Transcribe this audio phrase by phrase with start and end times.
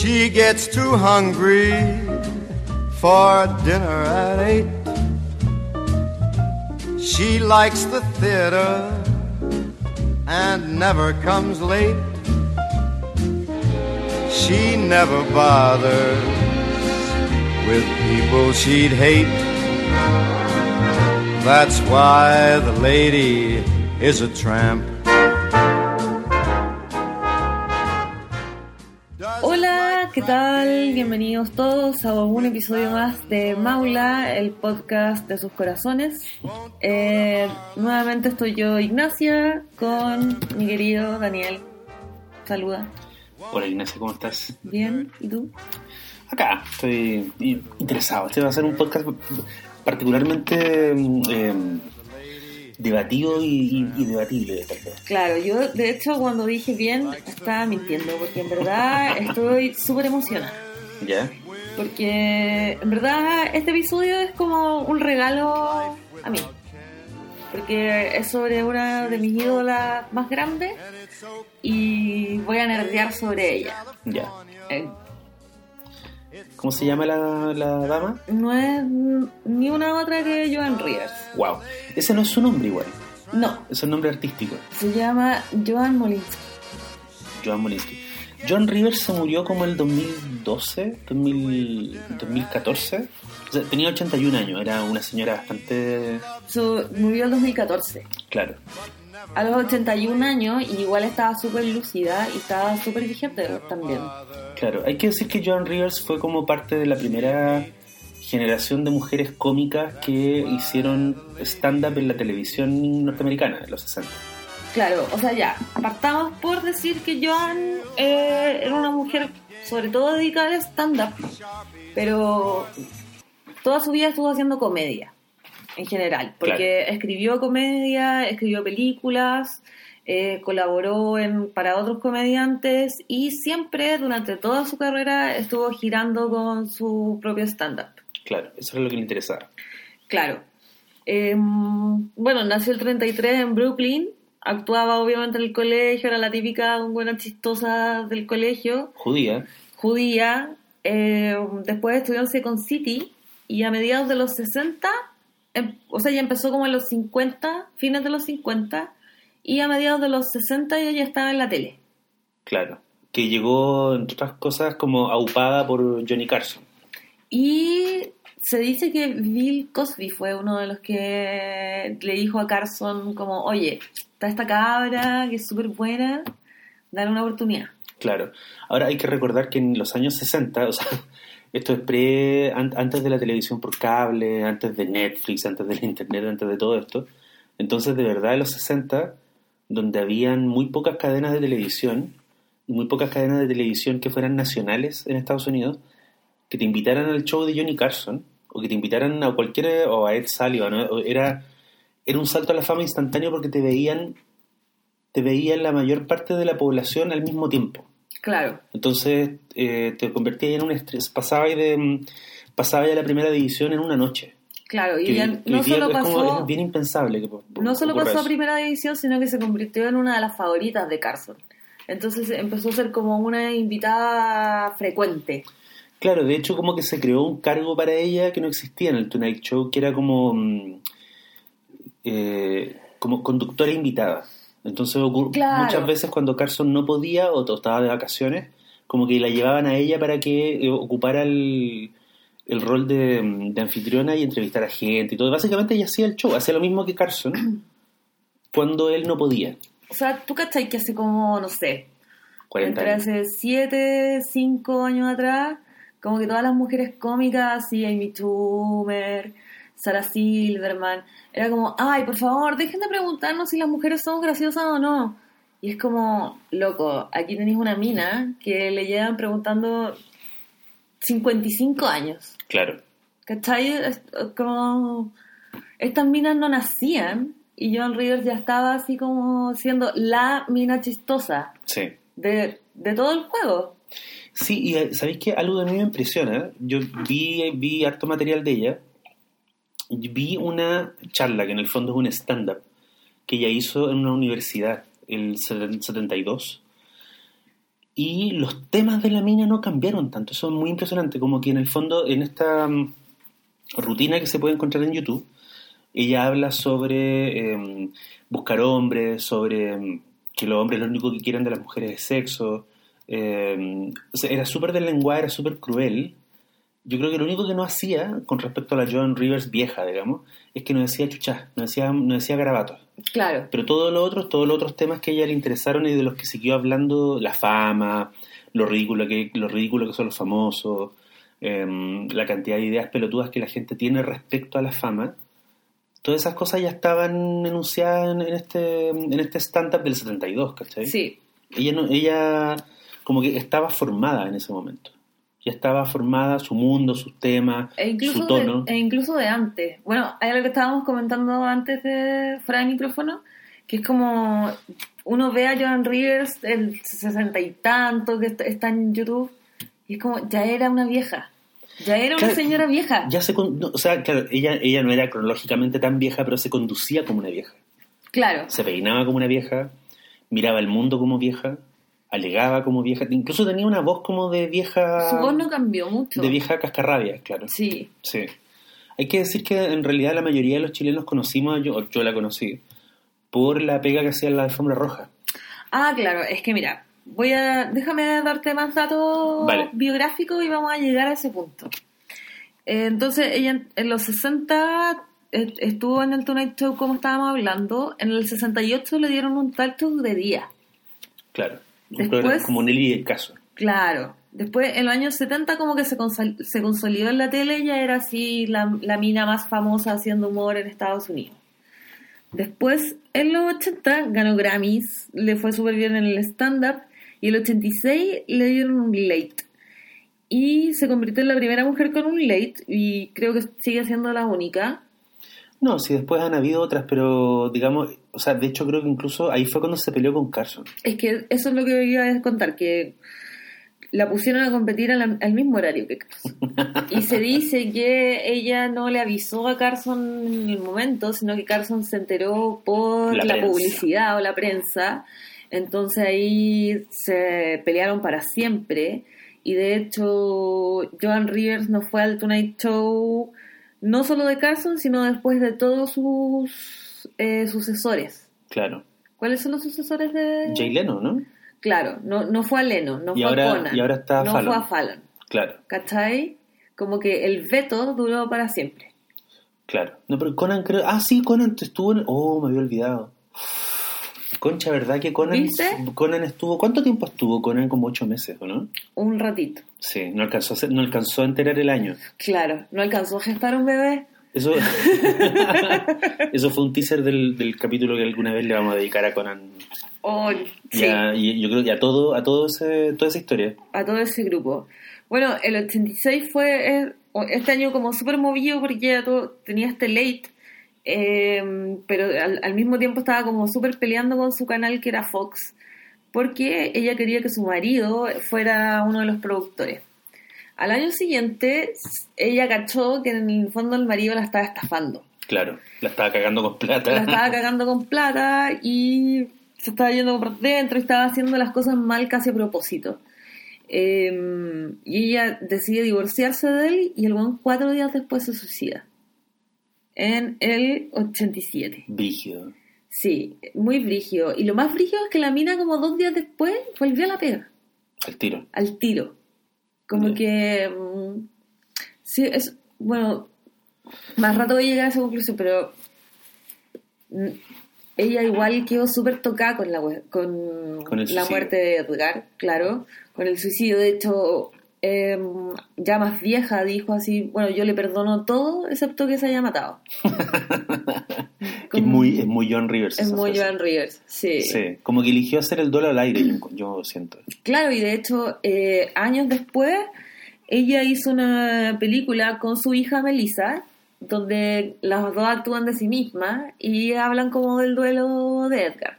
[0.00, 1.72] She gets too hungry
[3.00, 4.70] for dinner at eight.
[7.00, 8.94] She likes the theater
[10.28, 11.96] and never comes late.
[14.30, 16.24] She never bothers
[17.66, 19.34] with people she'd hate.
[21.42, 23.64] That's why the lady
[24.00, 24.97] is a tramp.
[30.98, 36.24] Bienvenidos todos a un episodio más de Maula, el podcast de sus corazones.
[36.80, 41.60] Eh, nuevamente estoy yo, Ignacia, con mi querido Daniel.
[42.46, 42.88] Saluda.
[43.52, 44.58] Hola Ignacia, ¿cómo estás?
[44.64, 45.52] Bien, ¿y tú?
[46.30, 47.32] Acá, estoy
[47.78, 48.26] interesado.
[48.26, 49.06] Este va a ser un podcast
[49.84, 50.96] particularmente
[51.30, 51.54] eh,
[52.76, 54.64] debatido y, y, debatible.
[54.66, 55.00] Tal vez.
[55.02, 60.67] Claro, yo de hecho cuando dije bien estaba mintiendo, porque en verdad estoy súper emocionada.
[61.06, 61.30] ¿Ya?
[61.76, 66.40] Porque en verdad este episodio es como un regalo a mí.
[67.52, 70.72] Porque es sobre una de mis ídolas más grandes
[71.62, 73.84] y voy a nerdear sobre ella.
[74.04, 74.28] Ya.
[74.68, 74.86] Eh,
[76.56, 77.16] ¿Cómo se llama la,
[77.54, 78.20] la dama?
[78.28, 78.84] no es
[79.44, 81.12] ni una otra que Joan Rivers.
[81.36, 81.58] Wow.
[81.96, 82.86] Ese no es su nombre igual.
[83.32, 84.56] No, Es un nombre artístico.
[84.78, 86.36] se llama Joan Molinsky.
[87.44, 88.02] Joan Molinsky.
[88.46, 93.08] Joan Rivers se murió como el 2012, 2000, 2014.
[93.48, 96.20] O sea, tenía 81 años, era una señora bastante...
[96.46, 98.04] Su- murió el 2014.
[98.28, 98.54] Claro.
[99.34, 104.00] A los 81 años y igual estaba súper lúcida y estaba súper vigente también.
[104.58, 107.66] Claro, hay que decir que Joan Rivers fue como parte de la primera
[108.20, 114.08] generación de mujeres cómicas que hicieron stand-up en la televisión norteamericana en los 60.
[114.78, 117.58] Claro, o sea, ya, partamos por decir que Joan
[117.96, 119.28] eh, era una mujer
[119.64, 121.14] sobre todo dedicada al stand-up,
[121.96, 122.64] pero
[123.64, 125.12] toda su vida estuvo haciendo comedia,
[125.76, 129.64] en general, porque escribió comedia, escribió películas,
[130.06, 136.68] eh, colaboró en, para otros comediantes y siempre durante toda su carrera estuvo girando con
[136.70, 138.00] su propio stand-up.
[138.24, 139.50] Claro, eso era lo que le interesaba.
[140.06, 140.44] Claro.
[141.04, 144.10] Eh, bueno, nació el 33 en Brooklyn.
[144.40, 150.54] Actuaba obviamente en el colegio, era la típica buena chistosa del colegio, Judía, judía.
[150.84, 153.12] Eh, después estudió en Second City
[153.46, 154.88] y a mediados de los 60,
[155.54, 158.92] em- o sea, ya empezó como en los 50, fines de los 50,
[159.42, 161.78] y a mediados de los 60 ella ya estaba en la tele.
[162.44, 162.78] claro,
[163.12, 166.62] que llegó, entre otras cosas, como aupada por Johnny Carson.
[167.30, 168.10] Y
[168.42, 173.44] se dice que Bill Cosby fue uno de los que le dijo a Carson como,
[173.44, 173.80] oye,
[174.18, 176.24] está esta cabra que es súper buena,
[176.90, 177.66] dale una oportunidad.
[178.00, 178.32] Claro.
[178.68, 180.86] Ahora hay que recordar que en los años 60, o sea,
[181.52, 185.84] esto es pre, an- antes de la televisión por cable, antes de Netflix, antes del
[185.84, 187.06] internet, antes de todo esto.
[187.58, 189.14] Entonces, de verdad, en los 60,
[189.68, 192.14] donde habían muy pocas cadenas de televisión,
[192.66, 195.78] y muy pocas cadenas de televisión que fueran nacionales en Estados Unidos,
[196.48, 200.06] que te invitaran al show de Johnny Carson, o que te invitaran a cualquier, o
[200.06, 200.98] a Ed Sullivan, ¿no?
[200.98, 201.44] Era,
[202.08, 204.14] era un salto a la fama instantáneo porque te veían,
[205.12, 207.84] te veían la mayor parte de la población al mismo tiempo.
[208.22, 211.08] Claro, Entonces eh, te convertías en un estrés.
[211.08, 212.00] Pasaba de, mm,
[212.54, 214.34] pasaba ya la primera división en una noche.
[214.66, 214.98] claro.
[214.98, 217.28] Y Que- que no solo es, como- pasó, es bien impensable que
[217.60, 220.88] no solo pasó a primera división, sino que se convirtió en una de las favoritas
[220.88, 221.36] de Carson.
[221.86, 225.44] Entonces empezó a ser como una invitada frecuente.
[226.00, 228.96] Claro, de hecho como que se creó un cargo para ella que no existía en
[228.96, 230.80] el Tonight Show, que era como, mm,
[232.10, 234.24] eh, como conductora invitada.
[234.64, 235.00] Entonces
[235.32, 235.64] Claro.
[235.64, 238.48] muchas veces cuando Carson no podía o estaba de vacaciones,
[238.86, 241.92] como que la llevaban a ella para que eh, ocupara el,
[242.46, 243.20] el rol de,
[243.52, 245.30] de anfitriona y entrevistar a gente y todo.
[245.30, 247.32] Básicamente ella hacía el show, hacía lo mismo que Carson
[248.54, 249.56] cuando él no podía.
[249.90, 251.86] O sea, tú cachai que hace como, no sé,
[252.48, 253.02] 40 entre años.
[253.06, 255.58] hace 7, 5 años atrás,
[256.02, 259.32] como que todas las mujeres cómicas, así Amy Schumer,
[259.78, 264.64] Sarah Silverman, era como, ay, por favor, dejen de preguntarnos si las mujeres somos graciosas
[264.64, 265.16] o no.
[265.60, 269.96] Y es como, loco, aquí tenéis una mina que le llevan preguntando
[271.00, 272.36] 55 años.
[272.48, 272.80] Claro.
[273.24, 273.68] ¿Cachai?
[273.68, 274.02] Es
[274.36, 275.12] como...
[275.78, 281.52] Estas minas no nacían y John Rivers ya estaba así como siendo la mina chistosa
[281.66, 281.92] Sí.
[282.16, 283.76] de, de todo el juego.
[284.32, 285.32] Sí, y eh, ¿sabéis qué?
[285.32, 286.50] Algo de mí me impresiona.
[286.58, 288.78] Yo vi, vi harto material de ella.
[289.90, 292.58] Vi una charla, que en el fondo es un stand-up,
[293.26, 296.62] que ella hizo en una universidad, el 72.
[297.94, 301.56] Y los temas de la mina no cambiaron tanto, es muy impresionante, como que en
[301.56, 302.94] el fondo, en esta mm,
[303.76, 305.26] rutina que se puede encontrar en YouTube,
[305.94, 307.92] ella habla sobre em,
[308.30, 310.00] buscar hombres, sobre em,
[310.36, 312.66] que los hombres lo único que quieren de las mujeres es sexo.
[313.08, 316.14] sea, era súper del lenguaje, era súper cruel.
[316.88, 319.84] Yo creo que lo único que no hacía con respecto a la Joan Rivers vieja,
[319.84, 320.22] digamos,
[320.54, 322.78] es que no decía chuchá, no decía, no decía garabatos.
[323.12, 323.46] Claro.
[323.50, 326.02] Pero todos los otros, todos los otros temas que a ella le interesaron y de
[326.02, 328.10] los que siguió hablando, la fama,
[328.54, 330.92] lo ridículo que, lo ridículo que son los famosos,
[331.42, 335.14] em, la cantidad de ideas pelotudas que la gente tiene respecto a la fama,
[336.00, 340.86] todas esas cosas ya estaban enunciadas en, en este, en este stand-up del 72, ¿cachai?
[340.86, 341.18] Sí.
[341.50, 342.56] Ella, no, ella
[343.04, 344.90] como que estaba formada en ese momento.
[345.48, 348.62] Ya estaba formada su mundo, sus temas, E incluso, su tono.
[348.62, 349.78] de, e incluso de antes.
[349.84, 353.20] Bueno, hay algo que estábamos comentando antes de fuera de micrófono,
[353.66, 354.50] que es como
[355.04, 359.30] uno ve a Joan Rivers el sesenta y tanto que está- en YouTube
[359.86, 361.30] y es como ya era una vieja,
[361.86, 363.06] ya era una señora vieja.
[363.08, 366.50] Ya se no, o sea, claro, ella, ella no era cronológicamente tan vieja, pero se
[366.50, 367.54] conducía como una vieja.
[368.10, 369.70] Claro, Se peinaba como una vieja,
[370.30, 371.56] miraba el mundo como vieja,
[372.10, 375.10] alegaba como vieja, incluso tenía una voz como de vieja.
[375.10, 376.20] su voz no cambió mucho.
[376.22, 377.48] De vieja cascarrabia, claro.
[377.48, 378.26] Sí, Sí.
[379.00, 382.12] Hay que decir que en realidad la mayoría de los chilenos conocimos, yo, yo la
[382.12, 382.60] conocí,
[383.30, 385.08] por la pega que hacía en la alfombra roja.
[385.70, 389.68] Ah, claro, es que mira, voy a déjame darte más datos Vale.
[389.72, 391.70] biográficos y vamos a llegar a ese punto.
[392.66, 397.94] Eh, entonces, ella en- los 60 eh, estuvo en el Tonight Show como estábamos hablando,
[397.98, 400.48] en el 68 le dieron un talk show de día.
[401.32, 401.60] Claro.
[401.90, 403.34] Después- como Nelly del caso.
[403.54, 404.14] Claro.
[404.32, 407.80] Después, en los años 70 como que se, consol- se consolidó en la tele, ya
[407.82, 411.34] era así la, la mina más famosa haciendo humor en Estados Unidos.
[412.32, 416.82] Después, en los 80, ganó Grammys, le fue súper bien en el stand-up,
[417.20, 419.34] y en el 86 le dieron un late.
[420.28, 424.12] Y se convirtió en la primera mujer con un late, y creo que sigue siendo
[424.12, 424.82] la única.
[425.60, 429.30] No, sí, después han habido otras, pero digamos, o sea, de hecho creo que incluso
[429.30, 430.64] ahí fue cuando se peleó con Carson.
[430.82, 432.94] Es que eso es lo que iba a contar, que
[433.92, 436.36] la pusieron a competir al, al mismo horario que Carson.
[436.90, 441.44] Y se dice que ella no le avisó a Carson en el momento, sino que
[441.44, 445.04] Carson se enteró por La publicidad o la prensa.
[445.50, 449.04] Entonces ahí se pelearon para siempre.
[449.44, 453.30] Y de hecho, Joan Rivers no fue al Tonight Show
[453.80, 456.87] no solo de Carson, sino después de todos sus
[457.18, 458.28] eh, sucesores.
[458.50, 458.84] Claro.
[459.16, 460.52] ¿Cuáles son los sucesores de...?
[460.56, 461.20] Jay Leno, ¿no?
[461.60, 463.76] Claro, no, no fue a Leno, no Y fue ahora- a Conan.
[463.76, 464.52] y ahora está no Fallon.
[464.54, 465.00] fue a Fallon.
[465.28, 466.36] Claro, ¿Cachai?
[466.76, 468.94] Como que el veto duró para siempre.
[469.66, 469.94] claro.
[470.06, 470.82] No, pero Conan creo...
[470.86, 472.04] Ah, sí, Conan estuvo en...
[472.06, 473.10] Oh, me había olvidado.
[474.38, 475.42] Concha, ¿verdad que Conan...
[475.42, 475.64] ¿Viste?
[475.94, 476.56] Conan estuvo...
[476.58, 477.68] ¿Cuánto tiempo estuvo Conan?
[477.68, 478.68] Como ocho meses, ¿o no?
[478.94, 479.62] Un ratito.
[479.80, 481.96] Sí, no alcanzó a, ser- no alcanzó a enterar el año.
[482.18, 484.06] Claro, no alcanzó a gestar un bebé.
[484.34, 484.54] Eso,
[486.32, 489.14] eso fue un teaser del, del capítulo que alguna vez le vamos a dedicar a
[489.14, 489.50] Conan.
[490.02, 490.30] Oh,
[490.70, 490.86] sí,
[491.16, 493.54] y yo creo que a todo, a todo ese, toda esa historia.
[493.72, 494.68] a todo ese grupo.
[495.08, 496.92] Bueno, el 86 fue
[497.30, 500.22] este año como súper movido porque ya todo, tenía este late,
[500.84, 505.02] eh, pero al, al mismo tiempo estaba como súper peleando con su canal que era
[505.02, 505.54] Fox,
[506.12, 509.87] porque ella quería que su marido fuera uno de los productores.
[510.58, 511.72] Al año siguiente,
[512.16, 515.04] ella cachó que en el fondo el marido la estaba estafando.
[515.26, 516.90] Claro, la estaba cagando con plata.
[516.90, 521.52] La estaba cagando con plata y se estaba yendo por dentro y estaba haciendo las
[521.52, 523.00] cosas mal casi a propósito.
[523.68, 528.84] Eh, y ella decide divorciarse de él y el buen cuatro días después se suicida.
[529.94, 531.84] En el 87.
[531.88, 532.52] Brígido.
[532.88, 534.34] Sí, muy brígido.
[534.34, 537.18] Y lo más brígido es que la mina como dos días después volvió a la
[537.18, 537.48] pega,
[538.06, 538.46] Al tiro.
[538.52, 539.14] al tiro.
[539.88, 540.68] Como que...
[540.68, 541.26] mm,
[542.02, 542.54] sí, es...
[542.78, 543.28] Bueno,
[544.16, 545.72] más rato voy a llegar a esa conclusión, pero...
[547.10, 547.28] mm,
[547.96, 549.80] Ella igual quedó súper tocada con la,
[550.10, 553.78] con, la muerte de Edgar, claro, con el suicidio.
[553.78, 554.52] De hecho,
[554.82, 555.18] eh,
[555.76, 559.80] ya más vieja dijo así, bueno, yo le perdono todo excepto que se haya matado.
[561.72, 562.98] Es muy, es muy John Rivers.
[562.98, 563.44] es muy frase.
[563.44, 564.42] Joan Rivers, sí.
[564.42, 567.18] Sí, como que eligió hacer el duelo al aire, yo, yo siento.
[567.42, 569.76] Claro, y de hecho, eh, años después,
[570.46, 573.64] ella hizo una película con su hija Melissa,
[574.00, 578.98] donde las dos actúan de sí mismas y hablan como del duelo de Edgar.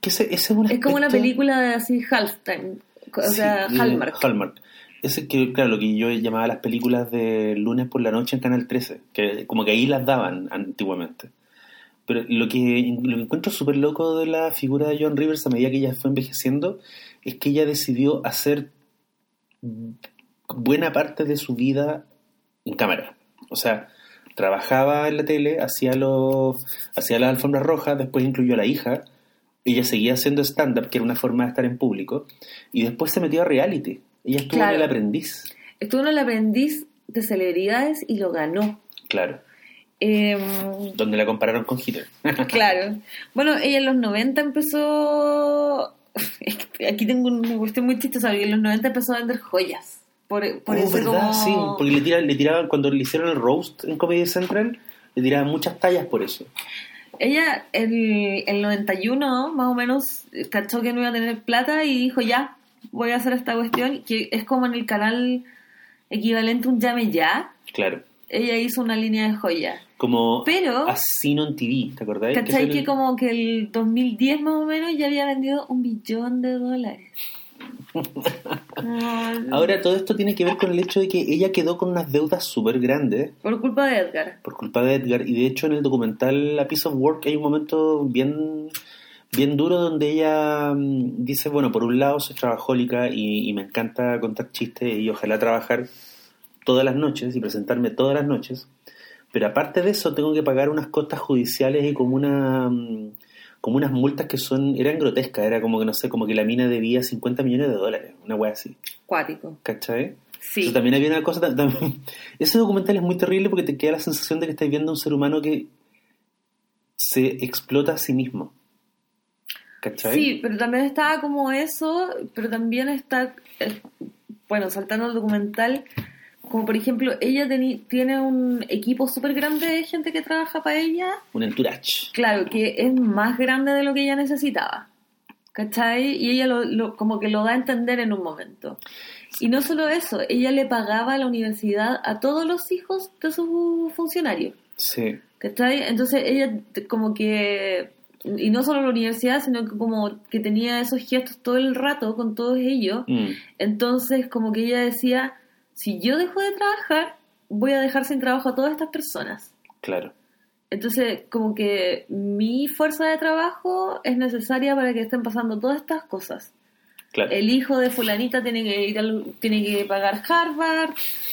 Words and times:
Que 0.00 0.08
ese, 0.08 0.24
ese 0.24 0.34
es, 0.34 0.50
un 0.50 0.70
Es 0.70 0.80
como 0.80 0.96
una 0.96 1.08
película 1.08 1.60
de 1.60 1.74
así 1.74 2.02
Halftime, 2.10 2.76
o 3.16 3.22
Sí, 3.22 3.34
sea, 3.36 3.66
Hallmark. 3.66 4.16
Hallmark. 4.22 4.54
Ese 5.02 5.26
que, 5.26 5.52
claro, 5.52 5.70
lo 5.70 5.78
que 5.78 5.96
yo 5.96 6.10
llamaba 6.10 6.46
las 6.46 6.58
películas 6.58 7.10
de 7.10 7.54
lunes 7.56 7.88
por 7.88 8.00
la 8.00 8.10
noche 8.10 8.36
en 8.36 8.42
Canal 8.42 8.66
13, 8.68 9.00
que 9.12 9.46
como 9.46 9.64
que 9.64 9.72
ahí 9.72 9.86
las 9.86 10.04
daban 10.06 10.48
antiguamente. 10.50 11.28
Pero 12.06 12.24
lo 12.28 12.48
que, 12.48 12.96
lo 13.02 13.16
que 13.16 13.22
encuentro 13.22 13.52
súper 13.52 13.76
loco 13.76 14.18
de 14.18 14.26
la 14.26 14.50
figura 14.50 14.88
de 14.88 14.98
Joan 14.98 15.16
Rivers 15.16 15.46
a 15.46 15.50
medida 15.50 15.70
que 15.70 15.76
ella 15.78 15.94
fue 15.94 16.08
envejeciendo 16.08 16.80
es 17.22 17.36
que 17.36 17.50
ella 17.50 17.64
decidió 17.64 18.24
hacer 18.26 18.70
buena 20.48 20.92
parte 20.92 21.24
de 21.24 21.36
su 21.36 21.54
vida 21.54 22.04
en 22.64 22.74
cámara. 22.74 23.16
O 23.50 23.56
sea, 23.56 23.88
trabajaba 24.34 25.08
en 25.08 25.16
la 25.18 25.24
tele, 25.24 25.60
hacía, 25.60 25.94
los, 25.94 26.64
hacía 26.96 27.18
las 27.18 27.30
alfombras 27.30 27.64
rojas, 27.64 27.98
después 27.98 28.24
incluyó 28.24 28.54
a 28.54 28.58
la 28.58 28.66
hija, 28.66 29.04
ella 29.64 29.84
seguía 29.84 30.14
haciendo 30.14 30.42
stand-up, 30.42 30.88
que 30.88 30.98
era 30.98 31.04
una 31.04 31.14
forma 31.16 31.44
de 31.44 31.50
estar 31.50 31.64
en 31.64 31.78
público, 31.78 32.26
y 32.72 32.82
después 32.82 33.12
se 33.12 33.20
metió 33.20 33.42
a 33.42 33.44
reality. 33.44 34.00
Ella 34.24 34.38
estuvo 34.40 34.58
Claro. 34.58 34.74
en 34.76 34.80
el 34.82 34.86
aprendiz. 34.86 35.44
Estuvo 35.78 36.00
en 36.02 36.08
el 36.08 36.18
aprendiz 36.18 36.86
de 37.08 37.22
celebridades 37.22 38.04
y 38.08 38.18
lo 38.18 38.32
ganó. 38.32 38.80
Claro. 39.08 39.40
Em, 40.04 40.40
Donde 40.96 41.16
la 41.16 41.24
compararon 41.24 41.62
con 41.62 41.78
Hitler. 41.78 42.06
claro. 42.48 42.96
Bueno, 43.34 43.56
ella 43.56 43.78
en 43.78 43.86
los 43.86 43.94
90 43.94 44.40
empezó... 44.40 45.94
Aquí 46.88 47.06
tengo 47.06 47.28
una 47.28 47.56
cuestión 47.56 47.86
muy 47.86 48.00
chistosa, 48.00 48.28
porque 48.30 48.42
en 48.42 48.50
los 48.50 48.60
90 48.60 48.88
empezó 48.88 49.14
a 49.14 49.18
vender 49.18 49.38
joyas. 49.38 50.00
Por, 50.26 50.60
por 50.62 50.76
Oh, 50.76 50.80
eso 50.80 50.92
¿verdad? 50.94 51.30
como... 51.30 51.34
Sí, 51.34 51.54
porque 51.78 51.92
le 51.92 52.00
tiraban, 52.00 52.26
le 52.26 52.34
tiraban, 52.34 52.66
cuando 52.66 52.90
le 52.90 53.00
hicieron 53.00 53.28
el 53.28 53.36
roast 53.36 53.84
en 53.84 53.96
Comedy 53.96 54.26
Central, 54.26 54.76
le 55.14 55.22
tiraban 55.22 55.46
muchas 55.48 55.78
tallas 55.78 56.04
por 56.06 56.24
eso. 56.24 56.46
Ella, 57.20 57.66
el, 57.72 58.42
el 58.48 58.60
91, 58.60 59.52
más 59.52 59.66
o 59.68 59.74
menos, 59.74 60.24
cachó 60.50 60.80
que 60.82 60.92
no 60.92 60.98
iba 61.00 61.10
a 61.10 61.12
tener 61.12 61.42
plata 61.42 61.84
y 61.84 61.96
dijo, 61.96 62.22
ya, 62.22 62.56
voy 62.90 63.12
a 63.12 63.16
hacer 63.16 63.34
esta 63.34 63.54
cuestión, 63.54 64.02
que 64.02 64.28
es 64.32 64.42
como 64.44 64.66
en 64.66 64.74
el 64.74 64.84
canal 64.84 65.44
equivalente 66.10 66.66
a 66.66 66.72
un 66.72 66.80
llame 66.80 67.08
ya. 67.12 67.52
Claro. 67.72 68.02
Ella 68.28 68.56
hizo 68.56 68.80
una 68.80 68.96
línea 68.96 69.28
de 69.28 69.36
joyas. 69.36 69.80
Como 70.02 70.42
Pero- 70.42 70.88
Asino 70.88 71.46
en 71.46 71.54
TV, 71.54 71.92
¿te 71.96 72.02
acordás? 72.02 72.34
¿Cachai? 72.34 72.64
el- 72.64 72.70
Que 72.72 72.84
como 72.84 73.14
que 73.14 73.30
el 73.30 73.70
2010 73.70 74.40
más 74.40 74.54
o 74.54 74.66
menos 74.66 74.90
ya 74.98 75.06
había 75.06 75.26
vendido 75.26 75.64
un 75.68 75.80
billón 75.80 76.42
de 76.42 76.54
dólares. 76.54 77.08
Ah, 78.74 79.34
Ahora, 79.52 79.80
todo 79.80 79.94
esto 79.94 80.16
tiene 80.16 80.34
que 80.34 80.44
ver 80.44 80.56
con 80.56 80.72
el 80.72 80.80
hecho 80.80 80.98
de 80.98 81.06
que 81.06 81.20
ella 81.20 81.52
quedó 81.52 81.78
con 81.78 81.90
unas 81.90 82.10
deudas 82.10 82.42
súper 82.42 82.80
grandes 82.80 83.30
por 83.42 83.60
culpa 83.60 83.86
de 83.86 83.98
Edgar. 83.98 84.40
por 84.42 84.56
culpa 84.56 84.82
de 84.82 84.96
Edgar. 84.96 85.22
Y 85.28 85.34
de 85.34 85.46
hecho, 85.46 85.66
en 85.66 85.74
el 85.74 85.82
documental 85.84 86.58
A 86.58 86.66
Piece 86.66 86.88
of 86.88 86.94
Work 86.96 87.24
hay 87.26 87.36
un 87.36 87.42
momento 87.42 88.04
bien, 88.04 88.70
bien 89.36 89.56
duro 89.56 89.80
donde 89.80 90.10
ella 90.10 90.72
mm, 90.74 91.24
dice: 91.24 91.48
Bueno, 91.48 91.70
por 91.70 91.84
un 91.84 92.00
lado 92.00 92.18
soy 92.18 92.34
trabajólica 92.34 93.08
y, 93.08 93.48
y 93.48 93.52
me 93.52 93.62
encanta 93.62 94.18
contar 94.18 94.50
chistes 94.50 94.98
y 94.98 95.08
ojalá 95.08 95.38
trabajar 95.38 95.86
todas 96.64 96.84
las 96.84 96.96
noches 96.96 97.36
y 97.36 97.40
presentarme 97.40 97.90
todas 97.90 98.14
las 98.16 98.26
noches. 98.26 98.66
Pero 99.32 99.46
aparte 99.46 99.82
de 99.82 99.90
eso, 99.90 100.14
tengo 100.14 100.32
que 100.34 100.42
pagar 100.42 100.68
unas 100.68 100.86
costas 100.88 101.18
judiciales 101.20 101.84
y 101.84 101.94
como 101.94 102.14
una. 102.16 102.68
mm, 102.68 103.12
como 103.60 103.76
unas 103.76 103.92
multas 103.92 104.26
que 104.26 104.38
son 104.38 104.74
eran 104.76 104.98
grotescas, 104.98 105.44
era 105.44 105.60
como 105.60 105.78
que 105.78 105.84
no 105.84 105.94
sé, 105.94 106.08
como 106.08 106.26
que 106.26 106.34
la 106.34 106.42
mina 106.44 106.66
debía 106.68 107.02
50 107.02 107.42
millones 107.44 107.68
de 107.68 107.74
dólares, 107.74 108.12
una 108.24 108.34
wea 108.34 108.52
así, 108.52 108.76
Cuático. 109.06 109.56
¿cachai? 109.62 110.16
Sí. 110.40 110.62
Entonces, 110.62 110.72
también 110.74 110.94
había 110.96 111.08
una 111.10 111.22
cosa. 111.22 111.40
tam- 111.40 111.54
tam- 111.56 112.00
Ese 112.40 112.58
documental 112.58 112.96
es 112.96 113.02
muy 113.02 113.16
terrible 113.16 113.48
porque 113.48 113.62
te 113.62 113.76
queda 113.76 113.92
la 113.92 114.00
sensación 114.00 114.40
de 114.40 114.46
que 114.46 114.50
estás 114.52 114.68
viendo 114.68 114.90
a 114.90 114.94
un 114.94 114.98
ser 114.98 115.12
humano 115.14 115.40
que 115.40 115.66
se 116.96 117.44
explota 117.44 117.92
a 117.92 117.98
sí 117.98 118.12
mismo. 118.12 118.52
¿Cachai? 119.80 120.14
Sí, 120.14 120.38
pero 120.42 120.56
también 120.56 120.84
estaba 120.84 121.20
como 121.20 121.50
eso, 121.52 122.08
pero 122.34 122.48
también 122.50 122.88
está, 122.88 123.34
eh, 123.60 123.80
bueno, 124.48 124.70
saltando 124.70 125.06
el 125.06 125.14
documental, 125.14 125.84
como 126.50 126.66
por 126.66 126.76
ejemplo, 126.76 127.14
ella 127.20 127.48
tiene 127.88 128.20
un 128.20 128.64
equipo 128.68 129.08
súper 129.08 129.32
grande 129.34 129.66
de 129.66 129.84
gente 129.84 130.12
que 130.12 130.22
trabaja 130.22 130.62
para 130.62 130.76
ella, 130.78 131.08
Un 131.32 131.42
entourage. 131.44 132.10
claro, 132.12 132.44
que 132.46 132.74
es 132.78 132.92
más 132.94 133.38
grande 133.38 133.72
de 133.72 133.82
lo 133.82 133.94
que 133.94 134.02
ella 134.02 134.16
necesitaba, 134.16 134.88
¿cachai? 135.52 136.16
Y 136.16 136.30
ella 136.30 136.46
lo, 136.46 136.64
lo- 136.64 136.96
como 136.96 137.20
que 137.20 137.28
lo 137.28 137.44
da 137.44 137.52
a 137.52 137.56
entender 137.56 138.00
en 138.00 138.12
un 138.12 138.22
momento. 138.22 138.78
Y 139.40 139.48
no 139.48 139.62
solo 139.62 139.88
eso, 139.88 140.20
ella 140.28 140.50
le 140.50 140.66
pagaba 140.66 141.14
a 141.14 141.18
la 141.18 141.26
universidad 141.26 142.00
a 142.04 142.20
todos 142.20 142.44
los 142.44 142.70
hijos 142.70 143.10
de 143.20 143.32
sus 143.32 143.92
funcionarios. 143.94 144.54
Sí. 144.76 145.18
¿Cachai? 145.38 145.82
Entonces 145.84 146.22
ella 146.24 146.52
como 146.88 147.14
que, 147.14 147.90
y 148.24 148.50
no 148.50 148.62
solo 148.62 148.82
la 148.82 148.90
universidad, 148.90 149.42
sino 149.42 149.64
que 149.64 149.76
como 149.76 150.18
que 150.28 150.38
tenía 150.38 150.80
esos 150.80 151.00
gestos 151.08 151.38
todo 151.38 151.56
el 151.56 151.74
rato 151.74 152.14
con 152.14 152.34
todos 152.34 152.58
ellos. 152.58 153.04
Mm, 153.08 153.28
Entonces 153.58 154.28
como 154.28 154.52
que 154.52 154.64
ella 154.66 154.80
decía, 154.80 155.34
si 155.82 155.98
yo 155.98 156.16
dejo 156.16 156.40
de 156.40 156.52
trabajar, 156.52 157.16
voy 157.48 157.72
a 157.72 157.80
dejar 157.80 158.04
sin 158.04 158.20
trabajo 158.20 158.48
a 158.48 158.54
todas 158.54 158.70
estas 158.70 158.90
personas. 158.90 159.52
claro. 159.80 160.12
Entonces 160.70 161.24
como 161.28 161.54
que 161.54 162.06
mi 162.08 162.68
fuerza 162.68 163.04
de 163.06 163.18
trabajo 163.18 164.00
es 164.04 164.16
necesaria 164.16 164.74
para 164.76 164.94
que 164.94 165.00
estén 165.02 165.22
pasando 165.22 165.58
todas 165.58 165.78
estas 165.78 166.04
cosas. 166.04 166.54
Claro. 167.12 167.30
El 167.30 167.50
hijo 167.50 167.76
de 167.78 167.90
fulanita 167.90 168.42
tiene 168.42 168.64
que 168.64 168.88
ir 168.88 168.98
al- 168.98 169.24
tiene 169.38 169.62
que 169.62 169.84
pagar 169.84 170.22
Harvard, 170.26 170.90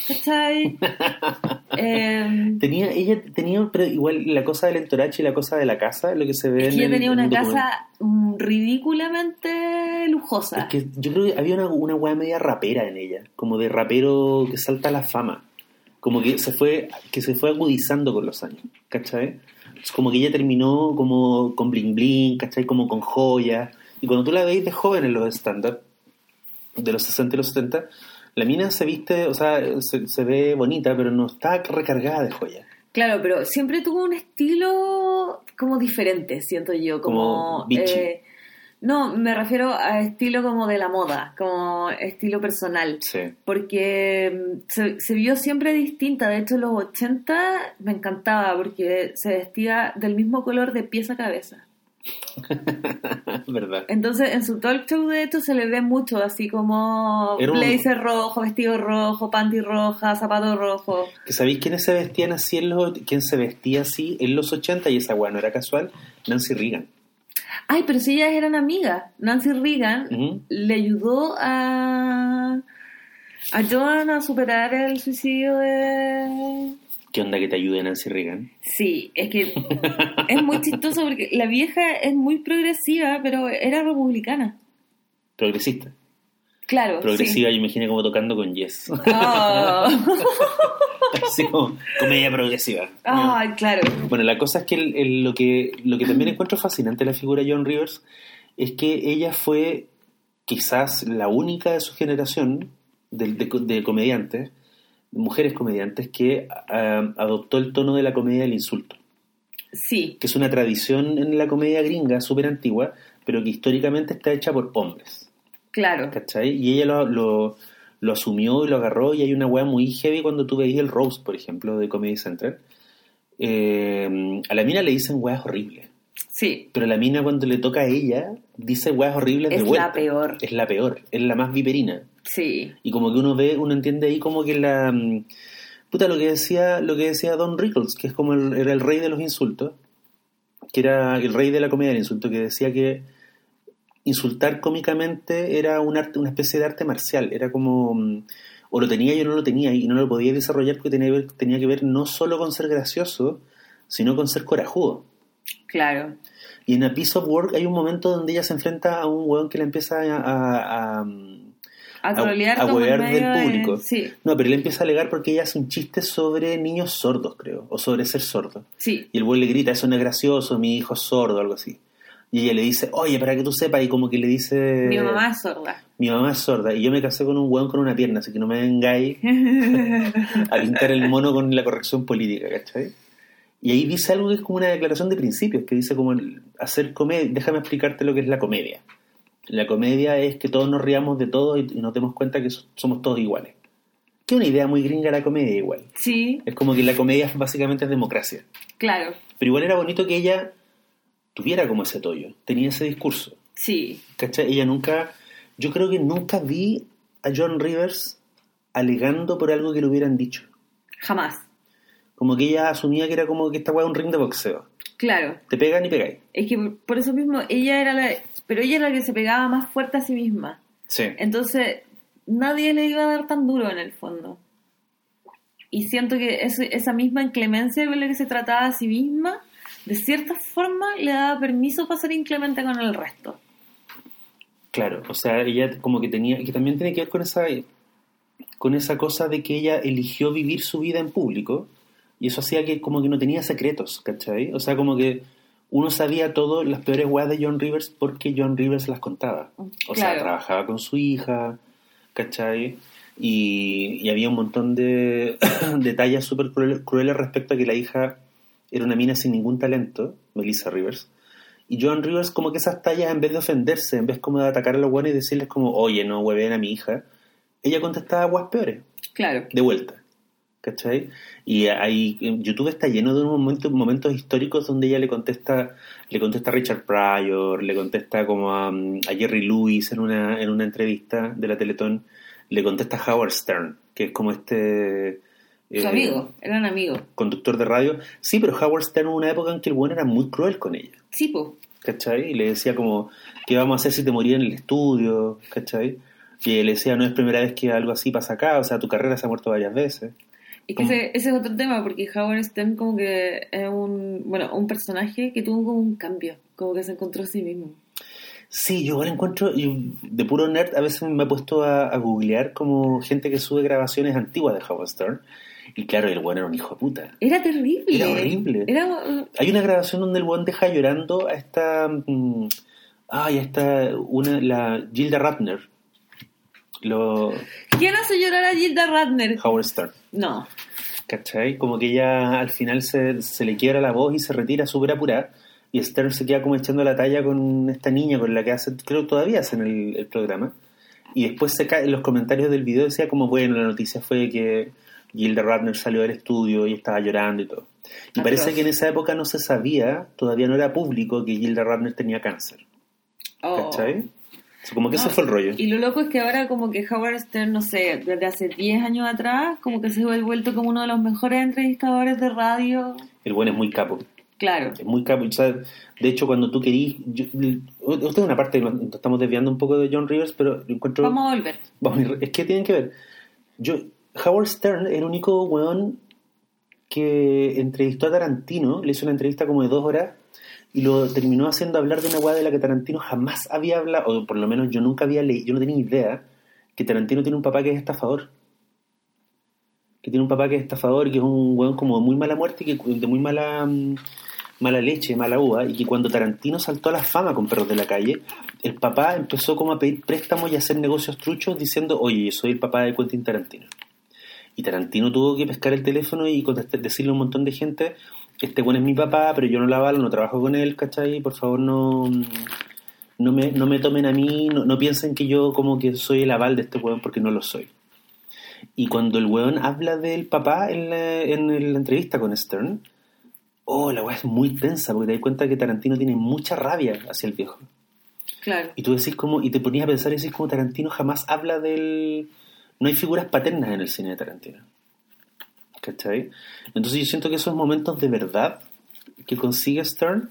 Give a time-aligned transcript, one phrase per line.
[0.07, 0.77] ¿cachai?
[1.77, 5.77] Em, Tenía, ella tenía, pero igual la cosa del entourage y la cosa de la
[5.77, 8.35] casa, lo que se ve Es en que ella el- tenía en una casa mm,
[8.37, 10.61] ridículamente lujosa.
[10.61, 13.69] Es que yo creo que había una, una weá media rapera en ella, como de
[13.69, 15.43] rapero que salta a la fama.
[15.99, 19.39] Como que se fue, que se fue agudizando con los años, ¿cachai?
[19.81, 22.65] Es como que ella terminó como con bling bling, ¿cachai?
[22.65, 23.69] Como con joyas.
[24.01, 25.79] Y cuando tú la veis de joven en los stand-up,
[26.75, 27.85] de los 60 y los 70,
[28.35, 32.31] la mina se viste, o sea, se, se ve bonita, pero no está recargada de
[32.31, 32.65] joyas.
[32.91, 37.01] Claro, pero siempre tuvo un estilo como diferente, siento yo.
[37.01, 38.23] Como, Como eh,
[38.81, 42.97] no, me refiero a estilo como de la moda, como estilo personal.
[43.01, 43.33] Sí.
[43.45, 46.29] Porque mm, se, se vio siempre distinta.
[46.29, 51.11] De hecho, en los 80 me encantaba porque se vestía del mismo color de pies
[51.11, 51.67] a cabeza.
[53.47, 53.85] ¿Verdad?
[53.87, 57.97] Entonces, en su talk show, de hecho, se le ve mucho, así como un- blazer
[57.99, 61.05] rojo, vestido rojo, panty roja, zapato rojo.
[61.25, 64.89] ¿Que ¿Sabéis quiénes se vestían así en los, quién se vestía así en los 80
[64.89, 65.91] y esa weá no era casual?
[66.27, 66.87] Nancy Reagan.
[67.67, 69.03] Ay, pero si ellas eran amigas.
[69.19, 72.59] Nancy Reagan le ayudó a,
[73.53, 76.73] a Joan a superar el suicidio de...
[77.11, 78.51] ¿Qué onda que te ayude Nancy Reagan?
[78.61, 79.53] Sí, es que
[80.27, 84.57] es muy chistoso porque la vieja es muy progresiva, pero era republicana.
[85.35, 85.91] Progresista.
[86.67, 86.99] Claro.
[87.01, 88.83] Progresiva, yo imagino como tocando con Yes.
[88.85, 88.93] Sí.
[89.07, 89.89] Ah.
[91.25, 92.87] Así como comedia progresiva.
[93.03, 93.81] Ay, claro.
[94.07, 97.11] Bueno, la cosa es que el- el- lo que lo que también encuentro fascinante de
[97.11, 98.03] la figura de John Rivers
[98.57, 99.87] es que ella fue
[100.45, 102.69] quizás la única de su generación
[103.09, 104.51] de, de- de comediantes,
[105.11, 108.95] mujeres comediantes, que ah, adoptó el tono de la comedia del insulto.
[109.71, 112.93] Sí, que es una tradición en la comedia gringa súper antigua,
[113.25, 115.31] pero que históricamente está hecha por hombres,
[115.71, 116.09] claro.
[116.11, 116.49] ¿cachai?
[116.49, 117.57] Y ella lo, lo,
[117.99, 120.87] lo asumió y lo agarró, y hay una weá muy heavy cuando tú veis el
[120.87, 122.59] roast, por ejemplo, de Comedy Central.
[123.37, 125.88] Eh, a la mina le dicen weas horribles,
[126.31, 129.87] Sí, pero la mina cuando le toca a ella, dice weas horribles Es de vuelta.
[129.87, 130.37] la peor.
[130.41, 132.03] Es la peor, es la más viperina.
[132.23, 132.71] sí.
[132.83, 134.91] Y como que uno ve, uno entiende ahí como que la...
[134.91, 135.25] mm,
[135.89, 138.79] Puta, lo que decía, lo que decía Don Rickles, que es como el, era el
[138.79, 139.71] rey de los insultos,
[140.71, 143.01] que era el rey de la comedia del insulto, que decía que
[144.03, 148.23] insultar cómicamente era un arte, una especie de arte marcial, era como mm,
[148.69, 151.07] o lo tenía y o no lo tenía y no lo podía desarrollar porque tenía
[151.07, 153.39] que ver, tenía que ver no solo con ser gracioso,
[153.87, 155.05] sino con ser corajudo.
[155.67, 156.15] Claro.
[156.65, 159.23] Y en A Piece of Work hay un momento donde ella se enfrenta a un
[159.29, 161.05] hueón que le empieza a, a, a,
[162.61, 163.77] A huear del de- público.
[163.77, 167.35] Sí, No, pero él empieza a alegar porque ella hace un chiste sobre niños sordos,
[167.37, 168.63] creo, o sobre ser sordo.
[168.77, 169.07] sí.
[169.11, 171.77] Y el güey le grita, eso no es gracioso, mi hijo es sordo, algo así.
[172.31, 174.85] Y ella le dice, oye, para que tú sepas, y como que le dice...
[174.87, 175.83] Mi mamá es sorda.
[175.97, 178.31] Mi mamá es sorda, y yo me casé con un hueón con una pierna, así
[178.31, 179.17] que no me vengáis
[180.51, 182.91] a pintar el mono con la corrección política, ¿cachai?
[183.61, 186.41] Y ahí dice algo que es como una declaración de principios, que dice como el-
[186.59, 188.81] hacer comedia, déjame explicarte lo que es la comedia.
[189.47, 192.49] La comedia es que todos nos riamos de todo y, y nos demos cuenta que
[192.49, 193.55] so- somos todos iguales.
[194.25, 195.81] Que una idea muy gringa la comedia igual.
[195.95, 198.45] Sí, Es como que la comedia básicamente es democracia.
[198.77, 199.13] claro.
[199.39, 200.51] Pero igual era bonito que ella
[201.33, 203.35] tuviera como ese tollo, tenía ese discurso.
[203.55, 204.51] Sí, ¿Cachai?
[204.53, 205.13] Ella nunca,
[205.57, 206.85] yo creo que nunca vi
[207.23, 208.19] a John Rivers
[208.73, 210.43] alegando por algo que le hubieran dicho.
[210.99, 211.39] jamás.
[212.19, 214.65] Como que ella asumía que era como que esta weá es un ring de boxeo.
[214.97, 215.37] Claro.
[215.49, 216.17] Te pegan y pegáis.
[216.33, 218.09] Es que por- eso mismo ella era la...
[218.45, 220.59] Pero ella era la que se pegaba más fuerte a sí misma.
[220.87, 221.03] Sí.
[221.17, 221.83] Entonces,
[222.27, 224.37] nadie le iba a dar tan duro en el fondo.
[225.71, 229.39] Y siento que ese- esa misma inclemencia con la que se trataba a sí misma,
[229.85, 233.39] de cierta forma le daba permiso para ser inclemente con el resto.
[234.71, 237.45] Claro, o sea, ella como que tenía, que también tiene que ver con esa,
[238.57, 241.67] con esa cosa de que ella eligió vivir su vida en público
[242.19, 244.51] y eso hacía que como que no tenía secretos, ¿cachai?
[244.53, 245.23] O sea, como que
[245.71, 249.51] uno sabía todo, las peores weas de John Rivers porque John Rivers las contaba.
[249.57, 250.21] O sea, Claro.
[250.21, 251.57] trabajaba con su hija,
[252.13, 252.77] ¿cachai?
[253.17, 255.37] Y, y había un montón de
[255.79, 258.17] detalles súper cruel- crueles respecto a que la hija
[258.71, 261.09] era una mina sin ningún talento, Melissa Rivers.
[261.67, 264.47] Y John Rivers como que esas tallas, en vez de ofenderse, en vez como de
[264.47, 267.03] atacar a los buenos y decirles como, oye, no hueven a mi hija,
[267.61, 268.81] ella contestaba guas peores,
[269.13, 269.45] Claro.
[269.51, 269.95] de vuelta.
[270.61, 271.09] ¿Cachai?
[271.45, 275.75] Y en YouTube está lleno de unos momentos, momentos históricos donde ella le contesta,
[276.09, 280.49] le contesta a Richard Pryor, le contesta como a, a Jerry Lewis en una, en
[280.49, 282.03] una entrevista de la Teletón,
[282.49, 285.21] le contesta a Howard Stern, que es como este
[285.71, 287.01] Su eh, amigo, eran amigos.
[287.15, 287.99] conductor de radio.
[288.19, 290.75] Sí, pero Howard Stern hubo una época en que el bueno era muy cruel con
[290.75, 290.97] ella.
[291.11, 291.45] Sí, pues.
[291.81, 292.31] ¿cachai?
[292.31, 293.09] Y le decía como,
[293.47, 295.39] ¿qué vamos a hacer si te moría en el estudio?
[295.53, 295.99] ¿cachai?
[296.43, 298.87] Y le decía, no es primera vez que algo así pasa acá, o sea, tu
[298.89, 300.11] carrera se ha muerto varias veces.
[300.69, 304.55] Es que ese, ese es otro tema, porque Howard Stern como que es un, bueno,
[304.55, 307.71] un personaje que tuvo como un cambio, como que se encontró a sí mismo.
[308.49, 311.97] Sí, yo igual encuentro, y de puro nerd, a veces me he puesto a, a
[311.97, 315.21] googlear como gente que sube grabaciones antiguas de Howard Stern.
[315.75, 317.11] Y claro, el bueno era un hijo de puta.
[317.19, 317.85] Era terrible.
[317.87, 318.65] Era horrible.
[318.67, 318.87] Era,
[319.37, 321.87] Hay una grabación donde el buen deja llorando a esta.
[321.87, 322.47] mm,
[323.09, 323.95] ay, a esta.
[323.97, 325.59] Una, la Gilda Ratner.
[326.81, 327.33] Lo,
[327.77, 329.37] ¿Quién hace llorar a Gilda Radner?
[329.43, 329.91] Howard Stern.
[330.11, 330.47] No.
[331.07, 331.57] ¿Cachai?
[331.57, 334.91] Como que ella al final se, se le quiebra la voz y se retira súper
[334.91, 335.31] apurada.
[335.71, 338.75] Y Stern se queda como echando la talla con esta niña con la que hace,
[338.77, 340.53] creo todavía hacen el, el programa.
[341.13, 344.29] Y después se cae, en los comentarios del video decía como, bueno, la noticia fue
[344.29, 344.71] que
[345.13, 347.67] Gilda Radner salió del estudio y estaba llorando y todo.
[347.83, 348.23] Y Atroz.
[348.23, 351.93] parece que en esa época no se sabía, todavía no era público que Gilda Radner
[351.93, 352.59] tenía cáncer.
[353.41, 353.69] Oh.
[353.69, 354.09] ¿Cachai?
[354.73, 355.53] Como que No, ese fue el rollo.
[355.57, 358.83] Y lo loco es que ahora como que Howard Stern, no sé, desde hace 10
[358.83, 362.95] años atrás, como que se ha vuelto como uno de los mejores entrevistadores de radio.
[363.23, 363.99] El buen es muy capo.
[364.37, 364.73] Claro.
[364.73, 365.25] Es muy capo.
[365.25, 366.97] o sea, de hecho, cuando tú querís.
[367.05, 368.61] Yo, esto es una parte,
[368.93, 371.03] estamos desviando un poco de John Rivers, pero lo encuentro.
[371.03, 371.55] Vamos a volver.
[371.79, 372.91] Vamos es que tienen que ver.
[373.57, 373.75] Yo,
[374.25, 375.99] Howard Stern, el único weón
[376.87, 380.13] que entrevistó a Tarantino, le hizo una entrevista como de dos horas
[380.73, 384.07] y lo terminó haciendo hablar de una weá de la que Tarantino jamás había hablado,
[384.07, 386.23] o por lo menos yo nunca había leído, yo no tenía idea
[386.75, 388.29] que Tarantino tiene un papá que es estafador.
[390.01, 392.15] Que tiene un papá que es estafador y que es un weón como de muy
[392.15, 393.95] mala muerte y que de muy mala mm,
[394.59, 397.75] mala leche, mala uva, y que cuando Tarantino saltó a la fama con Perros de
[397.75, 398.21] la Calle,
[398.61, 402.51] el papá empezó como a pedir préstamos y a hacer negocios truchos diciendo, oye, soy
[402.51, 403.67] el papá de Quentin Tarantino.
[404.55, 407.95] Y Tarantino tuvo que pescar el teléfono y contestar, decirle a un montón de gente,
[408.41, 411.19] este bueno es mi papá, pero yo no la avalo, no trabajo con él, ¿cachai?
[411.21, 412.09] Por favor no,
[413.17, 416.23] no, me, no me tomen a mí, no, no piensen que yo como que soy
[416.23, 417.69] el aval de este weón porque no lo soy.
[418.75, 422.81] Y cuando el weón habla del papá en la, en la entrevista con Stern,
[423.65, 426.99] oh, la weá es muy tensa porque te das cuenta que Tarantino tiene mucha rabia
[427.09, 427.59] hacia el viejo.
[428.41, 428.71] Claro.
[428.75, 431.59] Y tú decís como, y te ponías a pensar y decís como Tarantino jamás habla
[431.59, 432.29] del...
[432.79, 434.63] No hay figuras paternas en el cine de Tarantino.
[435.81, 436.29] ¿Cachai?
[436.73, 438.59] Entonces yo siento que esos momentos de verdad
[439.25, 440.29] que consigue Stern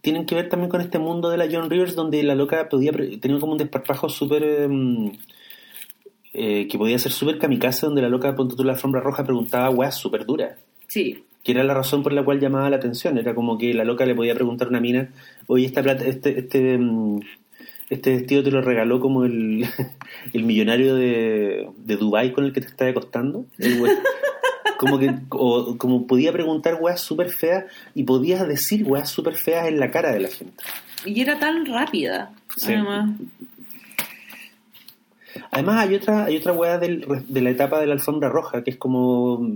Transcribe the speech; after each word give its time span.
tienen 0.00 0.26
que 0.26 0.34
ver 0.34 0.48
también 0.48 0.70
con 0.70 0.80
este 0.80 0.98
mundo 0.98 1.30
de 1.30 1.36
la 1.36 1.48
John 1.50 1.70
Rivers 1.70 1.94
donde 1.94 2.22
la 2.22 2.34
loca 2.34 2.68
podía 2.68 2.92
tenía 2.92 3.38
como 3.38 3.52
un 3.52 3.58
desparpajo 3.58 4.08
súper 4.08 4.42
em, 4.42 5.12
eh, 6.32 6.68
que 6.68 6.78
podía 6.78 6.98
ser 6.98 7.12
súper 7.12 7.38
kamikaze 7.38 7.86
donde 7.86 8.02
la 8.02 8.08
loca 8.08 8.34
tú 8.34 8.64
la 8.64 8.72
alfombra 8.72 9.00
roja 9.00 9.24
preguntaba 9.24 9.70
weas 9.70 9.96
súper 9.96 10.26
duras. 10.26 10.58
Sí, 10.88 11.24
que 11.42 11.52
era 11.52 11.64
la 11.64 11.74
razón 11.74 12.02
por 12.02 12.12
la 12.12 12.24
cual 12.24 12.40
llamaba 12.40 12.68
la 12.70 12.76
atención. 12.76 13.18
Era 13.18 13.34
como 13.34 13.56
que 13.56 13.72
la 13.72 13.84
loca 13.84 14.04
le 14.04 14.14
podía 14.14 14.34
preguntar 14.34 14.66
a 14.66 14.70
una 14.70 14.80
mina 14.80 15.10
oye 15.46 15.66
esta 15.66 15.82
plata 15.82 16.04
este 16.04 16.40
este 16.40 16.78
mm, 16.78 17.20
este 17.88 18.10
vestido 18.10 18.42
te 18.42 18.50
lo 18.50 18.62
regaló 18.62 19.00
como 19.00 19.24
el, 19.24 19.64
el 20.32 20.42
millonario 20.42 20.96
de, 20.96 21.68
de 21.78 21.96
Dubai 21.96 22.32
con 22.32 22.44
el 22.44 22.52
que 22.52 22.60
te 22.60 22.66
estás 22.66 22.90
acostando 22.90 23.46
El 23.58 23.80
como 24.78 24.98
que 24.98 25.14
o- 25.30 25.76
como 25.78 26.06
podía 26.06 26.32
preguntar 26.32 26.78
weas 26.80 27.00
súper 27.00 27.30
feas 27.30 27.64
y 27.94 28.04
podía 28.04 28.44
decir 28.44 28.84
weas 28.84 29.08
súper 29.08 29.34
feas 29.36 29.68
en 29.68 29.78
la 29.80 29.90
cara 29.90 30.12
de 30.12 30.20
la 30.20 30.28
gente 30.28 30.62
y 31.04 31.20
era 31.20 31.38
tan 31.38 31.64
rápida, 31.66 32.32
Sí. 32.56 32.72
además. 32.72 33.10
Además 35.50 35.86
hay 35.86 35.94
otra, 35.94 36.24
hay 36.24 36.36
otra 36.36 36.52
weá 36.52 36.78
del- 36.78 37.04
de 37.28 37.40
la 37.42 37.50
etapa 37.50 37.78
de 37.80 37.86
la 37.86 37.92
alfombra 37.92 38.28
roja, 38.28 38.64
que 38.64 38.70
es 38.70 38.76
como 38.76 39.46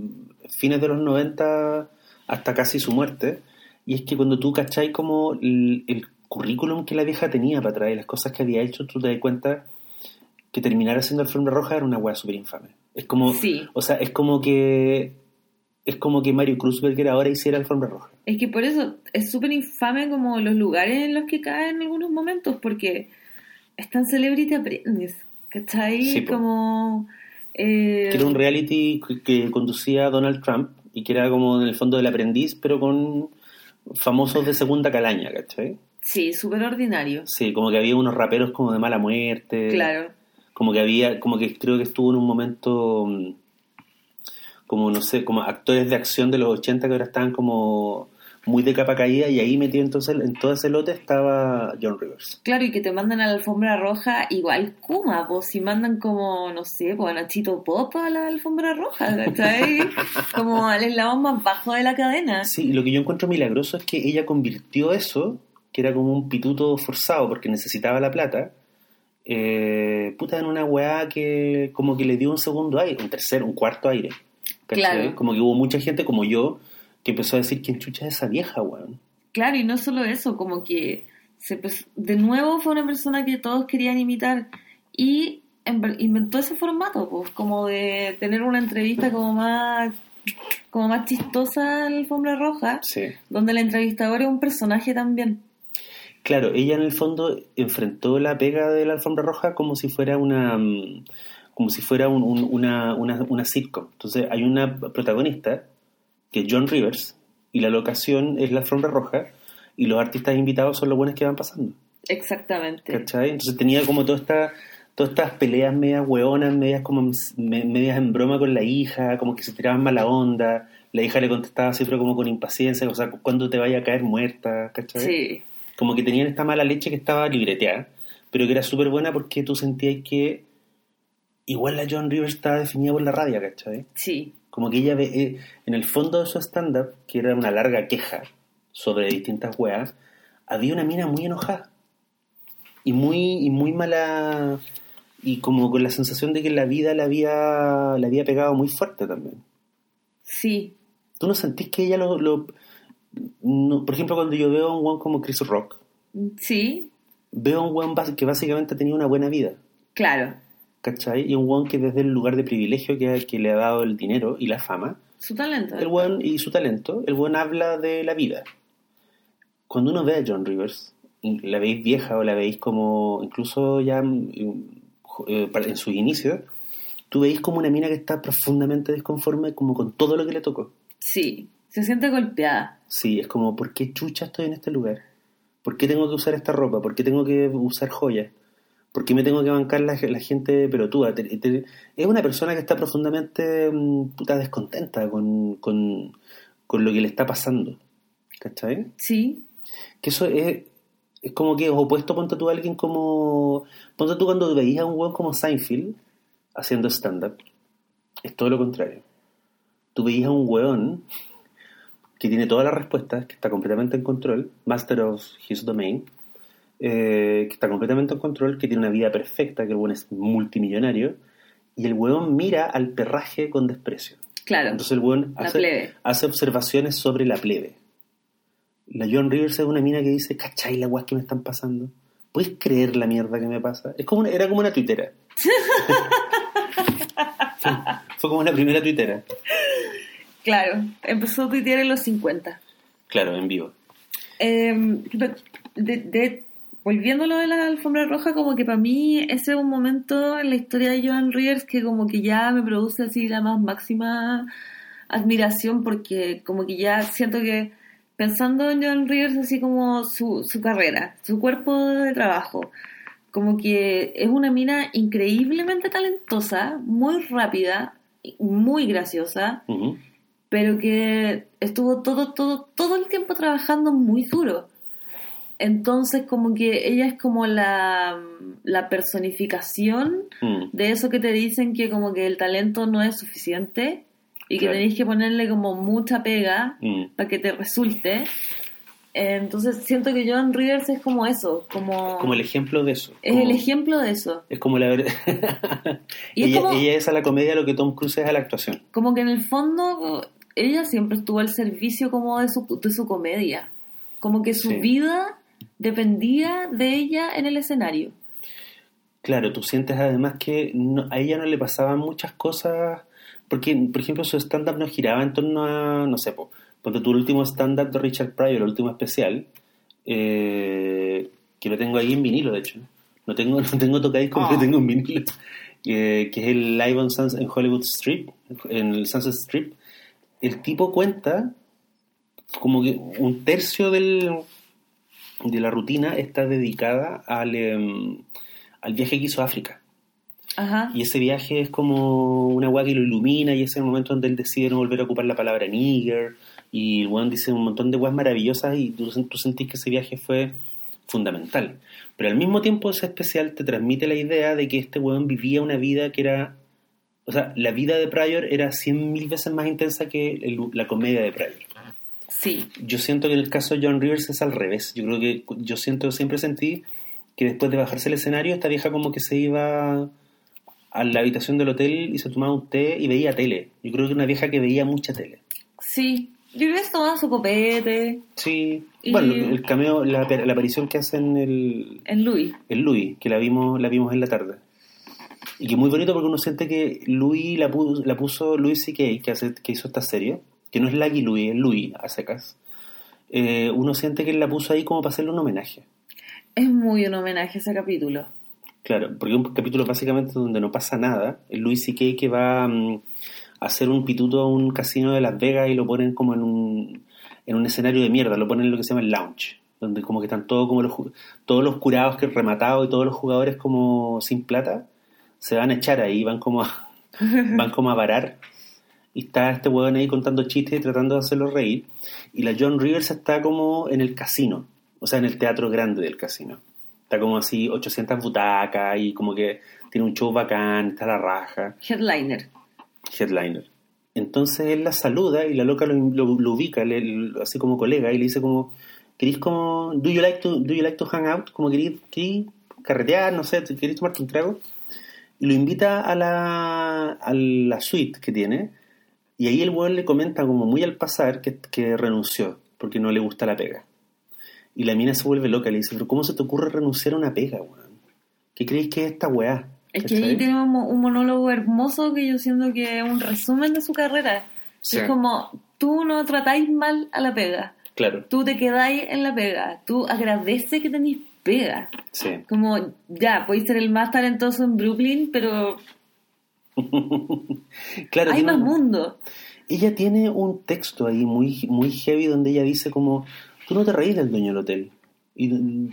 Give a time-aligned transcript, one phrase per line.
[0.57, 1.89] fines de los 90
[2.27, 3.41] hasta casi su muerte,
[3.85, 7.73] y es que cuando tú cacháis como el, el currículum que la vieja tenía para
[7.73, 9.65] traer, las cosas que había hecho, tú te das cuenta
[10.51, 12.69] que terminar haciendo alfombra roja era una weá súper infame.
[12.95, 13.61] Es como, Sí.
[13.73, 15.13] o sea, es como que
[15.83, 18.11] es como que Mario Cruzberger ahora hiciera alfombra roja.
[18.27, 21.81] Es que por eso es súper infame como los lugares en los que caen en
[21.83, 23.09] algunos momentos, porque
[23.77, 25.17] es tan celebrity aprendes,
[25.49, 26.03] ¿cachai?
[26.03, 27.07] Sí, como...
[27.55, 31.67] eh, Que era un reality que- que conducía Donald Trump y que era como en
[31.67, 33.29] el fondo del aprendiz, pero con
[33.95, 35.77] famosos de segunda calaña, ¿cachai?
[36.03, 37.23] Sí, súper ordinario.
[37.25, 39.69] Sí, como que había unos raperos como de mala muerte.
[39.69, 40.11] Claro.
[40.61, 43.33] Como que había, como que creo que estuvo en un momento, mm,
[44.67, 48.09] como no sé, como actores de acción de los 80 que ahora estaban como
[48.45, 52.39] muy de capa caída y ahí metido entonces en todo ese lote estaba John Rivers.
[52.43, 56.53] Claro, y que te mandan a la alfombra roja igual Kuma, pues si mandan como,
[56.53, 59.79] no sé, pues a Nachito Pop a la alfombra roja, ¿cachai?
[60.35, 62.45] como al eslabón más bajo de la cadena.
[62.45, 65.39] Sí, lo que yo encuentro milagroso es que ella convirtió eso,
[65.71, 68.51] que era como un pituto forzado porque necesitaba la plata,
[69.25, 73.43] eh, puta, en una weá que como que le dio un segundo aire, un tercer,
[73.43, 74.09] un cuarto aire.
[74.67, 75.15] Claro.
[75.15, 76.59] Como que hubo mucha gente como yo
[77.03, 78.99] que empezó a decir, ¿quién chucha es esa vieja, weón?
[79.31, 81.05] Claro, y no solo eso, como que
[81.39, 81.59] se
[81.95, 84.47] de nuevo fue una persona que todos querían imitar
[84.95, 85.41] y
[85.99, 89.93] inventó ese formato, pues, como de tener una entrevista como más
[90.69, 93.07] como más chistosa en la alfombra roja, Sí.
[93.29, 95.41] donde el entrevistador es un personaje también.
[96.23, 100.17] Claro, ella en el fondo enfrentó la pega de la alfombra roja como si fuera
[100.17, 101.05] una mm,
[101.53, 103.87] como si fuera un- un- una, una, una sitcom.
[103.93, 105.63] Entonces hay una protagonista
[106.31, 107.15] que es John Rivers
[107.51, 109.27] y la locación es la alfombra roja
[109.77, 111.73] y los artistas invitados son los buenos que van pasando.
[112.07, 112.93] Exactamente.
[112.93, 113.29] ¿Cachai?
[113.31, 114.53] Entonces tenía como toda esta,
[114.95, 119.35] todas estas peleas medias hueonas, medias como me- medias en broma con la hija, como
[119.35, 123.09] que se tiraban mala onda, la hija le contestaba siempre como con impaciencia, o sea,
[123.09, 124.71] ¿cuándo te vaya a caer muerta?
[124.73, 125.01] ¿Cachai?
[125.05, 125.43] Sí,
[125.81, 127.87] como que tenían esta mala leche que estaba libreteada,
[128.29, 130.45] pero que era súper buena porque tú sentías que
[131.47, 133.87] igual la John Rivers estaba definida por la rabia, ¿cachai?
[133.95, 137.49] sí, Como que ella ve, eh, en el fondo de su stand-up, que era una
[137.49, 138.21] larga queja
[138.71, 139.95] sobre distintas weas,
[140.45, 141.71] había una mina muy enojada
[142.83, 144.59] y muy, y muy mala,
[145.23, 147.31] y como con la sensación de que la vida la había,
[147.97, 149.41] la había pegado muy fuerte también.
[150.21, 150.75] sí,
[151.17, 152.19] ¿Tú no sentís que ella lo...
[152.19, 152.45] lo-
[153.41, 155.77] no- por ejemplo, cuando yo veo a un one como Chris Rock,
[156.37, 156.89] sí,
[157.31, 159.53] veo a un bas- que básicamente tenía una buena vida,
[159.93, 160.33] claro.
[160.81, 161.29] ¿cachai?
[161.31, 163.97] Y un weón que desde el lugar de privilegio que, que le ha dado el
[163.97, 165.75] dinero y la fama, Su talento.
[165.77, 168.43] el weón y su talento, el habla de la vida.
[169.67, 174.01] Cuando uno ve a John Rivers, la veis vieja o la veis como, incluso ya
[174.01, 174.31] mm,
[175.27, 176.41] eh, en sus inicios,
[177.09, 180.41] tú veis como una mina que está profundamente desconforme como con todo lo que le
[180.41, 180.71] tocó.
[180.99, 182.79] Sí, se siente golpeada.
[182.93, 184.99] Sí, es como, ¿por qué chucha estoy en este lugar?
[185.63, 186.81] ¿Por qué tengo que usar esta ropa?
[186.81, 188.31] ¿Por qué tengo que usar joyas?
[188.91, 191.15] ¿Por qué me tengo que bancar la, la gente pelotuda?
[191.15, 191.63] Te- te-
[191.95, 196.11] Es una persona que está profundamente mm, puta descontenta con, con,
[196.67, 197.77] con lo que le está pasando.
[198.41, 198.87] ¿Cachai?
[198.97, 199.45] Sí,
[200.01, 200.63] Que eso es,
[201.21, 203.63] es como que opuesto, ponte tú a alguien como...
[203.95, 205.95] Ponte tú cuando veías a un weón como Seinfeld
[206.55, 207.37] haciendo stand-up.
[208.23, 209.01] Es todo lo contrario.
[209.93, 211.03] Tú veías a un weón
[212.21, 216.05] que tiene todas las respuestas, que está completamente en control, master of his domain,
[216.79, 220.05] eh, que está completamente en control, que tiene una vida perfecta, que el weón es
[220.11, 221.15] multimillonario,
[221.75, 224.17] y el weón mira al perraje con desprecio.
[224.45, 224.69] claro.
[224.69, 225.33] Entonces el weón
[226.03, 227.73] hace, observaciones sobre la plebe.
[228.85, 231.89] La John Rivers es una mina que dice, ¿cachai la weá que me están pasando?
[232.31, 233.95] ¿Puedes creer la mierda que me pasa?
[233.97, 235.11] Es como una- era como una tuitera.
[237.59, 237.71] fue,
[238.19, 239.23] fue como la primera tuitera.
[240.43, 242.59] Claro, empezó a tuitear en los 50.
[243.07, 243.71] Claro, en vivo.
[244.39, 244.73] Eh,
[245.75, 246.43] de, de-
[246.83, 250.39] volviendo a lo de la alfombra roja, como que para mí ese es un momento
[250.39, 253.59] en la historia de Joan Rivers que como que ya me produce así la más
[253.59, 254.47] máxima
[255.07, 257.71] admiración porque como que ya siento que
[258.15, 262.71] pensando en John Rivers así como su, su carrera, su cuerpo de trabajo,
[263.31, 267.93] como que es una mina increíblemente talentosa, muy rápida,
[268.39, 269.97] muy graciosa, Ujú.
[270.51, 274.67] Pero que estuvo todo, todo, todo el tiempo trabajando muy duro.
[275.59, 278.19] Entonces, como que ella es como la,
[278.63, 280.65] la personificación Mm.
[280.73, 284.05] de eso que te dicen que como que el talento no es suficiente
[284.49, 287.11] y que tenéis que ponerle como mucha pega Mm.
[287.15, 288.23] para que te resulte.
[289.13, 293.13] Entonces siento que John Rivers es como eso, como, Como el ejemplo de eso.
[293.21, 294.43] es Como- el ejemplo de eso.
[294.49, 295.11] Es como la verdad.
[296.33, 298.31] Y es ella, como- ella es a la comedia lo que Tom Cruise es a
[298.31, 298.81] la actuación.
[298.91, 300.25] Como que en el fondo
[300.61, 303.69] ella siempre estuvo al servicio como de su, de su comedia.
[304.19, 304.75] Como que su Sí.
[304.77, 305.37] vida
[305.79, 308.11] dependía de ella en el escenario.
[309.21, 313.01] Claro, tú sientes además que no- a ella no le pasaban muchas cosas,
[313.47, 316.49] porque, por ejemplo, su stand-up no giraba en torno a, no sé, po,
[316.81, 319.45] ponte tu último stand-up de Richard Pryor, el último especial,
[320.05, 322.79] eh, que lo tengo ahí en vinilo, de hecho.
[323.27, 324.47] No tengo, no tengo tocadiscos, Ah.
[324.49, 325.25] pero tengo en vinilo.
[325.83, 328.29] eh, que es el Live on Suns en Hollywood Strip,
[328.69, 329.73] en el Sunset Strip.
[330.41, 331.53] El tipo cuenta
[332.59, 334.29] como que un tercio del,
[335.43, 338.19] de la rutina está dedicada al, em,
[338.81, 339.81] al viaje que hizo a África.
[340.57, 340.91] Ajá.
[340.93, 344.27] Y ese viaje es como una weá que lo ilumina y es el momento donde
[344.27, 346.35] él decide no volver a ocupar la palabra nigger
[346.71, 349.89] y el weón dice un montón de weas maravillosas y tú, tú sentís que ese
[349.89, 350.51] viaje fue
[351.07, 351.79] fundamental.
[352.17, 355.61] Pero al mismo tiempo ese especial te transmite la idea de que este weón vivía
[355.61, 356.57] una vida que era...
[357.31, 360.87] O sea, la vida de Pryor era cien mil veces más intensa que el- la
[360.87, 361.53] comedia de Pryor.
[362.27, 362.67] Sí.
[362.83, 364.93] Yo siento que en el caso de John Rivers es al revés.
[364.95, 366.83] Yo creo que yo siento, siempre sentí
[367.37, 370.09] que después de bajarse el escenario, esta vieja como que se iba
[370.91, 373.69] a la habitación del hotel y se tomaba un té y veía tele.
[373.83, 375.39] Yo creo que una vieja que veía mucha tele.
[375.79, 376.29] Sí.
[376.53, 378.83] Yo creo que tomaba su copete Sí.
[379.03, 382.53] Y- Bueno, el cameo, la, la aparición que hace en el, en Louis.
[382.67, 384.55] el Louis, que la vimos, la vimos en la tarde.
[385.59, 389.23] Y que muy bonito porque uno siente que Louis la puso, la puso Louis C.K.,
[389.23, 392.57] que, hace, que hizo esta serie, que no es Lucky Louis, es Louis a secas.
[393.29, 395.83] Eh, uno siente que él la puso ahí como para hacerle un homenaje.
[396.55, 398.25] Es muy un homenaje ese capítulo.
[398.83, 401.39] Claro, porque es un capítulo básicamente donde no pasa nada.
[401.49, 402.17] Louis C.K.
[402.19, 403.01] que va mm,
[403.59, 406.41] a hacer un pituto a un casino de Las Vegas y lo ponen como en
[406.43, 407.03] un,
[407.45, 410.01] en un escenario de mierda, lo ponen en lo que se llama el lounge, donde
[410.01, 410.93] como que están todos como los,
[411.45, 414.87] todos los curados que rematados y todos los jugadores como sin plata
[415.41, 418.37] se van a echar ahí, van como a, van como a varar.
[419.13, 421.85] Y está este huevón ahí contando chistes y tratando de hacerlo reír.
[422.31, 424.65] Y la John Rivers está como en el casino,
[424.99, 426.59] o sea, en el teatro grande del casino.
[427.03, 429.59] Está como así 800 butacas y como que
[429.91, 432.47] tiene un show bacán, está la raja, Headliner.
[433.19, 433.65] headliner.
[434.15, 438.11] Entonces él la saluda y la loca lo, lo- lo ubica, le- así como colega,
[438.13, 438.73] y le dice como,
[439.17, 441.51] ¿queréis como, do you like to, do you like to hang out?
[441.51, 442.47] Como queréis, queréis
[442.83, 444.59] carretear, no sé, queréis tomarte un trago?
[445.41, 448.69] Y lo invita a la, a la suite que tiene,
[449.37, 453.11] y ahí el weón le comenta como muy al pasar que, que renunció, porque no
[453.11, 453.83] le gusta la pega.
[454.75, 457.17] Y la mina se vuelve loca, le dice, pero ¿cómo se te ocurre renunciar a
[457.17, 457.89] una pega, weón?
[458.53, 459.67] ¿Qué creéis que es esta weá?
[459.91, 463.19] Es que ahí tiene un, mo- un monólogo hermoso que yo siento que es un
[463.19, 464.45] resumen de su carrera.
[464.81, 464.97] Sí.
[464.99, 467.73] Es como, tú no tratáis mal a la pega.
[467.95, 469.81] Claro, Tú te quedáis en la pega.
[469.87, 471.89] Tú agradeces que tenéis pega.
[472.11, 472.29] sí.
[472.47, 475.77] Como, ya, podéis ser el más talentoso en Brooklyn, pero
[478.11, 479.19] claro, hay más un- mundo.
[479.69, 483.25] Ella tiene un texto ahí muy, muy heavy donde ella dice como,
[483.67, 484.91] tú no te reís del dueño del hotel.
[485.33, 485.49] Y,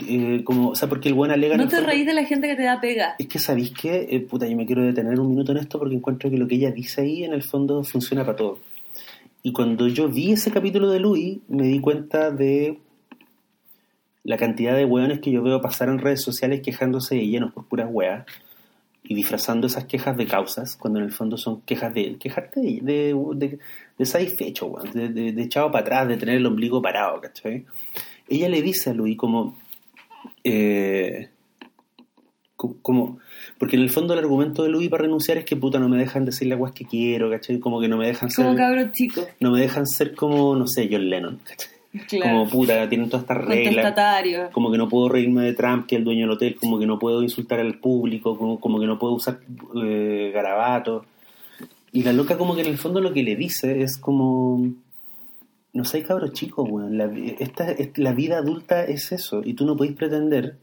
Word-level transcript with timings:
eh, 0.07 0.43
como, 0.43 0.69
o 0.71 0.75
sea, 0.75 0.89
porque 0.89 1.07
el 1.07 1.15
buen 1.15 1.31
alega... 1.31 1.55
No 1.55 1.67
te 1.67 1.79
reís 1.79 2.05
de 2.05 2.13
la 2.13 2.25
gente 2.25 2.47
que 2.47 2.55
te 2.57 2.63
da 2.63 2.81
pega. 2.81 3.15
Es 3.17 3.27
que 3.27 3.39
sabéis 3.39 3.71
que, 3.71 4.07
eh, 4.11 4.19
puta, 4.19 4.45
yo 4.47 4.57
me 4.57 4.65
quiero 4.65 4.83
detener 4.83 5.17
un 5.19 5.29
minuto 5.29 5.53
en 5.53 5.59
esto 5.59 5.79
porque 5.79 5.95
encuentro 5.95 6.29
que 6.29 6.37
lo 6.37 6.45
que 6.45 6.55
ella 6.55 6.71
dice 6.71 7.01
ahí 7.01 7.23
en 7.23 7.31
el 7.33 7.41
fondo 7.41 7.81
funciona 7.83 8.25
para 8.25 8.35
todo. 8.35 8.59
Y 9.43 9.53
cuando 9.53 9.87
yo 9.87 10.09
vi 10.09 10.33
ese 10.33 10.51
capítulo 10.51 10.91
de 10.91 10.99
Louis, 10.99 11.39
me 11.47 11.63
di 11.63 11.79
cuenta 11.79 12.31
de 12.31 12.79
la 14.29 14.37
cantidad 14.37 14.75
de 14.75 14.85
hueones 14.85 15.19
que 15.21 15.31
yo 15.31 15.41
veo 15.41 15.59
pasar 15.59 15.89
en 15.89 15.97
redes 15.97 16.21
sociales 16.21 16.61
quejándose 16.61 17.15
de 17.15 17.25
llenos 17.27 17.51
por 17.51 17.65
puras 17.67 17.87
hueas 17.89 18.25
y 19.03 19.15
disfrazando 19.15 19.65
esas 19.65 19.85
quejas 19.85 20.15
de 20.17 20.27
causas, 20.27 20.75
cuando 20.77 20.99
en 20.99 21.05
el 21.05 21.11
fondo 21.11 21.35
son 21.37 21.61
quejas 21.61 21.93
de 21.95 22.15
quejarte 22.17 22.59
de, 22.59 22.79
de, 22.83 23.15
de, 23.35 23.59
de 23.97 24.05
satisfecho, 24.05 24.67
weón, 24.67 24.91
de, 24.93 25.09
de, 25.09 25.31
de 25.31 25.41
echado 25.41 25.71
para 25.71 25.81
atrás, 25.81 26.07
de 26.07 26.17
tener 26.17 26.35
el 26.35 26.45
ombligo 26.45 26.79
parado, 26.81 27.19
¿cachai? 27.19 27.65
Ella 28.27 28.47
le 28.49 28.61
dice 28.61 28.91
a 28.91 28.93
Louis 28.93 29.17
como... 29.17 29.57
Eh, 30.43 31.29
co- 32.55 32.77
como 32.83 33.17
porque 33.57 33.77
en 33.77 33.81
el 33.81 33.89
fondo 33.89 34.13
el 34.13 34.19
argumento 34.19 34.61
de 34.63 34.69
Louis 34.69 34.89
para 34.89 35.03
renunciar 35.03 35.37
es 35.39 35.45
que 35.45 35.55
puta 35.55 35.79
no 35.79 35.89
me 35.89 35.97
dejan 35.97 36.25
decir 36.25 36.47
las 36.47 36.59
guas 36.59 36.73
que 36.73 36.85
quiero, 36.85 37.31
¿cachai? 37.31 37.59
Como 37.59 37.81
que 37.81 37.87
no 37.87 37.97
me 37.97 38.05
dejan 38.05 38.29
ser 38.29 38.45
Como 38.45 38.57
cabros 38.57 38.91
chicos. 38.91 39.25
no 39.39 39.49
me 39.51 39.61
dejan 39.61 39.87
ser 39.87 40.13
como, 40.13 40.55
no 40.55 40.67
sé, 40.67 40.87
John 40.91 41.09
Lennon, 41.09 41.39
¿cachai? 41.43 41.78
Claro. 42.07 42.31
Como 42.31 42.49
puta, 42.49 42.87
tienen 42.87 43.09
todas 43.09 43.23
estas 43.23 43.37
reglas, 43.45 43.75
como 44.51 44.71
que 44.71 44.77
no 44.77 44.87
puedo 44.87 45.09
reírme 45.09 45.43
de 45.43 45.53
Trump, 45.53 45.87
que 45.87 45.95
es 45.95 45.99
el 45.99 46.05
dueño 46.05 46.21
del 46.21 46.31
hotel, 46.31 46.55
como 46.55 46.77
que 46.77 46.85
no 46.85 46.99
puedo 46.99 47.23
insultar 47.23 47.59
al 47.59 47.79
público, 47.79 48.37
como, 48.37 48.59
como 48.59 48.79
que 48.79 48.85
no 48.85 48.99
puedo 48.99 49.13
usar 49.13 49.39
eh, 49.83 50.31
garabatos. 50.33 51.05
Y 51.91 52.03
la 52.03 52.13
loca 52.13 52.37
como 52.37 52.53
que 52.53 52.61
en 52.61 52.67
el 52.67 52.77
fondo 52.77 53.01
lo 53.01 53.11
que 53.11 53.23
le 53.23 53.35
dice 53.35 53.81
es 53.81 53.97
como, 53.97 54.71
no 55.73 55.83
sé, 55.83 56.03
cabros 56.03 56.33
chicos, 56.33 56.67
weón, 56.69 56.95
la, 56.97 57.05
esta, 57.39 57.71
es- 57.71 57.97
la 57.97 58.13
vida 58.13 58.37
adulta 58.37 58.83
es 58.83 59.11
eso, 59.11 59.41
y 59.43 59.53
tú 59.55 59.65
no 59.65 59.75
podés 59.75 59.93
pretender 59.93 60.57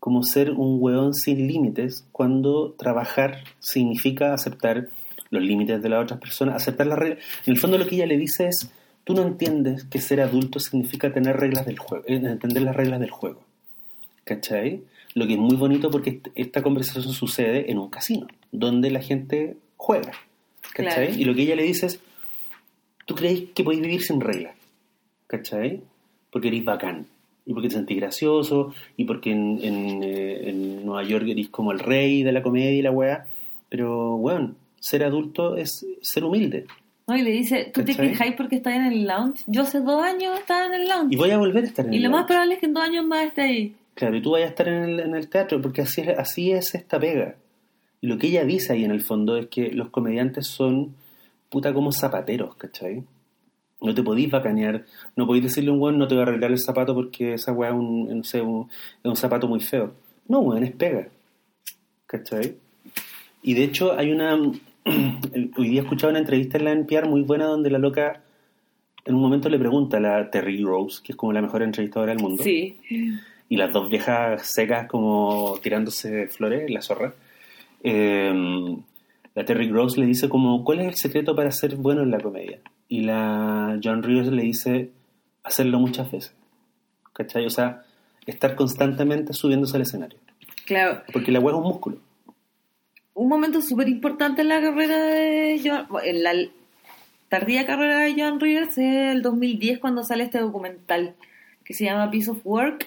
como 0.00 0.22
ser 0.22 0.52
un 0.52 0.78
weón 0.80 1.12
sin 1.12 1.46
límites 1.46 2.06
cuando 2.12 2.72
trabajar 2.78 3.38
significa 3.58 4.32
aceptar 4.32 4.88
los 5.30 5.42
límites 5.42 5.82
de 5.82 5.88
las 5.90 6.04
otras 6.04 6.20
personas, 6.20 6.54
aceptar 6.54 6.86
las 6.86 6.98
reglas. 6.98 7.18
En 7.44 7.52
el 7.52 7.58
fondo 7.60 7.76
lo 7.76 7.86
que 7.86 7.96
ella 7.96 8.06
le 8.06 8.16
dice 8.16 8.46
es, 8.48 8.70
tú 9.08 9.14
no 9.14 9.22
entiendes 9.22 9.84
que 9.84 10.02
ser 10.02 10.20
adulto 10.20 10.60
significa 10.60 11.10
tener 11.10 11.34
reglas 11.38 11.64
del 11.64 11.78
juego, 11.78 12.04
eh, 12.06 12.16
entender 12.16 12.62
las 12.62 12.76
reglas 12.76 13.00
del 13.00 13.08
juego. 13.10 13.40
¿Cachai? 14.24 14.82
Lo 15.14 15.26
que 15.26 15.32
es 15.32 15.38
muy 15.38 15.56
bonito 15.56 15.90
porque 15.90 16.10
est- 16.10 16.28
esta 16.34 16.62
conversación 16.62 17.14
sucede 17.14 17.70
en 17.70 17.78
un 17.78 17.88
casino, 17.88 18.26
donde 18.52 18.90
la 18.90 19.00
gente 19.00 19.56
juega. 19.78 20.12
¿Cachai? 20.74 21.06
Claro. 21.06 21.20
Y 21.20 21.24
lo 21.24 21.34
que 21.34 21.42
ella 21.44 21.56
le 21.56 21.62
dice 21.62 21.86
es, 21.86 22.00
tú 23.06 23.14
crees 23.14 23.44
que 23.54 23.64
podéis 23.64 23.80
vivir 23.80 24.02
sin 24.02 24.20
reglas. 24.20 24.54
¿Cachai? 25.26 25.80
Porque 26.30 26.48
eres 26.48 26.64
bacán. 26.66 27.06
Y 27.46 27.54
porque 27.54 27.68
te 27.68 27.76
sentís 27.76 27.96
gracioso, 27.96 28.74
y 28.98 29.04
porque 29.04 29.30
en, 29.30 29.58
en, 29.62 30.02
eh, 30.02 30.50
en 30.50 30.84
Nueva 30.84 31.02
York 31.02 31.24
eres 31.28 31.48
como 31.48 31.72
el 31.72 31.78
rey 31.78 32.22
de 32.22 32.32
la 32.32 32.42
comedia 32.42 32.72
y 32.72 32.82
la 32.82 32.90
weá. 32.90 33.24
Pero, 33.70 34.16
weón, 34.16 34.58
ser 34.80 35.02
adulto 35.02 35.56
es 35.56 35.86
ser 36.02 36.24
humilde. 36.24 36.66
¿No? 37.08 37.16
Y 37.16 37.22
le 37.22 37.30
dice, 37.32 37.70
¿tú 37.74 37.82
te 37.84 37.94
quejáis 37.96 38.34
porque 38.36 38.56
estás 38.56 38.74
en 38.74 38.84
el 38.84 39.06
lounge? 39.06 39.42
Yo 39.46 39.62
hace 39.62 39.80
dos 39.80 40.02
años 40.02 40.38
estaba 40.38 40.66
en 40.66 40.74
el 40.74 40.88
lounge. 40.88 41.14
Y 41.14 41.16
voy 41.16 41.30
a 41.30 41.38
volver 41.38 41.64
a 41.64 41.66
estar 41.66 41.86
en 41.86 41.94
Y 41.94 41.96
el 41.96 42.02
lo 42.04 42.10
más 42.10 42.26
probable 42.26 42.54
es 42.54 42.60
que 42.60 42.66
en 42.66 42.74
dos 42.74 42.84
años 42.84 43.04
más 43.06 43.24
esté 43.26 43.40
ahí. 43.42 43.76
Claro, 43.94 44.16
y 44.16 44.22
tú 44.22 44.30
vayas 44.32 44.48
a 44.48 44.50
estar 44.50 44.68
en 44.68 44.84
el, 44.84 45.00
en 45.00 45.14
el 45.16 45.28
teatro, 45.28 45.60
porque 45.60 45.80
así 45.82 46.02
es, 46.02 46.08
así 46.18 46.52
es 46.52 46.74
esta 46.74 47.00
pega. 47.00 47.34
Y 48.00 48.06
lo 48.06 48.16
que 48.18 48.28
ella 48.28 48.44
dice 48.44 48.72
ahí 48.74 48.84
en 48.84 48.92
el 48.92 49.00
fondo 49.02 49.36
es 49.36 49.48
que 49.48 49.72
los 49.72 49.88
comediantes 49.90 50.46
son 50.46 50.94
puta 51.48 51.74
como 51.74 51.90
zapateros, 51.90 52.54
¿cachai? 52.54 53.02
No 53.80 53.94
te 53.94 54.02
podís 54.02 54.30
bacanear, 54.30 54.84
no 55.16 55.26
podéis 55.26 55.44
decirle 55.44 55.70
a 55.70 55.72
un 55.72 55.80
weón 55.80 55.98
no 55.98 56.06
te 56.06 56.14
voy 56.14 56.20
a 56.22 56.26
arreglar 56.26 56.50
el 56.50 56.58
zapato 56.58 56.94
porque 56.94 57.34
esa 57.34 57.52
weá 57.52 57.70
es 57.70 57.76
un, 57.76 58.18
no 58.18 58.24
sé, 58.24 58.40
un- 58.40 58.68
es 59.02 59.08
un 59.08 59.16
zapato 59.16 59.48
muy 59.48 59.60
feo. 59.60 59.94
No, 60.28 60.40
weón, 60.40 60.62
es 60.62 60.72
pega. 60.72 61.08
¿Cachai? 62.06 62.56
Y 63.42 63.54
de 63.54 63.64
hecho 63.64 63.92
hay 63.98 64.10
una... 64.12 64.36
Hoy 65.56 65.68
día 65.68 65.80
he 65.80 65.84
escuchado 65.84 66.10
una 66.10 66.18
entrevista 66.18 66.58
en 66.58 66.64
la 66.64 66.72
NPR 66.72 67.08
muy 67.08 67.22
buena 67.22 67.46
donde 67.46 67.70
la 67.70 67.78
loca 67.78 68.22
en 69.04 69.14
un 69.14 69.20
momento 69.22 69.48
le 69.48 69.58
pregunta 69.58 69.96
a 69.96 70.00
la 70.00 70.30
Terry 70.30 70.62
Rose, 70.62 71.00
que 71.02 71.12
es 71.12 71.16
como 71.16 71.32
la 71.32 71.40
mejor 71.42 71.62
entrevistadora 71.62 72.12
del 72.12 72.22
mundo 72.22 72.42
Sí. 72.42 72.76
y 73.48 73.56
las 73.56 73.72
dos 73.72 73.88
viejas 73.88 74.42
secas 74.46 74.86
como 74.86 75.58
tirándose 75.62 76.28
flores, 76.28 76.70
la 76.70 76.82
zorra. 76.82 77.14
Eh, 77.82 78.76
la 79.34 79.44
Terry 79.44 79.68
Gross 79.68 79.96
le 79.96 80.06
dice 80.06 80.28
como, 80.28 80.64
¿cuál 80.64 80.80
es 80.80 80.86
el 80.88 80.94
secreto 80.94 81.34
para 81.36 81.50
ser 81.52 81.76
bueno 81.76 82.02
en 82.02 82.10
la 82.10 82.18
comedia? 82.20 82.58
Y 82.88 83.02
la 83.02 83.78
John 83.82 84.02
Rivers 84.02 84.28
le 84.28 84.42
dice, 84.42 84.90
hacerlo 85.44 85.78
muchas 85.78 86.10
veces. 86.10 86.34
¿Cachai? 87.12 87.46
O 87.46 87.50
sea, 87.50 87.84
estar 88.26 88.54
constantemente 88.56 89.32
subiéndose 89.32 89.76
al 89.76 89.82
escenario. 89.82 90.18
Claro. 90.66 91.02
Porque 91.12 91.30
la 91.32 91.38
web 91.40 91.54
es 91.54 91.58
un 91.60 91.66
músculo. 91.68 91.98
Un 93.18 93.28
momento 93.28 93.60
súper 93.60 93.88
importante 93.88 94.42
en 94.42 94.48
la 94.48 94.60
carrera 94.60 94.96
de 94.96 95.60
John, 95.64 95.88
en 96.04 96.22
la 96.22 96.34
tardía 97.28 97.66
carrera 97.66 97.98
de 97.98 98.14
John 98.16 98.38
Rivers 98.38 98.78
es 98.78 99.12
el 99.12 99.22
2010 99.22 99.80
cuando 99.80 100.04
sale 100.04 100.22
este 100.22 100.38
documental 100.38 101.16
que 101.64 101.74
se 101.74 101.86
llama 101.86 102.12
Piece 102.12 102.30
of 102.30 102.38
Work, 102.44 102.84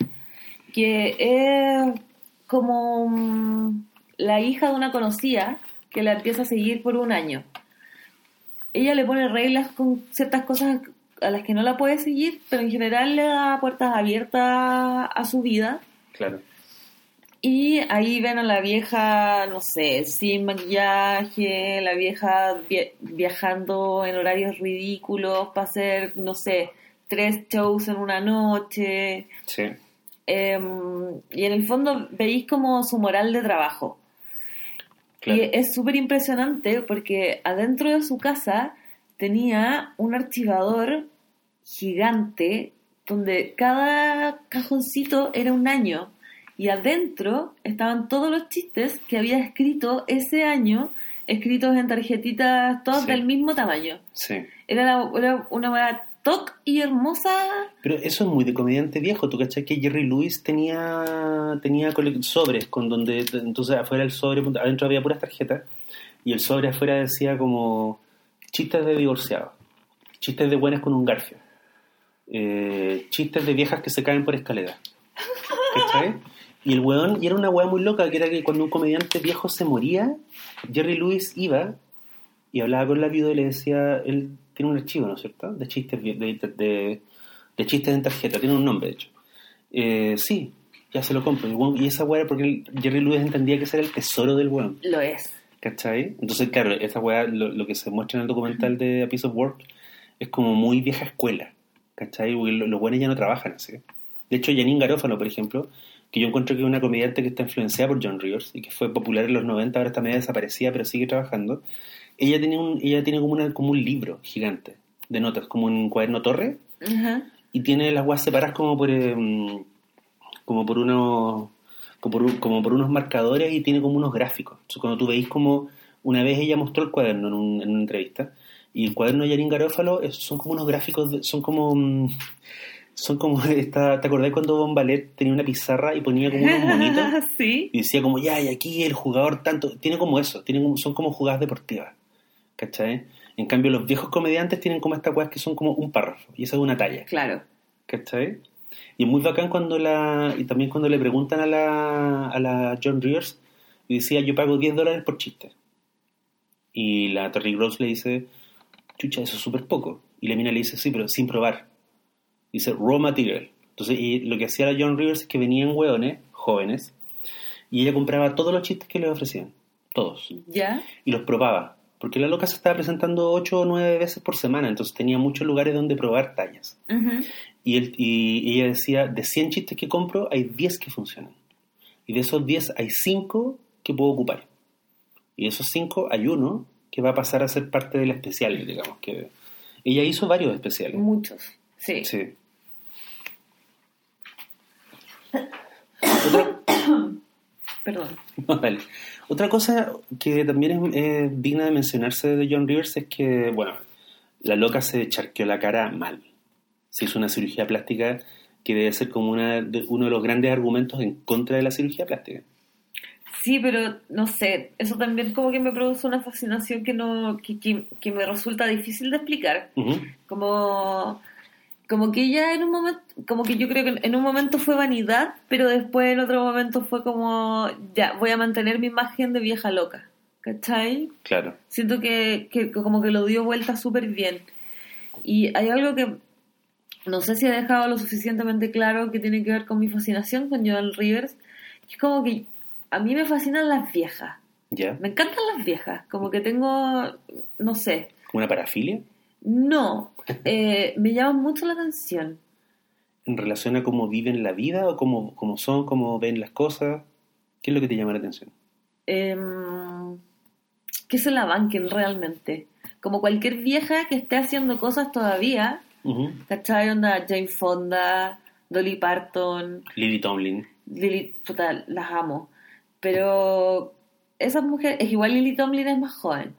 que 0.71 1.17
es 1.19 1.99
como 2.47 3.09
mm, 3.09 3.83
la 4.19 4.39
hija 4.39 4.69
de 4.69 4.75
una 4.75 4.93
conocida 4.93 5.57
que 5.89 6.01
la 6.01 6.13
empieza 6.13 6.43
a 6.43 6.45
seguir 6.45 6.81
por 6.81 6.95
un 6.95 7.11
año. 7.11 7.43
Ella 8.71 8.95
le 8.95 9.03
pone 9.03 9.27
reglas 9.27 9.67
con 9.73 10.01
ciertas 10.11 10.45
cosas 10.45 10.79
a 11.19 11.29
las 11.29 11.43
que 11.43 11.53
no 11.53 11.61
la 11.61 11.75
puede 11.75 11.97
seguir, 11.97 12.39
pero 12.49 12.61
en 12.61 12.71
general 12.71 13.17
le 13.17 13.23
da 13.23 13.59
puertas 13.59 13.93
abiertas 13.93 15.09
a 15.13 15.25
su 15.25 15.41
vida. 15.41 15.81
Claro. 16.13 16.39
Y 17.43 17.79
ahí 17.89 18.21
ven 18.21 18.37
a 18.37 18.43
la 18.43 18.61
vieja, 18.61 19.47
no 19.47 19.61
sé, 19.61 20.05
sin 20.05 20.45
maquillaje, 20.45 21.81
la 21.81 21.95
vieja 21.95 22.53
via- 22.69 22.91
viajando 22.99 24.05
en 24.05 24.15
horarios 24.15 24.59
ridículos 24.59 25.47
para 25.55 25.65
hacer, 25.67 26.13
no 26.17 26.35
sé, 26.35 26.69
tres 27.07 27.47
shows 27.49 27.87
en 27.87 27.95
una 27.97 28.21
noche. 28.21 29.27
Sí. 29.47 29.63
Em, 30.27 31.19
y 31.31 31.45
en 31.45 31.51
el 31.51 31.65
fondo 31.65 32.07
veis 32.11 32.45
como 32.47 32.83
su 32.83 32.99
moral 32.99 33.33
de 33.33 33.41
trabajo. 33.41 33.97
Claro. 35.19 35.41
Y 35.43 35.49
es 35.51 35.73
súper 35.73 35.95
impresionante 35.95 36.83
porque 36.83 37.41
adentro 37.43 37.89
de 37.89 38.03
su 38.03 38.17
casa 38.19 38.75
tenía 39.17 39.93
un 39.97 40.13
archivador 40.13 41.07
gigante 41.65 42.73
donde 43.07 43.55
cada 43.57 44.41
cajoncito 44.49 45.31
era 45.33 45.53
un 45.53 45.67
año 45.67 46.11
y 46.61 46.69
adentro 46.69 47.55
estaban 47.63 48.07
todos 48.07 48.29
los 48.29 48.47
chistes 48.49 48.99
que 49.07 49.17
había 49.17 49.39
escrito 49.39 50.03
ese 50.07 50.43
año, 50.43 50.91
escritos 51.25 51.75
en 51.75 51.87
tarjetitas 51.87 52.83
todas 52.83 53.01
Sí. 53.01 53.07
del 53.07 53.25
mismo 53.25 53.55
tamaño. 53.55 53.97
Sí. 54.13 54.45
Era, 54.67 54.83
la- 54.85 55.11
era 55.17 55.47
una 55.49 55.71
weá 55.71 56.05
toc 56.21 56.53
y 56.63 56.81
hermosa. 56.81 57.31
Pero 57.81 57.95
eso 57.95 58.25
es 58.25 58.29
muy 58.29 58.43
de 58.43 58.53
comediante 58.53 58.99
viejo. 58.99 59.27
¿Tú 59.27 59.39
cachai 59.39 59.65
que 59.65 59.77
Jerry 59.77 60.03
Lewis 60.05 60.43
tenía, 60.43 61.57
tenía 61.63 61.91
sobres 62.21 62.67
con 62.67 62.89
donde, 62.89 63.25
entonces 63.33 63.77
afuera 63.77 64.03
el 64.03 64.11
sobre, 64.11 64.41
adentro 64.59 64.85
había 64.85 65.01
puras 65.01 65.17
tarjetas 65.17 65.63
y 66.23 66.33
el 66.33 66.39
sobre 66.39 66.67
afuera 66.69 66.93
decía 66.93 67.39
como 67.39 67.99
chistes 68.51 68.85
de 68.85 68.95
divorciados, 68.95 69.49
chistes 70.19 70.47
de 70.47 70.55
buenas 70.57 70.81
con 70.81 70.93
un 70.93 71.05
garfio, 71.05 71.37
eh, 72.27 73.07
chistes 73.09 73.45
de 73.47 73.53
viejas 73.55 73.81
que 73.81 73.89
se 73.89 74.03
caen 74.03 74.23
por 74.23 74.35
escalera. 74.35 74.77
¿Cachai? 75.73 76.13
Y 76.63 76.73
el 76.73 76.79
weón, 76.81 77.23
y 77.23 77.27
era 77.27 77.35
una 77.35 77.49
weá 77.49 77.65
muy 77.67 77.81
loca, 77.81 78.09
que 78.11 78.17
era 78.17 78.29
que 78.29 78.43
cuando 78.43 78.63
un 78.63 78.69
comediante 78.69 79.19
viejo 79.19 79.49
se 79.49 79.65
moría, 79.65 80.15
Jerry 80.71 80.95
Lewis 80.97 81.33
iba 81.35 81.75
y 82.51 82.61
hablaba 82.61 82.87
con 82.87 83.01
la 83.01 83.07
viuda 83.07 83.31
y 83.31 83.35
le 83.35 83.45
decía, 83.45 83.97
él 84.05 84.29
tiene 84.53 84.71
un 84.71 84.77
archivo, 84.77 85.07
¿no 85.07 85.15
es 85.15 85.21
cierto?, 85.21 85.51
de 85.53 85.67
chistes, 85.67 86.03
de, 86.03 86.13
de, 86.13 87.01
de- 87.57 87.65
chistes 87.65 87.93
en 87.93 88.01
tarjeta, 88.01 88.39
tiene 88.39 88.55
un 88.55 88.65
nombre, 88.65 88.87
de 88.89 88.93
hecho. 88.93 89.07
Eh, 89.71 90.15
sí, 90.17 90.51
ya 90.93 91.01
se 91.03 91.13
lo 91.13 91.23
compro. 91.23 91.47
Y, 91.77 91.85
esa 91.87 92.03
weá 92.03 92.21
era 92.21 92.27
porque 92.27 92.63
Jerry 92.81 92.99
Lewis 93.01 93.21
entendía 93.21 93.57
que 93.57 93.63
ese 93.65 93.77
era 93.77 93.85
el 93.87 93.93
tesoro 93.93 94.35
del 94.35 94.47
weón, 94.49 94.77
Lo 94.83 94.99
es. 94.99 95.31
¿cachai? 95.59 96.15
Entonces, 96.19 96.49
claro, 96.49 96.73
esa 96.73 96.99
weá, 96.99 97.23
lo, 97.23 97.49
lo 97.49 97.65
que 97.67 97.75
se 97.75 97.89
muestra 97.91 98.17
en 98.17 98.21
el 98.23 98.27
documental 98.27 98.77
de 98.77 99.03
A 99.03 99.07
Piece 99.09 99.25
of 99.27 99.33
Work, 99.35 99.63
es 100.19 100.29
como 100.29 100.53
muy 100.55 100.81
vieja 100.81 101.05
escuela, 101.05 101.53
¿cachai? 101.95 102.35
Porque 102.35 102.51
lo- 102.51 102.67
los 102.67 102.79
buenos 102.79 102.99
ya 102.99 103.07
no 103.07 103.15
trabajan 103.15 103.53
así. 103.53 103.73
De 104.29 104.37
hecho, 104.37 104.51
Janine 104.51 104.79
Garófalo, 104.79 105.17
por 105.17 105.27
ejemplo, 105.27 105.69
que 106.11 106.19
yo 106.19 106.27
encuentro 106.27 106.55
que 106.55 106.61
es 106.61 106.67
una 106.67 106.81
comediante 106.81 107.21
que 107.21 107.29
está 107.29 107.43
influenciada 107.43 107.87
por 107.89 108.03
John 108.03 108.19
Rivers 108.19 108.51
y 108.53 108.61
que 108.61 108.69
fue 108.71 108.93
popular 108.93 109.25
en 109.25 109.33
los 109.33 109.45
90, 109.45 109.79
ahora 109.79 109.89
está 109.89 110.01
medio 110.01 110.17
desaparecida, 110.17 110.71
pero 110.71 110.83
sigue 110.85 111.07
trabajando. 111.07 111.63
Ella 112.17 112.37
tiene, 112.39 112.57
un, 112.57 112.79
ella 112.83 113.03
tiene 113.03 113.19
como, 113.19 113.33
una, 113.33 113.53
como 113.53 113.71
un 113.71 113.83
libro 113.83 114.19
gigante 114.21 114.75
de 115.09 115.19
notas, 115.19 115.47
como 115.47 115.65
un 115.67 115.89
cuaderno 115.89 116.21
torre, 116.21 116.57
y 117.53 117.61
tiene 117.61 117.91
las 117.91 118.05
guas 118.05 118.23
separadas 118.23 118.53
como 118.55 118.77
por 118.77 118.89
eh, 118.91 119.15
como 120.45 120.65
por 120.65 120.77
unos 120.79 121.49
como 121.99 122.11
por, 122.17 122.39
como 122.39 122.63
por 122.63 122.73
unos 122.73 122.89
marcadores 122.89 123.53
y 123.53 123.61
tiene 123.61 123.79
como 123.81 123.95
unos 123.95 124.11
gráficos. 124.11 124.57
Entonces, 124.61 124.81
cuando 124.81 124.97
tú 124.97 125.07
veis 125.07 125.27
como 125.27 125.69
una 126.03 126.23
vez 126.23 126.39
ella 126.39 126.57
mostró 126.57 126.83
el 126.83 126.91
cuaderno 126.91 127.27
en, 127.27 127.33
un- 127.35 127.61
en 127.61 127.69
una 127.69 127.81
entrevista 127.81 128.33
y 128.73 128.85
el 128.87 128.93
cuaderno 128.95 129.23
de 129.23 129.29
Yarin 129.29 129.49
Garófalo 129.49 130.01
son 130.11 130.37
como 130.39 130.53
unos 130.53 130.65
gráficos, 130.67 131.11
de- 131.11 131.23
son 131.23 131.41
como 131.43 131.75
mm, 131.75 132.09
son 132.93 133.17
como 133.17 133.43
esta, 133.45 133.99
¿te 134.01 134.07
acordás 134.07 134.31
cuando 134.31 134.57
Bon 134.57 134.75
Ballet 134.75 135.15
tenía 135.15 135.33
una 135.33 135.43
pizarra 135.43 135.95
y 135.95 136.01
ponía 136.01 136.29
como 136.31 136.43
unos 136.43 136.59
monitos? 136.65 137.05
sí. 137.37 137.69
Y 137.73 137.79
decía 137.79 138.01
como, 138.01 138.19
ya, 138.19 138.39
y 138.39 138.47
aquí 138.47 138.83
el 138.83 138.93
jugador 138.93 139.43
tanto... 139.43 139.77
Tiene 139.77 139.97
como 139.97 140.19
eso, 140.19 140.43
tienen 140.43 140.63
como- 140.63 140.77
son 140.77 140.93
como 140.93 141.11
jugadas 141.11 141.39
deportivas, 141.39 141.93
¿cachai? 142.55 143.05
En 143.37 143.45
cambio, 143.47 143.71
los 143.71 143.85
viejos 143.87 144.09
comediantes 144.09 144.59
tienen 144.59 144.79
como 144.81 144.95
estas 144.95 145.13
cosas 145.13 145.29
que 145.29 145.39
son 145.39 145.55
como 145.55 145.71
un 145.73 145.91
párrafo, 145.91 146.31
y 146.35 146.43
esa 146.43 146.55
es 146.57 146.61
una 146.61 146.77
talla, 146.77 147.05
Claro. 147.05 147.41
¿cachai? 147.85 148.39
Y 148.97 149.03
es 149.03 149.09
muy 149.09 149.21
bacán 149.21 149.49
cuando 149.49 149.79
la... 149.79 150.35
Y 150.37 150.43
también 150.43 150.69
cuando 150.69 150.87
le 150.89 150.99
preguntan 150.99 151.39
a 151.39 151.45
la, 151.45 152.27
a 152.29 152.39
la 152.39 152.79
John 152.83 153.01
Rivers, 153.01 153.39
y 153.87 153.95
decía, 153.95 154.21
yo 154.21 154.35
pago 154.35 154.57
10 154.57 154.75
dólares 154.75 155.03
por 155.03 155.17
chiste. 155.17 155.51
Y 156.73 157.09
la 157.09 157.31
Terry 157.31 157.53
Gross 157.55 157.79
le 157.79 157.87
dice, 157.87 158.27
chucha, 158.97 159.21
eso 159.21 159.35
es 159.35 159.41
súper 159.41 159.65
poco. 159.65 160.01
Y 160.21 160.27
la 160.29 160.35
mina 160.35 160.51
le 160.51 160.59
dice, 160.59 160.77
sí, 160.77 160.91
pero 160.91 161.07
sin 161.09 161.27
probar. 161.27 161.67
Dice, 162.53 162.73
raw 162.73 162.99
material. 162.99 163.49
Entonces, 163.71 163.99
y 163.99 164.19
lo 164.19 164.37
que 164.37 164.45
hacía 164.45 164.71
la 164.71 164.77
John 164.77 164.97
Rivers 164.97 165.21
es 165.21 165.27
que 165.27 165.37
venían 165.37 165.71
hueones, 165.73 166.19
jóvenes, 166.31 166.93
y 167.69 167.83
ella 167.83 167.93
compraba 167.93 168.35
todos 168.35 168.53
los 168.53 168.63
chistes 168.63 168.87
que 168.87 168.99
le 168.99 169.09
ofrecían. 169.09 169.53
Todos. 169.93 170.33
¿Ya? 170.47 170.83
Y 171.05 171.11
los 171.11 171.21
probaba. 171.21 171.77
Porque 171.99 172.19
la 172.19 172.27
loca 172.27 172.47
se 172.47 172.55
estaba 172.55 172.75
presentando 172.75 173.31
8 173.31 173.61
o 173.61 173.65
9 173.65 173.99
veces 173.99 174.23
por 174.23 174.35
semana, 174.35 174.67
entonces 174.67 174.93
tenía 174.95 175.17
muchos 175.17 175.45
lugares 175.45 175.73
donde 175.73 175.95
probar 175.95 176.35
tallas. 176.35 176.79
Ujú. 176.89 177.23
Y, 177.63 177.77
él, 177.77 177.93
y 177.95 178.59
ella 178.59 178.69
decía, 178.69 179.07
de 179.07 179.23
100 179.23 179.51
chistes 179.51 179.77
que 179.77 179.87
compro, 179.87 180.27
hay 180.31 180.45
10 180.45 180.79
que 180.79 180.89
funcionan. 180.89 181.33
Y 182.07 182.13
de 182.13 182.21
esos 182.21 182.45
10 182.45 182.73
hay 182.77 182.89
5 182.89 183.57
que 183.83 183.93
puedo 183.93 184.11
ocupar. 184.11 184.47
Y 185.37 185.43
de 185.43 185.49
esos 185.49 185.67
5 185.67 186.09
hay 186.11 186.27
uno 186.27 186.65
que 186.91 187.01
va 187.01 187.11
a 187.11 187.15
pasar 187.15 187.43
a 187.43 187.47
ser 187.47 187.69
parte 187.69 187.97
del 187.99 188.11
especial, 188.11 188.65
digamos. 188.65 188.97
que 188.99 189.29
Ella 189.83 190.03
hizo 190.03 190.27
varios 190.27 190.53
especiales. 190.53 190.99
Muchos. 190.99 191.41
Sí. 191.77 192.03
Sí. 192.03 192.33
Otra, 196.27 196.59
Perdón. 197.83 198.07
Otra 199.27 199.49
cosa 199.49 199.91
que 200.19 200.45
también 200.45 200.93
es 200.93 200.95
eh, 200.95 201.29
digna 201.33 201.65
de 201.65 201.71
mencionarse 201.71 202.35
de 202.35 202.47
John 202.49 202.67
Rivers 202.67 202.95
es 202.97 203.05
que, 203.07 203.49
bueno, 203.51 203.73
la 204.41 204.55
loca 204.55 204.81
se 204.81 205.07
charqueó 205.09 205.45
la 205.45 205.59
cara 205.59 205.89
mal. 205.89 206.21
Se 206.89 207.05
hizo 207.05 207.17
una 207.17 207.29
cirugía 207.29 207.65
plástica 207.65 208.19
que 208.63 208.75
debe 208.75 208.91
ser 208.93 209.09
como 209.09 209.31
una 209.31 209.61
de- 209.61 209.85
uno 209.87 210.05
de 210.05 210.11
los 210.11 210.21
grandes 210.21 210.51
argumentos 210.51 210.99
en 211.01 211.15
contra 211.25 211.55
de 211.57 211.63
la 211.63 211.71
cirugía 211.71 212.05
plástica. 212.05 212.41
Sí, 213.41 213.57
pero 213.57 213.95
no 214.09 214.27
sé, 214.27 214.71
eso 214.77 214.97
también 214.97 215.33
como 215.33 215.51
que 215.51 215.59
me 215.59 215.71
produce 215.71 216.05
una 216.05 216.21
fascinación 216.21 216.83
que 216.83 216.93
no 216.93 217.37
que, 217.41 217.57
que, 217.59 217.87
que 217.99 218.11
me 218.11 218.23
resulta 218.27 218.67
difícil 218.67 219.09
de 219.09 219.17
explicar. 219.17 219.71
Ujú. 219.75 219.99
Como 220.27 221.21
como 221.91 222.13
que 222.13 222.21
ella 222.23 222.53
en 222.53 222.63
un 222.63 222.71
momento, 222.71 223.01
como 223.27 223.43
que 223.43 223.57
yo 223.57 223.67
creo 223.67 223.83
que 223.83 224.07
en 224.07 224.15
un 224.15 224.23
momento 224.23 224.57
fue 224.59 224.75
vanidad, 224.75 225.35
pero 225.49 225.67
después 225.67 226.13
en 226.13 226.21
otro 226.21 226.41
momento 226.41 226.85
fue 226.85 227.03
como, 227.03 227.69
ya, 227.93 228.13
voy 228.13 228.29
a 228.29 228.37
mantener 228.37 228.79
mi 228.79 228.87
imagen 228.87 229.33
de 229.33 229.41
vieja 229.41 229.71
loca. 229.71 230.07
¿Cachai? 230.39 231.09
Claro. 231.23 231.57
Siento 231.67 231.99
que, 231.99 232.47
que 232.49 232.71
como 232.71 233.01
que 233.01 233.11
lo 233.11 233.25
dio 233.25 233.43
vuelta 233.43 233.75
súper 233.75 234.07
bien. 234.07 234.39
Y 235.21 235.53
hay 235.53 235.67
algo 235.67 235.93
que 235.93 236.15
no 237.05 237.19
sé 237.19 237.35
si 237.35 237.45
he 237.45 237.51
dejado 237.51 237.89
lo 237.89 237.97
suficientemente 237.97 238.71
claro 238.71 239.11
que 239.11 239.19
tiene 239.19 239.43
que 239.43 239.51
ver 239.51 239.65
con 239.65 239.77
mi 239.77 239.89
fascinación 239.89 240.47
con 240.47 240.65
Joan 240.65 240.93
Rivers. 240.93 241.33
que 241.87 241.95
Es 241.95 241.97
como 241.97 242.23
que 242.23 242.45
a 242.89 242.99
mí 242.99 243.15
me 243.15 243.25
fascinan 243.25 243.67
las 243.67 243.91
viejas. 243.91 244.37
¿Ya? 244.69 244.97
Me 245.01 245.09
encantan 245.09 245.43
las 245.57 245.65
viejas. 245.65 246.07
Como 246.07 246.31
que 246.31 246.39
tengo, 246.39 247.17
no 247.59 247.75
sé, 247.75 248.11
¿Como 248.31 248.39
una 248.39 248.47
parafilia? 248.47 249.01
No, 249.41 250.11
eh, 250.45 250.93
me 250.97 251.13
llaman 251.13 251.41
mucho 251.41 251.65
la 251.65 251.73
atención. 251.73 252.39
¿En 253.25 253.37
relación 253.37 253.75
a 253.75 253.83
cómo 253.83 254.07
viven 254.07 254.43
la 254.43 254.51
vida 254.51 254.87
o 254.87 254.97
cómo, 254.97 255.35
cómo 255.35 255.57
son, 255.57 255.85
cómo 255.85 256.17
ven 256.19 256.39
las 256.39 256.51
cosas? 256.51 257.03
¿Qué 257.61 257.71
es 257.71 257.75
lo 257.75 257.81
que 257.81 257.87
te 257.87 257.95
llama 257.95 258.13
la 258.13 258.19
atención? 258.19 258.49
Em, 259.05 260.17
que 261.07 261.17
se 261.17 261.31
la 261.31 261.45
banquen 261.45 261.89
realmente. 261.89 262.67
Como 262.99 263.19
cualquier 263.21 263.57
vieja 263.57 264.07
que 264.07 264.15
esté 264.15 264.37
haciendo 264.37 264.79
cosas 264.79 265.11
todavía, 265.11 265.81
Ujú. 266.03 266.31
¿cachai? 266.47 266.89
Onda 266.89 267.25
Jane 267.27 267.47
Fonda, 267.47 268.39
Dolly 268.69 268.95
Parton, 268.95 269.83
Lily 269.95 270.19
Tomlin. 270.21 270.67
Lily, 270.87 271.35
puta, 271.45 271.83
las 271.87 272.11
amo. 272.11 272.49
Pero 272.99 273.93
esas 274.39 274.63
mujeres, 274.63 274.97
es 274.99 275.11
igual 275.11 275.33
Lily 275.33 275.55
Tomlin 275.55 275.87
es 275.87 275.99
más 275.99 276.13
joven. 276.15 276.55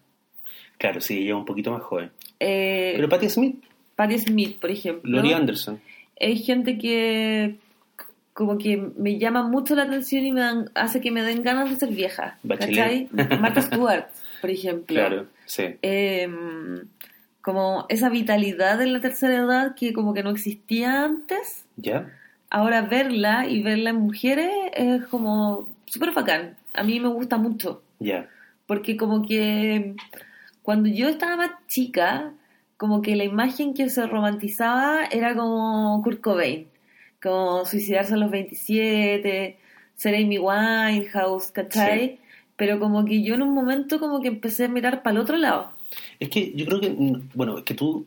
Claro, 0.82 1.00
sí, 1.00 1.18
ella 1.18 1.28
es 1.30 1.34
un 1.36 1.44
poquito 1.44 1.70
más 1.70 1.82
joven. 1.82 2.10
Eh, 2.40 2.94
Pero 2.96 3.08
Patti 3.08 3.28
Smith, 3.28 3.62
Patti 3.94 4.18
Smith, 4.18 4.58
por 4.58 4.68
ejemplo. 4.72 5.08
Lori 5.12 5.32
Anderson. 5.32 5.80
es 6.16 6.44
gente 6.44 6.76
que 6.76 7.54
como 8.32 8.58
que 8.58 8.76
me 8.96 9.16
llama 9.18 9.42
mucho 9.46 9.76
la 9.76 9.84
atención 9.84 10.24
y 10.24 10.32
me 10.32 10.40
dan, 10.40 10.70
hace 10.74 11.00
que 11.00 11.12
me 11.12 11.22
den 11.22 11.42
ganas 11.44 11.70
de 11.70 11.76
ser 11.76 11.90
vieja. 11.90 12.38
¿Cachai? 12.48 13.06
Bachelet. 13.12 13.40
Martha 13.40 13.62
Stewart, 13.62 14.06
por 14.40 14.50
ejemplo. 14.50 14.96
Claro, 14.96 15.26
sí. 15.46 15.64
Em, 15.82 16.80
como 17.42 17.86
esa 17.88 18.08
vitalidad 18.08 18.82
en 18.82 18.92
la 18.92 19.00
tercera 19.00 19.36
edad 19.36 19.74
que 19.76 19.92
como 19.92 20.14
que 20.14 20.22
no 20.24 20.30
existía 20.30 21.04
antes, 21.04 21.64
¿Ya? 21.76 22.10
ahora 22.50 22.82
verla 22.82 23.46
y 23.48 23.62
verla 23.62 23.90
en 23.90 23.96
mujeres 23.96 24.50
es 24.74 25.04
como 25.06 25.68
súper 25.86 26.10
bacán. 26.12 26.56
A 26.74 26.82
mí 26.82 26.98
me 26.98 27.08
gusta 27.08 27.36
mucho, 27.36 27.82
Ya. 28.00 28.28
porque 28.66 28.96
como 28.96 29.24
que 29.24 29.94
cuando 30.62 30.88
yo 30.88 31.08
estaba 31.08 31.36
más 31.36 31.50
chica, 31.68 32.32
como 32.76 33.02
que 33.02 33.16
la 33.16 33.24
imagen 33.24 33.74
que 33.74 33.88
se 33.90 34.06
romantizaba 34.06 35.04
era 35.04 35.34
como 35.34 36.00
Kurt 36.02 36.20
Cobain, 36.20 36.66
como 37.22 37.64
suicidarse 37.64 38.14
a 38.14 38.16
los 38.16 38.30
27, 38.30 39.56
ser 39.94 40.14
Amy 40.14 40.38
Winehouse, 40.38 41.52
¿cachai? 41.52 42.00
Sí. 42.08 42.18
Pero 42.56 42.78
como 42.78 43.04
que 43.04 43.22
yo 43.22 43.34
en 43.34 43.42
un 43.42 43.54
momento 43.54 43.98
como 44.00 44.20
que 44.20 44.28
empecé 44.28 44.64
a 44.64 44.68
mirar 44.68 45.02
para 45.02 45.14
el 45.16 45.22
otro 45.22 45.36
lado. 45.36 45.72
Es 46.18 46.28
que 46.28 46.52
yo 46.54 46.64
creo 46.66 46.80
que, 46.80 46.90
mm, 46.90 47.30
bueno, 47.34 47.58
es 47.58 47.64
que 47.64 47.74
tú, 47.74 48.06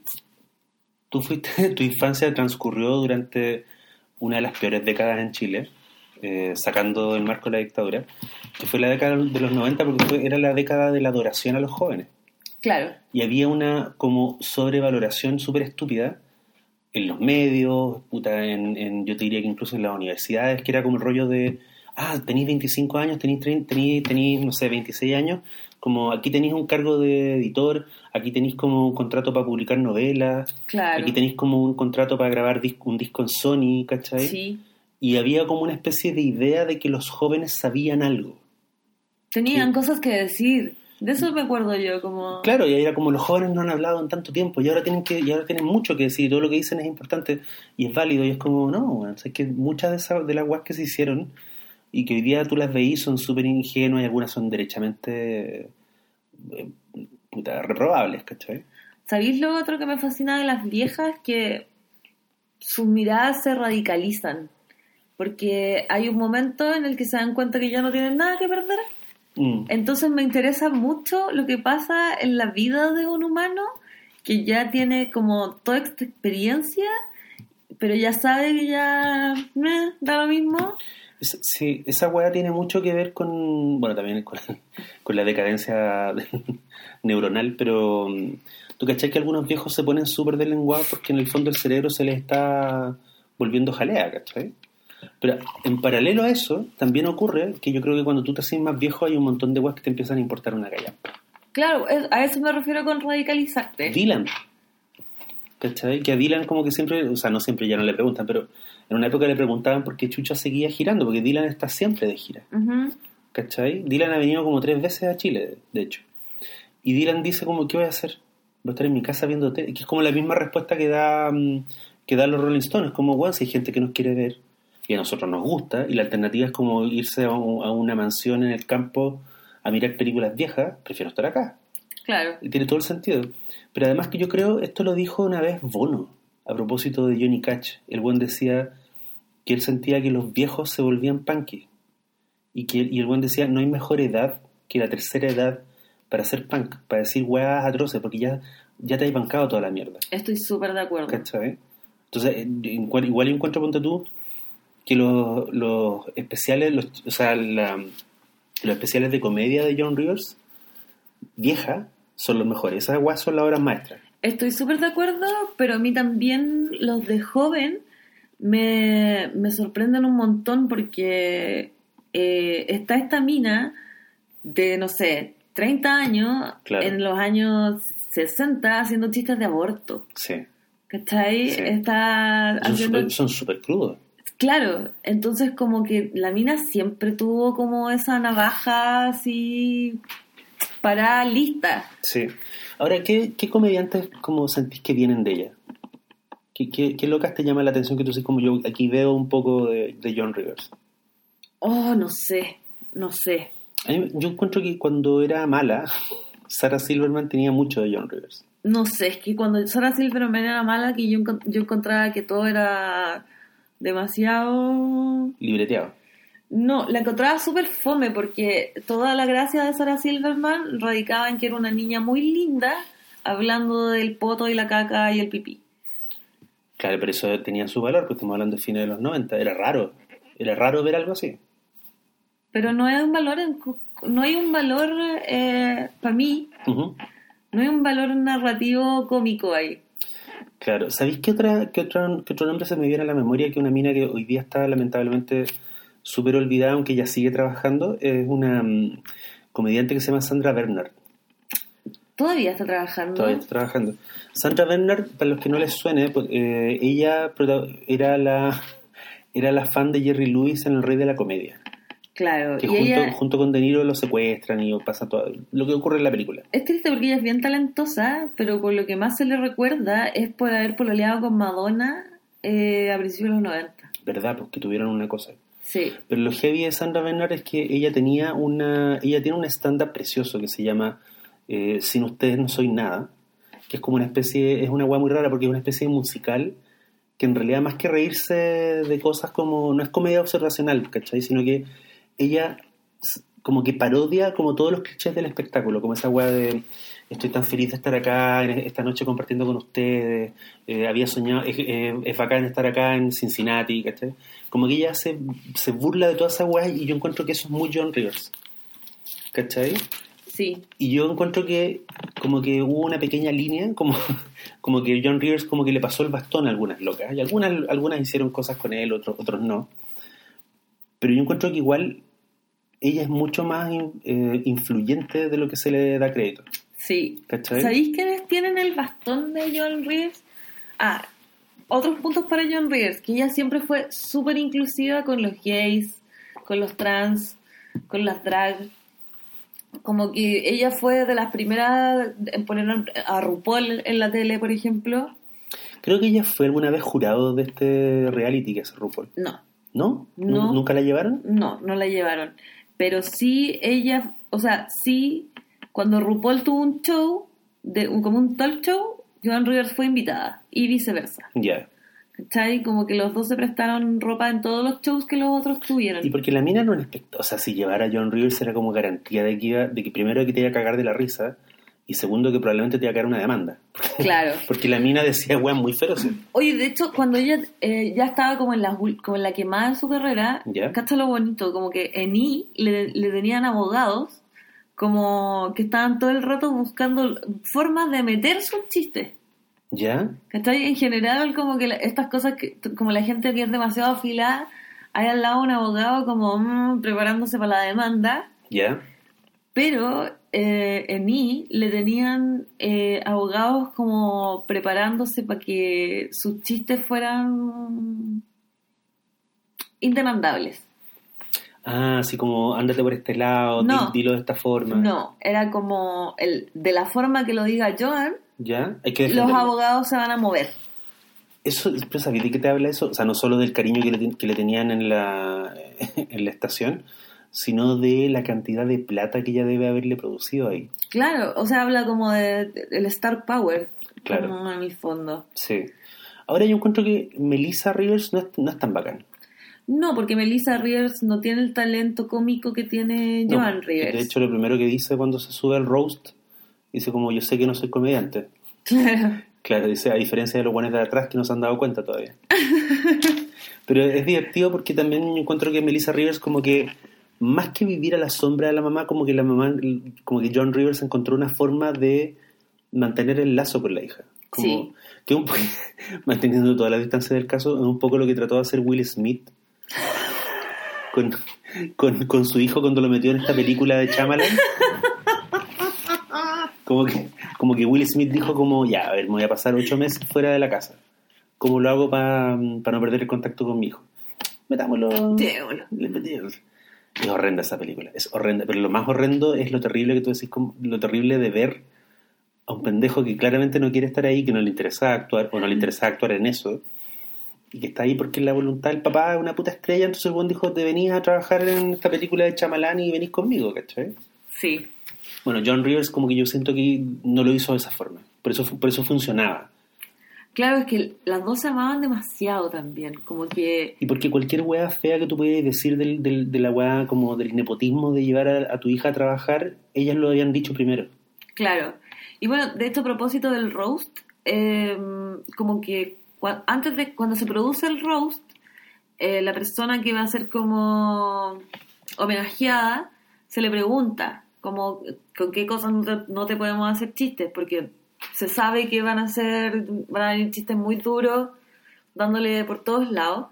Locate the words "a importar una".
100.17-100.69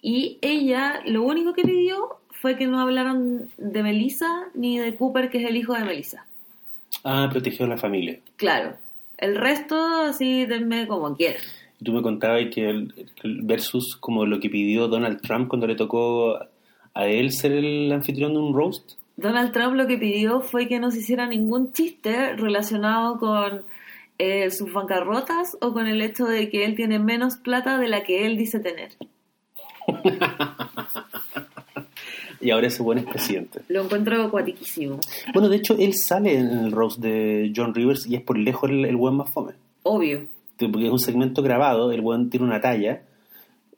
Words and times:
Y 0.00 0.38
ella 0.42 1.00
lo 1.06 1.22
único 1.22 1.52
que 1.54 1.62
pidió 1.62 2.18
fue 2.30 2.56
que 2.56 2.66
no 2.66 2.80
hablaran 2.80 3.48
de 3.56 3.82
Melissa 3.82 4.48
ni 4.54 4.78
de 4.78 4.96
Cooper, 4.96 5.30
que 5.30 5.38
es 5.38 5.48
el 5.48 5.56
hijo 5.56 5.74
de 5.74 5.84
Melissa. 5.84 6.26
Ah, 7.04 7.28
protegió 7.30 7.66
a 7.66 7.68
la 7.68 7.76
familia. 7.76 8.18
Claro. 8.36 8.76
El 9.16 9.36
resto, 9.36 9.76
así, 10.02 10.44
denme 10.46 10.88
como 10.88 11.16
quieran. 11.16 11.42
Tú 11.82 11.92
me 11.92 12.02
contabas 12.02 12.42
que 12.52 12.68
el 12.68 12.92
versus 13.42 13.96
como 13.96 14.26
lo 14.26 14.40
que 14.40 14.50
pidió 14.50 14.88
Donald 14.88 15.20
Trump 15.20 15.48
cuando 15.48 15.66
le 15.66 15.76
tocó 15.76 16.38
a 16.94 17.06
él 17.06 17.30
ser 17.32 17.52
el 17.52 17.90
anfitrión 17.92 18.34
de 18.34 18.40
un 18.40 18.54
roast. 18.54 18.92
Donald 19.16 19.52
Trump 19.52 19.74
lo 19.74 19.86
que 19.86 19.98
pidió 19.98 20.40
fue 20.40 20.68
que 20.68 20.80
no 20.80 20.90
se 20.90 20.98
hiciera 20.98 21.26
ningún 21.26 21.72
chiste 21.72 22.34
relacionado 22.36 23.18
con 23.18 23.62
eh, 24.22 24.50
sus 24.52 24.72
bancarrotas 24.72 25.56
o 25.60 25.72
con 25.72 25.88
el 25.88 26.00
hecho 26.00 26.26
de 26.26 26.48
que 26.48 26.64
él 26.64 26.76
tiene 26.76 27.00
menos 27.00 27.36
plata 27.38 27.76
de 27.78 27.88
la 27.88 28.04
que 28.04 28.24
él 28.24 28.36
dice 28.36 28.60
tener. 28.60 28.92
Y 32.40 32.50
ahora 32.50 32.66
ese 32.66 32.82
buen 32.82 32.98
es 32.98 33.04
presidente. 33.04 33.62
Lo 33.68 33.82
encuentro 33.82 34.30
cuatiquísimo. 34.30 34.98
Bueno, 35.32 35.48
de 35.48 35.56
hecho, 35.56 35.76
él 35.78 35.94
sale 35.94 36.36
en 36.38 36.50
el 36.50 36.72
roast 36.72 37.00
de 37.00 37.52
John 37.54 37.72
Rivers 37.72 38.06
y 38.06 38.16
es 38.16 38.22
por 38.22 38.36
lejos 38.36 38.68
el, 38.68 38.84
el 38.84 38.96
buen 38.96 39.14
más 39.14 39.32
fome. 39.32 39.54
Obvio. 39.84 40.26
Porque 40.56 40.86
es 40.86 40.92
un 40.92 40.98
segmento 40.98 41.42
grabado, 41.42 41.92
el 41.92 42.00
buen 42.00 42.30
tiene 42.30 42.46
una 42.46 42.60
talla 42.60 43.02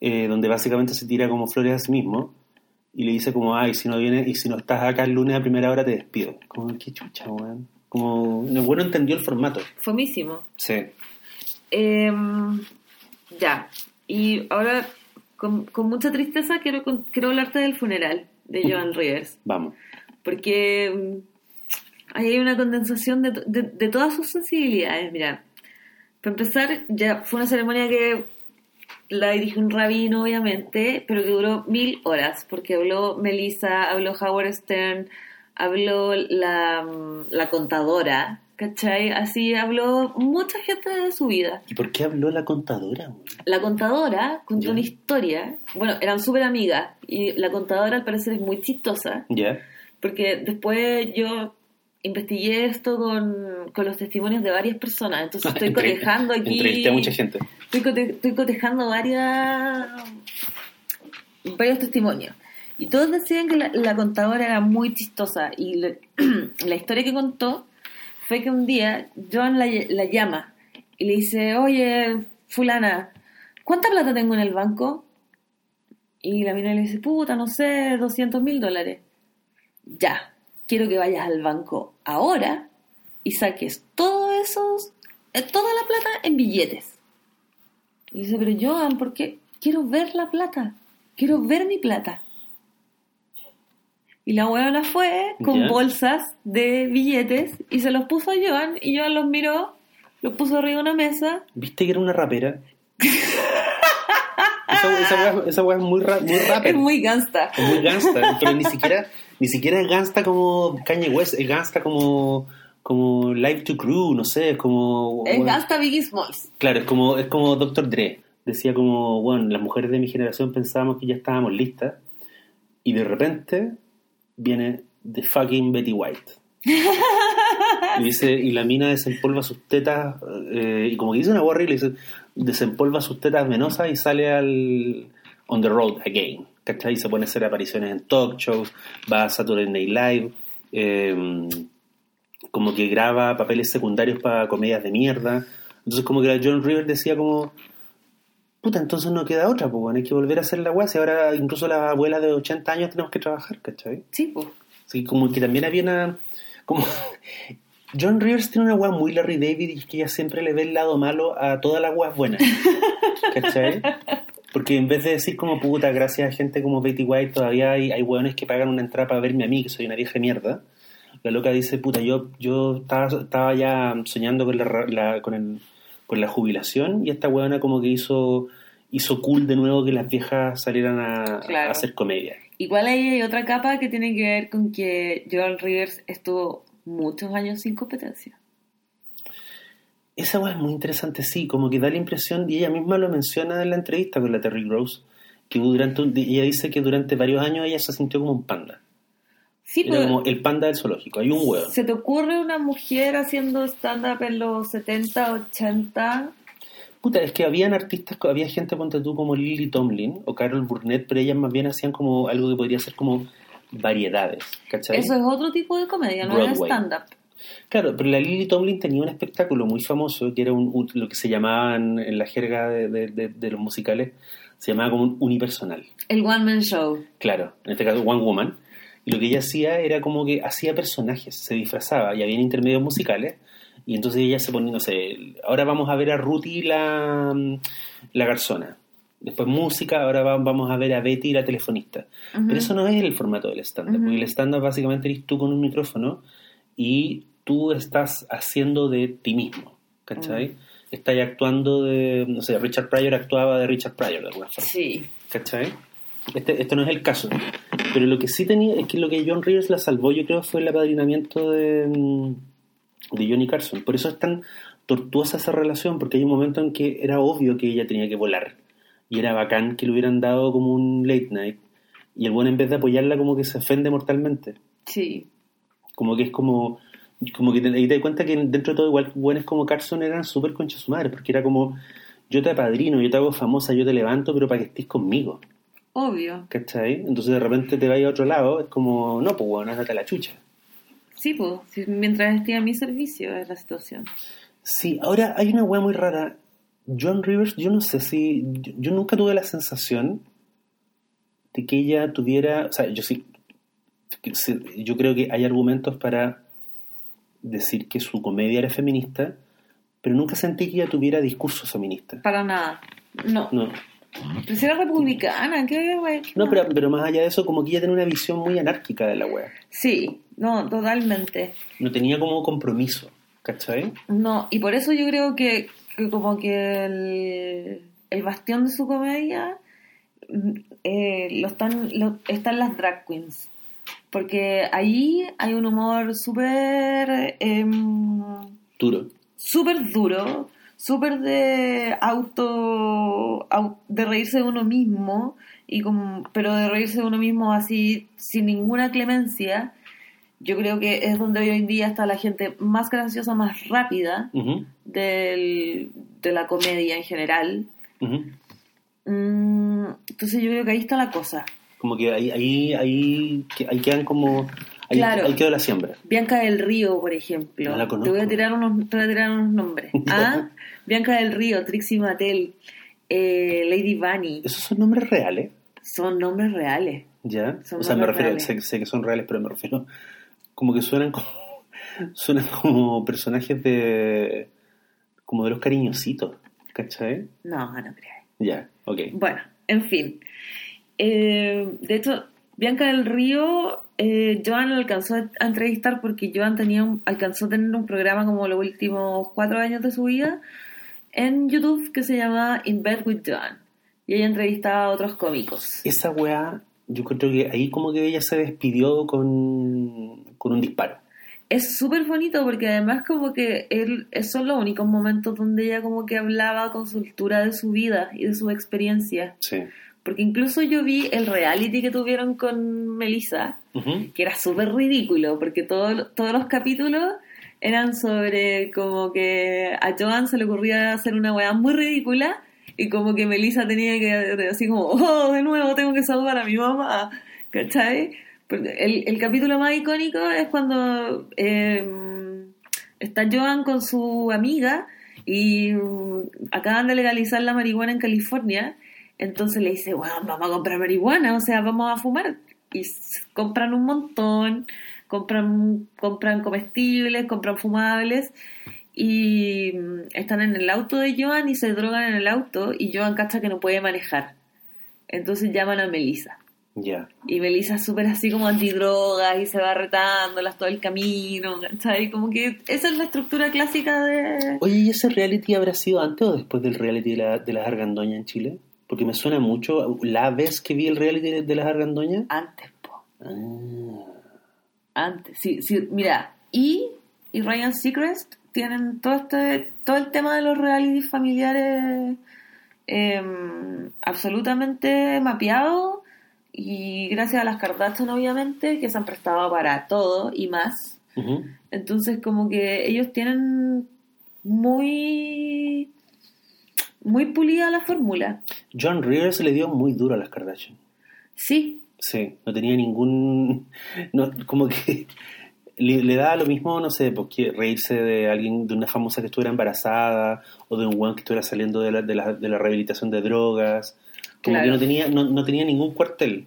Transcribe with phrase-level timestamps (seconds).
[0.01, 2.35] eh, donde básicamente se tira como flores a sí mismo
[2.93, 5.37] y le dice como, ay, si no vienes y si no estás acá el lunes
[5.37, 6.37] a primera hora te despido.
[6.49, 7.69] Como, qué chucha, weón.
[7.95, 9.61] Como, el bueno entendió el formato.
[9.77, 10.43] Fomísimo.
[10.57, 10.83] Sí.
[11.71, 12.61] Em,
[13.39, 13.69] ya.
[14.09, 14.89] Y ahora,
[15.37, 19.39] con, con mucha tristeza, quiero, con- quiero hablarte del funeral de Joan Rivers.
[19.45, 19.75] Vamos.
[20.25, 25.13] porque mm, ahí hay una condensación de, de- de todas sus sensibilidades.
[25.13, 25.45] Mira,
[26.21, 28.25] para empezar, ya fue una ceremonia que
[29.09, 34.53] la dirigió un rabino, obviamente, pero que duró mil horas, porque habló Melissa, habló Howard
[34.55, 35.09] Stern,
[35.57, 39.11] habló la, mm, la contadora, ¿cachai?
[39.11, 41.63] Así habló mucha gente de su vida.
[41.69, 43.13] ¿Y por qué habló la contadora?
[43.45, 48.41] La contadora contó una historia, bueno, eran súper amigas, y la contadora al parecer es
[48.41, 49.59] muy chistosa, ¿Ya?
[50.01, 51.55] porque después yo
[52.03, 56.53] investigué esto con, con los testimonios de varias personas, entonces estoy cotejando aquí.
[56.59, 57.39] Entrevisté a mucha gente.
[57.63, 59.89] Estoy, cote- estoy cotejando varias,
[61.57, 62.35] varios testimonios.
[62.77, 65.53] Y todos decían que la, contadora era muy chistosa.
[65.57, 65.81] Y
[66.67, 67.67] la historia que contó
[68.27, 70.55] fue que un día John la, la llama
[70.99, 73.11] y le dice, oye, fulana,
[73.65, 75.05] ¿cuánta plata tengo en el banco?
[76.23, 79.01] Y la mina le dice, puta, no sé, 200 mil dólares.
[79.85, 80.35] Ya,
[80.67, 82.69] quiero que vayas al banco ahora
[83.23, 84.93] y saques todo esos,
[85.33, 86.95] eh, toda la plata en billetes.
[88.11, 89.39] Y dice, pero Joan, ¿por qué?
[89.61, 90.75] Quiero ver la plata.
[91.17, 92.23] Quiero ver mi plata.
[94.27, 95.69] Y la huevona fue con Ya.
[95.69, 99.77] bolsas de billetes y se los puso a Joan y Joan los miró,
[100.23, 101.43] los puso arriba de una mesa.
[101.55, 102.59] ¿Viste que era una rapera?
[105.03, 106.75] esa, esa weá es muy, ra- muy rapper.
[106.75, 107.51] Es muy gangsta.
[107.57, 109.07] Es muy gangsta, pero ni siquiera,
[109.41, 112.47] ni siquiera es gangsta como Kanye West, es gangsta como,
[112.83, 115.25] como Live to Crew, no sé, es como...
[115.27, 116.51] Es gangsta Biggie Smalls.
[116.59, 117.89] Claro, es como, es como Dr.
[117.89, 118.21] Dre.
[118.47, 121.95] Decía como, bueno, las mujeres de mi generación pensábamos que ya estábamos listas
[122.83, 123.73] y de repente
[124.37, 126.33] viene The fucking Betty White.
[126.65, 130.17] y dice, y la mina desempolva sus tetas,
[130.51, 131.93] eh, y como que dice una borra y le dice,
[132.35, 135.07] desempolva sus tetas venosas y sale al
[135.47, 136.47] on the road again.
[136.65, 136.95] ¿Cachai?
[136.95, 138.73] Y se pone a hacer apariciones en talk shows,
[139.13, 140.33] va a Saturday Night Live,
[140.73, 141.49] eh,
[142.51, 145.47] como que graba papeles secundarios para comedias de mierda.
[145.79, 147.53] Entonces como que la John River decía como,
[148.65, 150.99] puta, entonces no queda otra, pues bueno, hay que volver a hacer la weá, si
[150.99, 154.03] ahora incluso las abuelas de 80 años tenemos que trabajar, ¿cachai?
[154.11, 154.49] Sí, pues.
[154.87, 156.19] Así como que también había una...
[156.65, 156.85] Como,
[158.01, 160.63] John Rivers tiene una weá muy Larry David y es que ella siempre le ve
[160.63, 162.43] el lado malo a todas las weas buenas.
[163.35, 163.81] ¿Cachai?
[164.53, 167.93] Porque en vez de decir como puta, gracias a gente como Betty White, todavía hay,
[167.93, 170.63] hay weones que pagan una entrada para verme a mí, que soy una vieja mierda.
[171.23, 175.61] La loca dice, puta, yo, yo estaba, estaba ya soñando con la, la- con, el,
[176.07, 178.49] con la jubilación y esta weona como que hizo,
[178.91, 181.69] hizo cool de nuevo que las viejas salieran a, Claro.
[181.69, 182.37] a hacer comedia.
[182.59, 187.33] Igual ahí hay otra capa que tiene que ver con que Joan Rivers estuvo muchos
[187.35, 188.39] años sin competencia.
[190.17, 193.09] Esa weá es muy interesante, sí, como que da la impresión, y ella misma lo
[193.09, 195.05] menciona en la entrevista con la Terry Gross,
[195.49, 198.81] que durante un- ella dice que durante varios años ella se sintió como un panda.
[199.65, 201.69] Sí, Era pero como el panda del zoológico, hay un huevo.
[201.71, 206.31] ¿se te ocurre una mujer haciendo stand-up en los 70, 80?
[207.01, 211.07] Puta, es que habían artistas, había gente, ponte tú, como Lily Tomlin o Carol Burnett,
[211.09, 213.27] pero ellas más bien hacían como algo que podría ser como
[213.71, 214.99] variedades, ¿cachai?
[214.99, 216.71] Eso es otro tipo de comedia, no era Broadway.
[216.71, 217.03] stand-up.
[217.69, 221.09] Claro, pero la Lily Tomlin tenía un espectáculo muy famoso que era un, un- lo
[221.09, 224.13] que se llamaban en la jerga de, de- de- de los musicales,
[224.59, 225.85] se llamaba como un unipersonal.
[226.09, 227.05] El One Man Show.
[227.19, 228.57] Claro, en este caso One Woman.
[229.05, 232.83] Y lo que ella hacía era como que hacía personajes, se disfrazaba y había intermedios
[232.83, 233.37] musicales.
[233.87, 237.35] Y entonces ella se ponía, no sé, ahora vamos a ver a Ruthie la,
[238.15, 238.79] la garzona.
[239.21, 242.07] Después música, ahora va- vamos a ver a Betty la telefonista.
[242.33, 245.53] Pero eso no es el formato del stand-up, porque el stand-up básicamente eres tú con
[245.53, 246.23] un micrófono
[246.77, 250.49] y tú estás haciendo de ti mismo, ¿cachai?
[250.49, 250.57] Mm.
[250.91, 255.05] Estás actuando de, no sé, Richard Pryor actuaba de Richard Pryor de alguna forma, Sí.
[255.31, 255.73] ¿cachai?
[256.33, 257.29] Este, esto no es el caso.
[257.93, 260.43] Pero lo que sí tenía es que lo que John Rivers la salvó, yo creo,
[260.43, 262.35] fue el apadrinamiento de, mm,
[263.13, 263.83] de Johnny Carson.
[263.83, 264.43] Por eso es tan
[264.87, 268.17] tortuosa esa relación, porque hay un momento en que era obvio que ella tenía que
[268.17, 268.57] volar.
[269.09, 271.59] Y era bacán que le hubieran dado como un late night.
[272.17, 274.55] Y el bueno, en vez de apoyarla, como que se ofende mortalmente.
[274.87, 275.27] Sí.
[275.95, 276.79] Como que es como.
[277.37, 280.25] Como que y te das cuenta que dentro de todo, igual, buenos como Carson eran
[280.25, 281.77] súper conchas su madre, porque era como.
[282.31, 285.41] Yo te apadrino, yo te hago famosa, yo te levanto, pero para que estés conmigo.
[285.95, 286.47] Obvio.
[286.49, 286.95] ¿Cachai?
[286.95, 289.95] Entonces de repente te vas a otro lado, es como, no, pues bueno, ándate a
[289.95, 290.33] la chucha.
[291.15, 291.89] Sí, pues.
[291.89, 294.05] mientras esté a mi servicio es la situación.
[294.63, 296.37] Sí, ahora hay una weá muy rara.
[296.87, 298.45] John Rivers, yo no sé si.
[298.79, 300.21] Yo, nunca tuve la sensación
[301.55, 302.67] de que ella tuviera.
[302.67, 303.25] O sea, yo sí,
[304.77, 306.43] Yo creo que hay argumentos para
[307.41, 309.37] decir que su comedia era feminista,
[310.01, 312.21] pero nunca sentí que ella tuviera discurso feminista.
[312.21, 312.81] Para nada.
[313.25, 313.49] No.
[313.53, 313.69] No,
[314.47, 316.23] Pero si era republicana, ¿qué, güey?
[316.23, 318.59] ¿Qué no pero, pero más allá de eso, como que ella tenía una visión muy
[318.59, 319.51] anárquica de la wea.
[319.71, 321.53] Sí, no, totalmente.
[321.81, 323.11] No tenía como compromiso,
[323.43, 323.93] ¿cachai?
[324.09, 328.87] No, y por eso yo creo que, que como que el, el bastión de su
[328.87, 329.59] comedia
[330.85, 333.49] eh, lo están, lo, están las drag queens.
[334.11, 338.23] Porque ahí hay un humor súper em,
[338.79, 339.07] Duro.
[339.37, 346.69] súper duro, súper de auto, au- de reírse de uno mismo, y como, pero de
[346.69, 349.73] reírse de uno mismo así sin ninguna clemencia.
[350.41, 354.31] Yo creo que es donde hoy en día está la gente más graciosa, más rápida
[354.85, 357.65] del- de la comedia en general.
[359.07, 361.45] Mm, entonces yo creo que ahí está la cosa.
[361.79, 364.47] Como que ahí, ahí, ahí, que- ahí quedan como.
[364.91, 365.27] Ahí, Claro.
[365.27, 365.95] ahí quedó la siembra.
[366.05, 367.71] Bianca del Río, por ejemplo.
[367.71, 368.29] No la te voy a conozco.
[368.29, 369.91] tirar unos, te voy a tirar unos nombres.
[370.09, 370.49] ¿Ah?
[370.87, 372.55] Bianca del Río, Trixie Mattel,
[373.09, 374.43] eh, Lady Bunny.
[374.45, 375.51] ¿Esos son nombres reales?
[375.83, 377.05] Son nombres reales.
[377.23, 377.59] ¿Ya?
[377.65, 379.87] Son o sea, me refiero, sé, sé que son reales, pero me refiero.
[380.55, 381.27] Como que suenan como.
[382.15, 384.49] Suenan como personajes de.
[385.25, 386.37] Como de los cariñositos.
[386.73, 387.29] ¿Cachai?
[387.45, 388.13] No, no creo.
[388.41, 389.01] Ya, ok.
[389.13, 390.21] Bueno, en fin.
[390.99, 392.25] Eh, de hecho,
[392.57, 397.75] Bianca del Río, eh, Joan alcanzó a entrevistar porque Joan tenía un- alcanzó a tener
[397.75, 400.41] un programa como los últimos cuatro años de su vida
[401.13, 403.59] en YouTube que se llama In Bed with Joan.
[404.07, 405.81] Y ella entrevistaba a otros cómicos.
[405.85, 410.97] Esa weá, yo creo que ahí como que ella se despidió con, con un disparo.
[411.49, 415.83] Es súper bonito porque además como que él, esos son los únicos momentos donde ella
[415.83, 419.37] como que hablaba con soltura de su vida y de su experiencia.
[419.41, 419.63] Sí.
[420.05, 423.57] Porque incluso yo vi el reality que tuvieron con Melissa,
[424.15, 427.15] que era súper ridículo, porque todo- todos los capítulos
[427.61, 432.43] eran sobre como que a Joan se le ocurría hacer una weá muy ridícula
[432.77, 436.45] y como que Melissa tenía que así como, oh, de nuevo tengo que salvar a
[436.45, 437.11] mi mamá,
[437.51, 438.11] ¿cachai?
[438.51, 441.83] El, el capítulo más icónico es cuando eh,
[443.01, 444.87] está Joan con su amiga
[445.25, 448.77] y mm, acaban de legalizar la marihuana en California,
[449.19, 452.37] entonces le dice, bueno, vamos a comprar marihuana, o sea, vamos a fumar.
[452.73, 452.83] Y
[453.33, 454.67] compran un montón,
[455.07, 458.33] compran, compran comestibles, compran fumables
[458.93, 462.93] y mm, están en el auto de Joan y se drogan en el auto y
[462.97, 464.35] Joan cacha que no puede manejar.
[465.09, 466.39] Entonces llaman a Melissa.
[466.77, 467.09] Ya.
[467.29, 472.11] Y Melissa es súper así como antidrogas y se va retándolas todo el camino, ¿cachai?
[472.11, 474.59] Como que esa es la estructura clásica de...
[474.61, 477.67] Oye, ¿y ese reality habrá sido antes o después del reality de, la, de las
[477.67, 478.59] argandoñas en Chile?
[478.95, 482.27] Porque me suena mucho la vez que vi el reality de, de las argandoñas.
[482.29, 483.03] Antes, po.
[483.21, 484.05] Ah,
[484.95, 485.37] Antes.
[485.41, 486.91] Sí, sí, mira, y,
[487.33, 492.17] y Ryan Seacrest tienen todo este todo el tema de los reality familiares
[492.87, 496.05] em, absolutamente mapeado
[496.53, 501.01] y gracias a las Kardashian obviamente que se han prestado para todo y más
[501.73, 503.89] entonces como que ellos tienen
[504.45, 505.91] muy
[507.05, 508.43] muy pulida la fórmula
[508.79, 510.77] John Rivers le dio muy duro a las Kardashian.
[511.35, 513.67] sí Sí, no tenía ningún...
[514.13, 515.07] No, como que
[515.79, 519.27] le, le daba lo mismo, no sé, porque reírse de alguien, de una famosa que
[519.27, 522.59] estuviera embarazada o de un weón que estuviera saliendo de la, de la, de la
[522.59, 523.97] rehabilitación de drogas.
[524.43, 524.65] Como Claro.
[524.67, 526.45] que no tenía, no, no tenía ningún cuartel.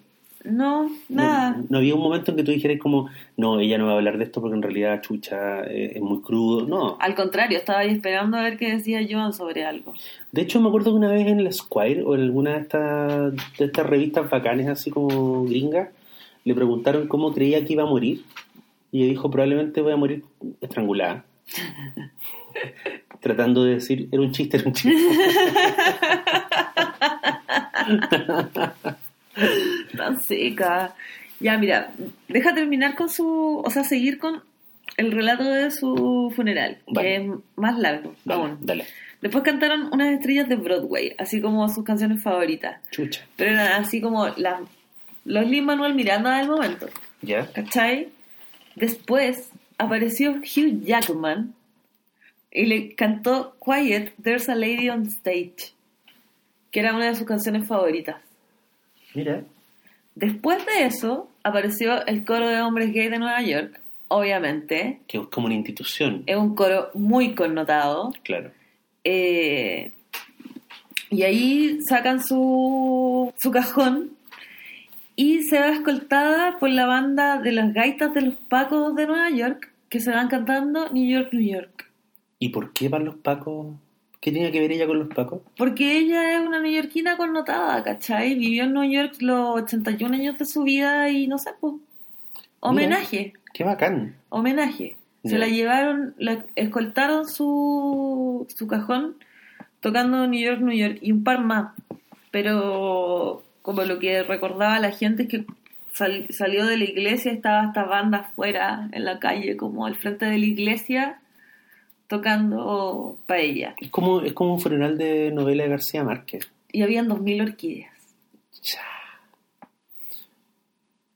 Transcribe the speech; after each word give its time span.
No 0.51 0.83
No- 0.83 0.89
nada 1.09 1.61
No, 1.69 1.77
había 1.77 1.95
un 1.95 2.01
momento 2.01 2.31
en 2.31 2.37
que 2.37 2.43
tú 2.43 2.51
dijeras 2.51 2.79
como, 2.79 3.09
no, 3.35 3.59
ella 3.59 3.77
no 3.77 3.85
va 3.85 3.93
a 3.93 3.95
hablar 3.95 4.17
de 4.17 4.23
esto 4.23 4.41
porque 4.41 4.55
en 4.55 4.61
realidad 4.61 5.01
chucha 5.01 5.63
eh, 5.65 5.93
es 5.95 6.01
muy 6.01 6.21
crudo. 6.21 6.65
No. 6.67 6.97
al 6.99 7.15
contrario 7.15 7.57
estaba 7.57 7.79
ahí 7.79 7.91
esperando 7.91 8.37
a 8.37 8.43
ver 8.43 8.57
qué 8.57 8.71
decía 8.75 9.01
Joan 9.09 9.33
sobre 9.33 9.65
algo 9.65 9.93
De 10.31 10.41
hecho, 10.41 10.61
me 10.61 10.67
acuerdo 10.69 10.91
que 10.91 10.97
una 10.97 11.11
vez 11.11 11.27
en 11.27 11.39
el 11.39 11.51
Squire 11.53 12.03
o 12.03 12.15
en 12.15 12.21
alguna 12.21 12.53
de 12.53 12.59
estas, 12.61 13.33
de 13.57 13.65
estas 13.65 13.85
revistas 13.85 14.29
bacanes, 14.29 14.67
así 14.67 14.89
como 14.91 15.45
gringas, 15.45 15.89
le 16.43 16.55
preguntaron 16.55 17.07
cómo 17.07 17.33
creía 17.33 17.63
que 17.65 17.73
iba 17.73 17.83
a 17.83 17.87
morir. 17.87 18.23
Y 18.91 18.99
ella 19.03 19.09
dijo, 19.09 19.29
probablemente 19.29 19.81
voy 19.81 19.91
a 19.91 19.97
morir 19.97 20.23
estrangulada. 20.61 21.25
Tratando 23.19 23.63
de 23.65 23.75
decir, 23.75 24.07
era 24.11 24.21
un 24.21 24.31
chiste, 24.31 24.57
era 24.57 24.67
un 24.67 24.73
chiste. 24.73 24.97
tan 29.97 30.21
seca. 30.23 30.95
Ya, 31.39 31.57
mira, 31.57 31.91
deja 32.27 32.53
terminar 32.55 32.95
con 32.95 33.09
su, 33.09 33.61
o 33.63 33.69
sea, 33.69 33.83
seguir 33.83 34.17
con 34.17 34.41
el 34.97 35.11
relato 35.11 35.43
de 35.43 35.69
su 35.71 36.31
funeral, 36.35 36.79
Vale. 36.87 37.07
que 37.07 37.15
es 37.17 37.31
más 37.55 37.77
largo 37.77 38.15
aún. 38.27 38.57
dale. 38.61 38.85
Después 39.21 39.43
cantaron 39.43 39.89
unas 39.91 40.09
estrellas 40.13 40.47
de 40.49 40.55
Broadway, 40.55 41.13
así 41.17 41.41
como 41.41 41.67
sus 41.69 41.83
canciones 41.83 42.21
favoritas, 42.23 42.79
Chucha. 42.91 43.25
pero 43.35 43.51
eran 43.51 43.81
así 43.83 43.99
como 44.01 44.27
las, 44.29 44.61
los 45.25 45.47
Lin 45.47 45.65
Manuel 45.65 45.93
Miranda 45.95 46.37
del 46.37 46.47
momento, 46.49 46.87
¿Ya? 47.21 47.45
¿cachai? 47.51 48.09
Después 48.75 49.49
apareció 49.79 50.31
Hugh 50.33 50.83
Jackman 50.83 51.53
y 52.51 52.65
le 52.65 52.95
cantó 52.95 53.55
Quiet, 53.63 54.13
There's 54.21 54.49
a 54.49 54.55
Lady 54.55 54.89
on 54.89 55.03
Stage, 55.07 55.73
que 56.71 56.79
era 56.79 56.95
una 56.95 57.05
de 57.07 57.15
sus 57.15 57.25
canciones 57.27 57.67
favoritas. 57.67 58.17
Mira. 59.17 59.43
Después 60.13 60.63
de 60.67 60.85
eso, 60.85 61.27
apareció 61.41 62.05
el 62.05 62.23
coro 62.23 62.47
de 62.47 62.61
hombres 62.61 62.93
gay 62.93 63.09
de 63.09 63.17
Nueva 63.17 63.41
York, 63.41 63.81
obviamente. 64.09 64.99
Que 65.07 65.17
es 65.17 65.25
como 65.29 65.47
una 65.47 65.55
institución. 65.55 66.21
Es 66.27 66.37
un 66.37 66.53
coro 66.53 66.91
muy 66.93 67.33
connotado. 67.33 68.13
Claro. 68.23 68.51
Eh, 69.03 69.91
y 71.09 71.23
ahí 71.23 71.79
sacan 71.89 72.23
su, 72.23 73.33
su 73.37 73.49
cajón 73.49 74.11
y 75.15 75.41
se 75.45 75.59
va 75.59 75.69
escoltada 75.69 76.59
por 76.59 76.69
la 76.69 76.85
banda 76.85 77.41
de 77.41 77.53
las 77.53 77.73
gaitas 77.73 78.13
de 78.13 78.21
los 78.21 78.35
Pacos 78.35 78.95
de 78.95 79.07
Nueva 79.07 79.31
York 79.31 79.71
que 79.89 79.99
se 79.99 80.11
van 80.11 80.27
cantando 80.27 80.91
New 80.91 81.09
York, 81.09 81.29
New 81.31 81.55
York. 81.55 81.89
¿Y 82.37 82.49
por 82.49 82.71
qué 82.71 82.87
van 82.87 83.05
los 83.05 83.15
pacos? 83.15 83.77
¿Qué 84.27 84.33
tenía 84.33 84.51
que 84.51 84.59
ver 84.59 84.73
ella 84.73 84.85
con 84.87 84.99
los 84.99 85.07
pacos? 85.07 85.39
Porque 85.55 85.99
ella 85.99 86.37
es 86.37 86.45
una 86.45 86.59
neoyorquina 86.59 87.15
connotada, 87.15 87.81
¿cachai? 87.81 88.35
Vivió 88.35 88.65
en 88.65 88.73
Nueva 88.73 88.91
York 88.91 89.13
los 89.21 89.61
81 89.61 90.13
años 90.15 90.37
de 90.37 90.43
su 90.45 90.63
vida 90.63 91.09
y 91.09 91.27
no 91.27 91.37
sé, 91.37 91.51
pues. 91.61 91.75
Homenaje. 92.59 93.31
Qué 93.53 93.63
bacán. 93.63 94.15
homenaje. 94.27 94.97
Se 95.23 95.37
la 95.37 95.47
llevaron, 95.47 96.13
la 96.17 96.43
escoltaron 96.57 97.25
su, 97.29 98.45
su 98.53 98.67
cajón 98.67 99.15
tocando 99.79 100.27
New 100.27 100.41
York, 100.41 100.59
New 100.59 100.75
York 100.77 100.97
y 101.01 101.13
un 101.13 101.23
par 101.23 101.39
más. 101.39 101.73
Pero 102.31 103.43
como 103.61 103.83
lo 103.83 103.97
que 103.99 104.23
recordaba 104.23 104.77
la 104.79 104.91
gente 104.91 105.23
es 105.23 105.29
que 105.29 105.45
sal- 105.93 106.27
salió 106.31 106.65
de 106.65 106.75
la 106.77 106.83
iglesia, 106.83 107.31
estaba 107.31 107.67
esta 107.67 107.83
banda 107.85 108.17
afuera 108.19 108.89
en 108.91 109.05
la 109.05 109.19
calle, 109.19 109.55
como 109.55 109.85
al 109.85 109.95
frente 109.95 110.25
de 110.25 110.37
la 110.37 110.45
iglesia, 110.45 111.21
tocando 112.07 113.17
paella. 113.27 113.75
Es 113.79 113.89
como, 113.89 114.21
es 114.21 114.33
como 114.33 114.53
un 114.53 114.59
funeral 114.61 114.97
de 114.97 115.31
novela 115.31 115.63
de 115.63 115.69
García 115.69 116.03
Márquez. 116.03 116.49
Y 116.71 116.81
habían 116.81 117.07
dos 117.07 117.21
mil 117.21 117.41
orquídeas. 117.41 117.91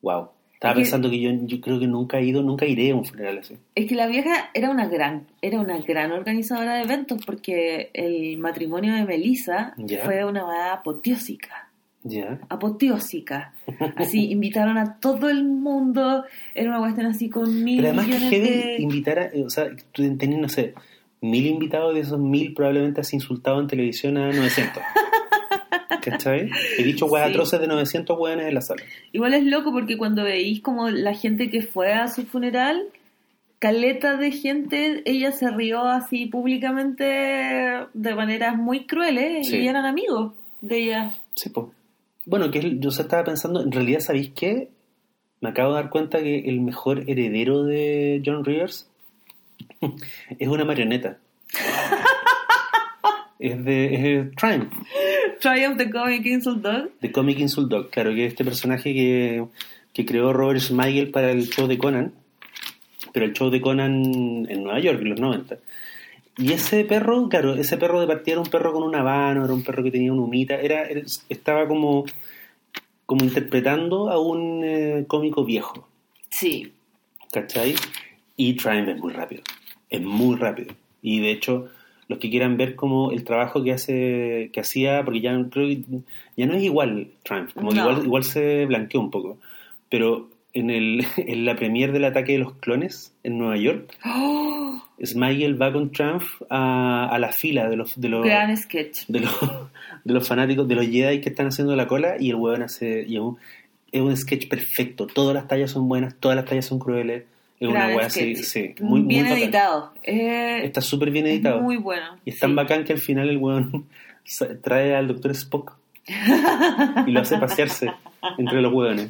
Wow. 0.01 0.29
Estaba 0.53 0.73
Es 0.73 0.77
que- 0.77 0.81
pensando 0.83 1.09
que 1.09 1.19
yo, 1.19 1.31
yo 1.43 1.59
creo 1.61 1.79
que 1.79 1.87
nunca 1.87 2.19
he 2.19 2.25
ido, 2.25 2.43
nunca 2.43 2.65
iré 2.65 2.91
a 2.91 2.95
un 2.95 3.05
funeral 3.05 3.39
así. 3.39 3.57
Es 3.73 3.87
que 3.87 3.95
la 3.95 4.05
vieja 4.07 4.51
era 4.53 4.69
una 4.69 4.87
gran, 4.87 5.27
era 5.41 5.59
una 5.59 5.79
gran 5.79 6.11
organizadora 6.11 6.75
de 6.75 6.83
eventos 6.83 7.23
porque 7.25 7.89
el 7.93 8.37
matrimonio 8.37 8.93
de 8.93 9.03
Melissa 9.05 9.73
Ya. 9.77 10.03
fue 10.05 10.23
una 10.23 10.43
boda 10.43 10.73
apoteósica. 10.73 11.70
Ya. 12.03 12.39
apoteósica. 12.49 13.53
Así, 13.95 14.31
invitaron 14.31 14.77
a 14.77 14.99
todo 14.99 15.29
el 15.29 15.43
mundo. 15.43 16.23
Era 16.55 16.69
una 16.69 16.79
cuestión 16.79 17.05
así 17.07 17.29
con 17.29 17.63
mil 17.63 17.77
Pero 17.77 17.89
además 17.89 18.05
que 18.07 18.13
millones 18.13 18.29
heavy 18.31 18.47
de... 18.49 18.81
invitar 18.81 19.19
a, 19.19 19.25
eh, 19.27 19.43
o 19.45 19.49
sea, 19.49 19.69
tú 19.91 20.17
tenés, 20.17 20.39
no 20.39 20.49
sé, 20.49 20.73
mil 21.21 21.45
invitados, 21.45 21.93
de 21.93 21.99
esos 22.01 22.19
mil 22.19 22.53
probablemente 22.55 23.01
has 23.01 23.13
insultado 23.13 23.59
en 23.61 23.67
televisión 23.67 24.17
a 24.17 24.31
900. 24.31 24.81
¿Cachai? 26.03 26.49
He 26.79 26.83
dicho 26.83 27.05
weas 27.05 27.27
Sí. 27.27 27.33
atroces 27.33 27.59
de 27.61 27.67
900 27.67 28.17
weones 28.19 28.47
en 28.47 28.55
la 28.55 28.61
sala. 28.61 28.81
Igual 29.11 29.35
es 29.35 29.43
loco 29.43 29.71
porque 29.71 29.97
cuando 29.97 30.23
veís 30.23 30.59
como 30.61 30.89
la 30.89 31.13
gente 31.13 31.49
que 31.51 31.61
fue 31.61 31.93
a 31.93 32.07
su 32.07 32.25
funeral, 32.25 32.81
caleta 33.59 34.17
de 34.17 34.31
gente, 34.31 35.03
ella 35.05 35.31
se 35.31 35.51
rió 35.51 35.83
así 35.83 36.25
públicamente 36.25 37.03
de 37.93 38.15
maneras 38.15 38.57
muy 38.57 38.87
crueles 38.87 39.47
Sí. 39.47 39.57
y 39.57 39.67
eran 39.67 39.85
amigos 39.85 40.33
de 40.61 40.83
ella. 40.85 41.11
Sí, 41.35 41.49
pues. 41.49 41.67
Bueno, 42.25 42.51
que 42.51 42.77
yo 42.79 42.91
se 42.91 43.01
estaba 43.01 43.23
pensando, 43.23 43.61
en 43.61 43.71
realidad, 43.71 43.99
¿sabéis 43.99 44.31
qué? 44.35 44.69
Me 45.39 45.49
acabo 45.49 45.73
de 45.73 45.81
dar 45.81 45.89
cuenta 45.89 46.21
que 46.21 46.39
el 46.47 46.61
mejor 46.61 47.09
heredero 47.09 47.63
de 47.63 48.21
John 48.23 48.45
Rivers 48.45 48.89
es 50.39 50.47
una 50.47 50.65
marioneta. 50.65 51.17
es 53.39 53.65
de 53.65 54.19
es 54.19 54.35
Triumph, 54.35 54.71
Triumph 55.39 55.77
the 55.77 55.89
Comic 55.89 56.25
Insult 56.27 56.61
Dog. 56.61 56.91
de 57.01 57.11
Comic 57.11 57.39
Insult 57.39 57.69
Dog, 57.69 57.89
claro, 57.89 58.13
que 58.13 58.25
es 58.25 58.33
este 58.33 58.45
personaje 58.45 58.93
que, 58.93 59.45
que 59.93 60.05
creó 60.05 60.31
Robert 60.31 60.59
Smigel 60.59 61.09
para 61.09 61.31
el 61.31 61.49
show 61.49 61.67
de 61.67 61.79
Conan, 61.79 62.13
pero 63.11 63.25
el 63.25 63.33
show 63.33 63.49
de 63.49 63.59
Conan 63.59 64.45
en 64.47 64.63
Nueva 64.63 64.79
York, 64.79 65.01
en 65.01 65.09
los 65.09 65.19
90. 65.19 65.57
Y 66.41 66.53
ese 66.53 66.83
perro, 66.85 67.29
claro, 67.29 67.53
ese 67.53 67.77
perro 67.77 68.01
de 68.01 68.07
partida 68.07 68.33
era 68.33 68.41
un 68.41 68.49
perro 68.49 68.73
con 68.73 68.81
un 68.81 68.95
habano, 68.95 69.45
era 69.45 69.53
un 69.53 69.63
perro 69.63 69.83
que 69.83 69.91
tenía 69.91 70.11
una 70.11 70.23
humita, 70.23 70.55
era, 70.55 70.87
estaba 71.29 71.67
como, 71.67 72.03
como 73.05 73.23
interpretando 73.23 74.09
a 74.09 74.19
un 74.19 74.63
eh, 74.63 75.05
cómico 75.07 75.45
viejo, 75.45 75.87
Sí. 76.29 76.73
¿cachai? 77.31 77.75
Y 78.37 78.53
Triumph 78.53 78.89
es 78.89 78.97
muy 78.99 79.13
rápido, 79.13 79.43
es 79.89 80.01
muy 80.01 80.35
rápido. 80.35 80.73
Y 81.03 81.19
de 81.19 81.29
hecho, 81.31 81.67
los 82.07 82.17
que 82.17 82.31
quieran 82.31 82.57
ver 82.57 82.75
como 82.75 83.11
el 83.11 83.23
trabajo 83.23 83.63
que 83.63 83.73
hace, 83.73 84.49
que 84.51 84.61
hacía, 84.61 85.03
porque 85.05 85.21
ya 85.21 85.31
creo 85.51 85.67
que 85.67 85.83
ya 86.35 86.47
no 86.47 86.55
es 86.55 86.63
igual 86.63 87.11
Triumph, 87.23 87.53
como 87.53 87.69
que 87.69 87.77
igual, 87.77 88.03
igual 88.03 88.23
se 88.23 88.65
blanqueó 88.65 88.99
un 88.99 89.11
poco. 89.11 89.37
Pero 89.89 90.27
en, 90.53 90.69
el, 90.69 91.05
en 91.17 91.45
la 91.45 91.55
premier 91.55 91.91
del 91.91 92.05
ataque 92.05 92.33
de 92.33 92.39
los 92.39 92.53
clones 92.55 93.13
en 93.23 93.37
Nueva 93.37 93.57
York, 93.57 93.91
¡Oh! 94.05 94.81
Smigel 95.03 95.59
va 95.61 95.73
con 95.73 95.91
Triumph 95.91 96.23
a, 96.49 97.07
a 97.11 97.17
la 97.19 97.31
fila 97.31 97.67
de 97.69 97.75
los, 97.75 97.99
de 97.99 98.09
los, 98.09 98.23
Gran 98.25 98.55
sketch. 98.55 99.05
de 99.07 99.21
los, 99.21 99.31
de 100.03 100.13
los 100.13 100.27
fanáticos, 100.27 100.67
de 100.67 100.75
los 100.75 100.85
Jedi 100.87 101.21
que 101.21 101.29
están 101.29 101.47
haciendo 101.47 101.75
la 101.75 101.87
cola 101.87 102.15
y 102.19 102.29
el 102.29 102.35
huevón 102.35 102.61
hace... 102.63 103.03
y 103.07 103.15
es, 103.15 103.21
un, 103.21 103.37
es 103.91 104.01
un 104.01 104.15
sketch 104.15 104.47
perfecto. 104.47 105.07
Todas 105.07 105.33
las 105.33 105.47
tallas 105.47 105.71
son 105.71 105.87
buenas, 105.89 106.15
todas 106.19 106.35
las 106.35 106.45
tallas 106.45 106.65
son 106.65 106.77
crueles. 106.79 107.23
Es 107.59 107.67
una 107.67 107.85
Gran 107.85 107.95
hueá 107.95 108.05
así, 108.07 108.35
sí, 108.37 108.73
muy, 108.79 109.01
muy 109.01 109.09
bien 109.09 109.23
bacán. 109.25 109.37
editado. 109.39 109.93
Eh, 110.03 110.61
Está 110.63 110.81
súper 110.81 111.11
bien 111.11 111.27
es 111.27 111.33
editado. 111.33 111.61
muy 111.61 111.77
bueno. 111.77 112.17
Y 112.25 112.31
es 112.31 112.39
tan 112.39 112.51
Sí. 112.51 112.55
bacán 112.55 112.83
que 112.83 112.93
al 112.93 112.99
final 112.99 113.29
el 113.29 113.37
weón 113.37 113.85
sa- 114.23 114.55
trae 114.61 114.95
al 114.95 115.07
doctor 115.07 115.31
Spock 115.31 115.77
y 117.07 117.11
lo 117.11 117.19
hace 117.21 117.37
pasearse 117.37 117.91
entre 118.39 118.61
los 118.61 118.73
hueones. 118.73 119.09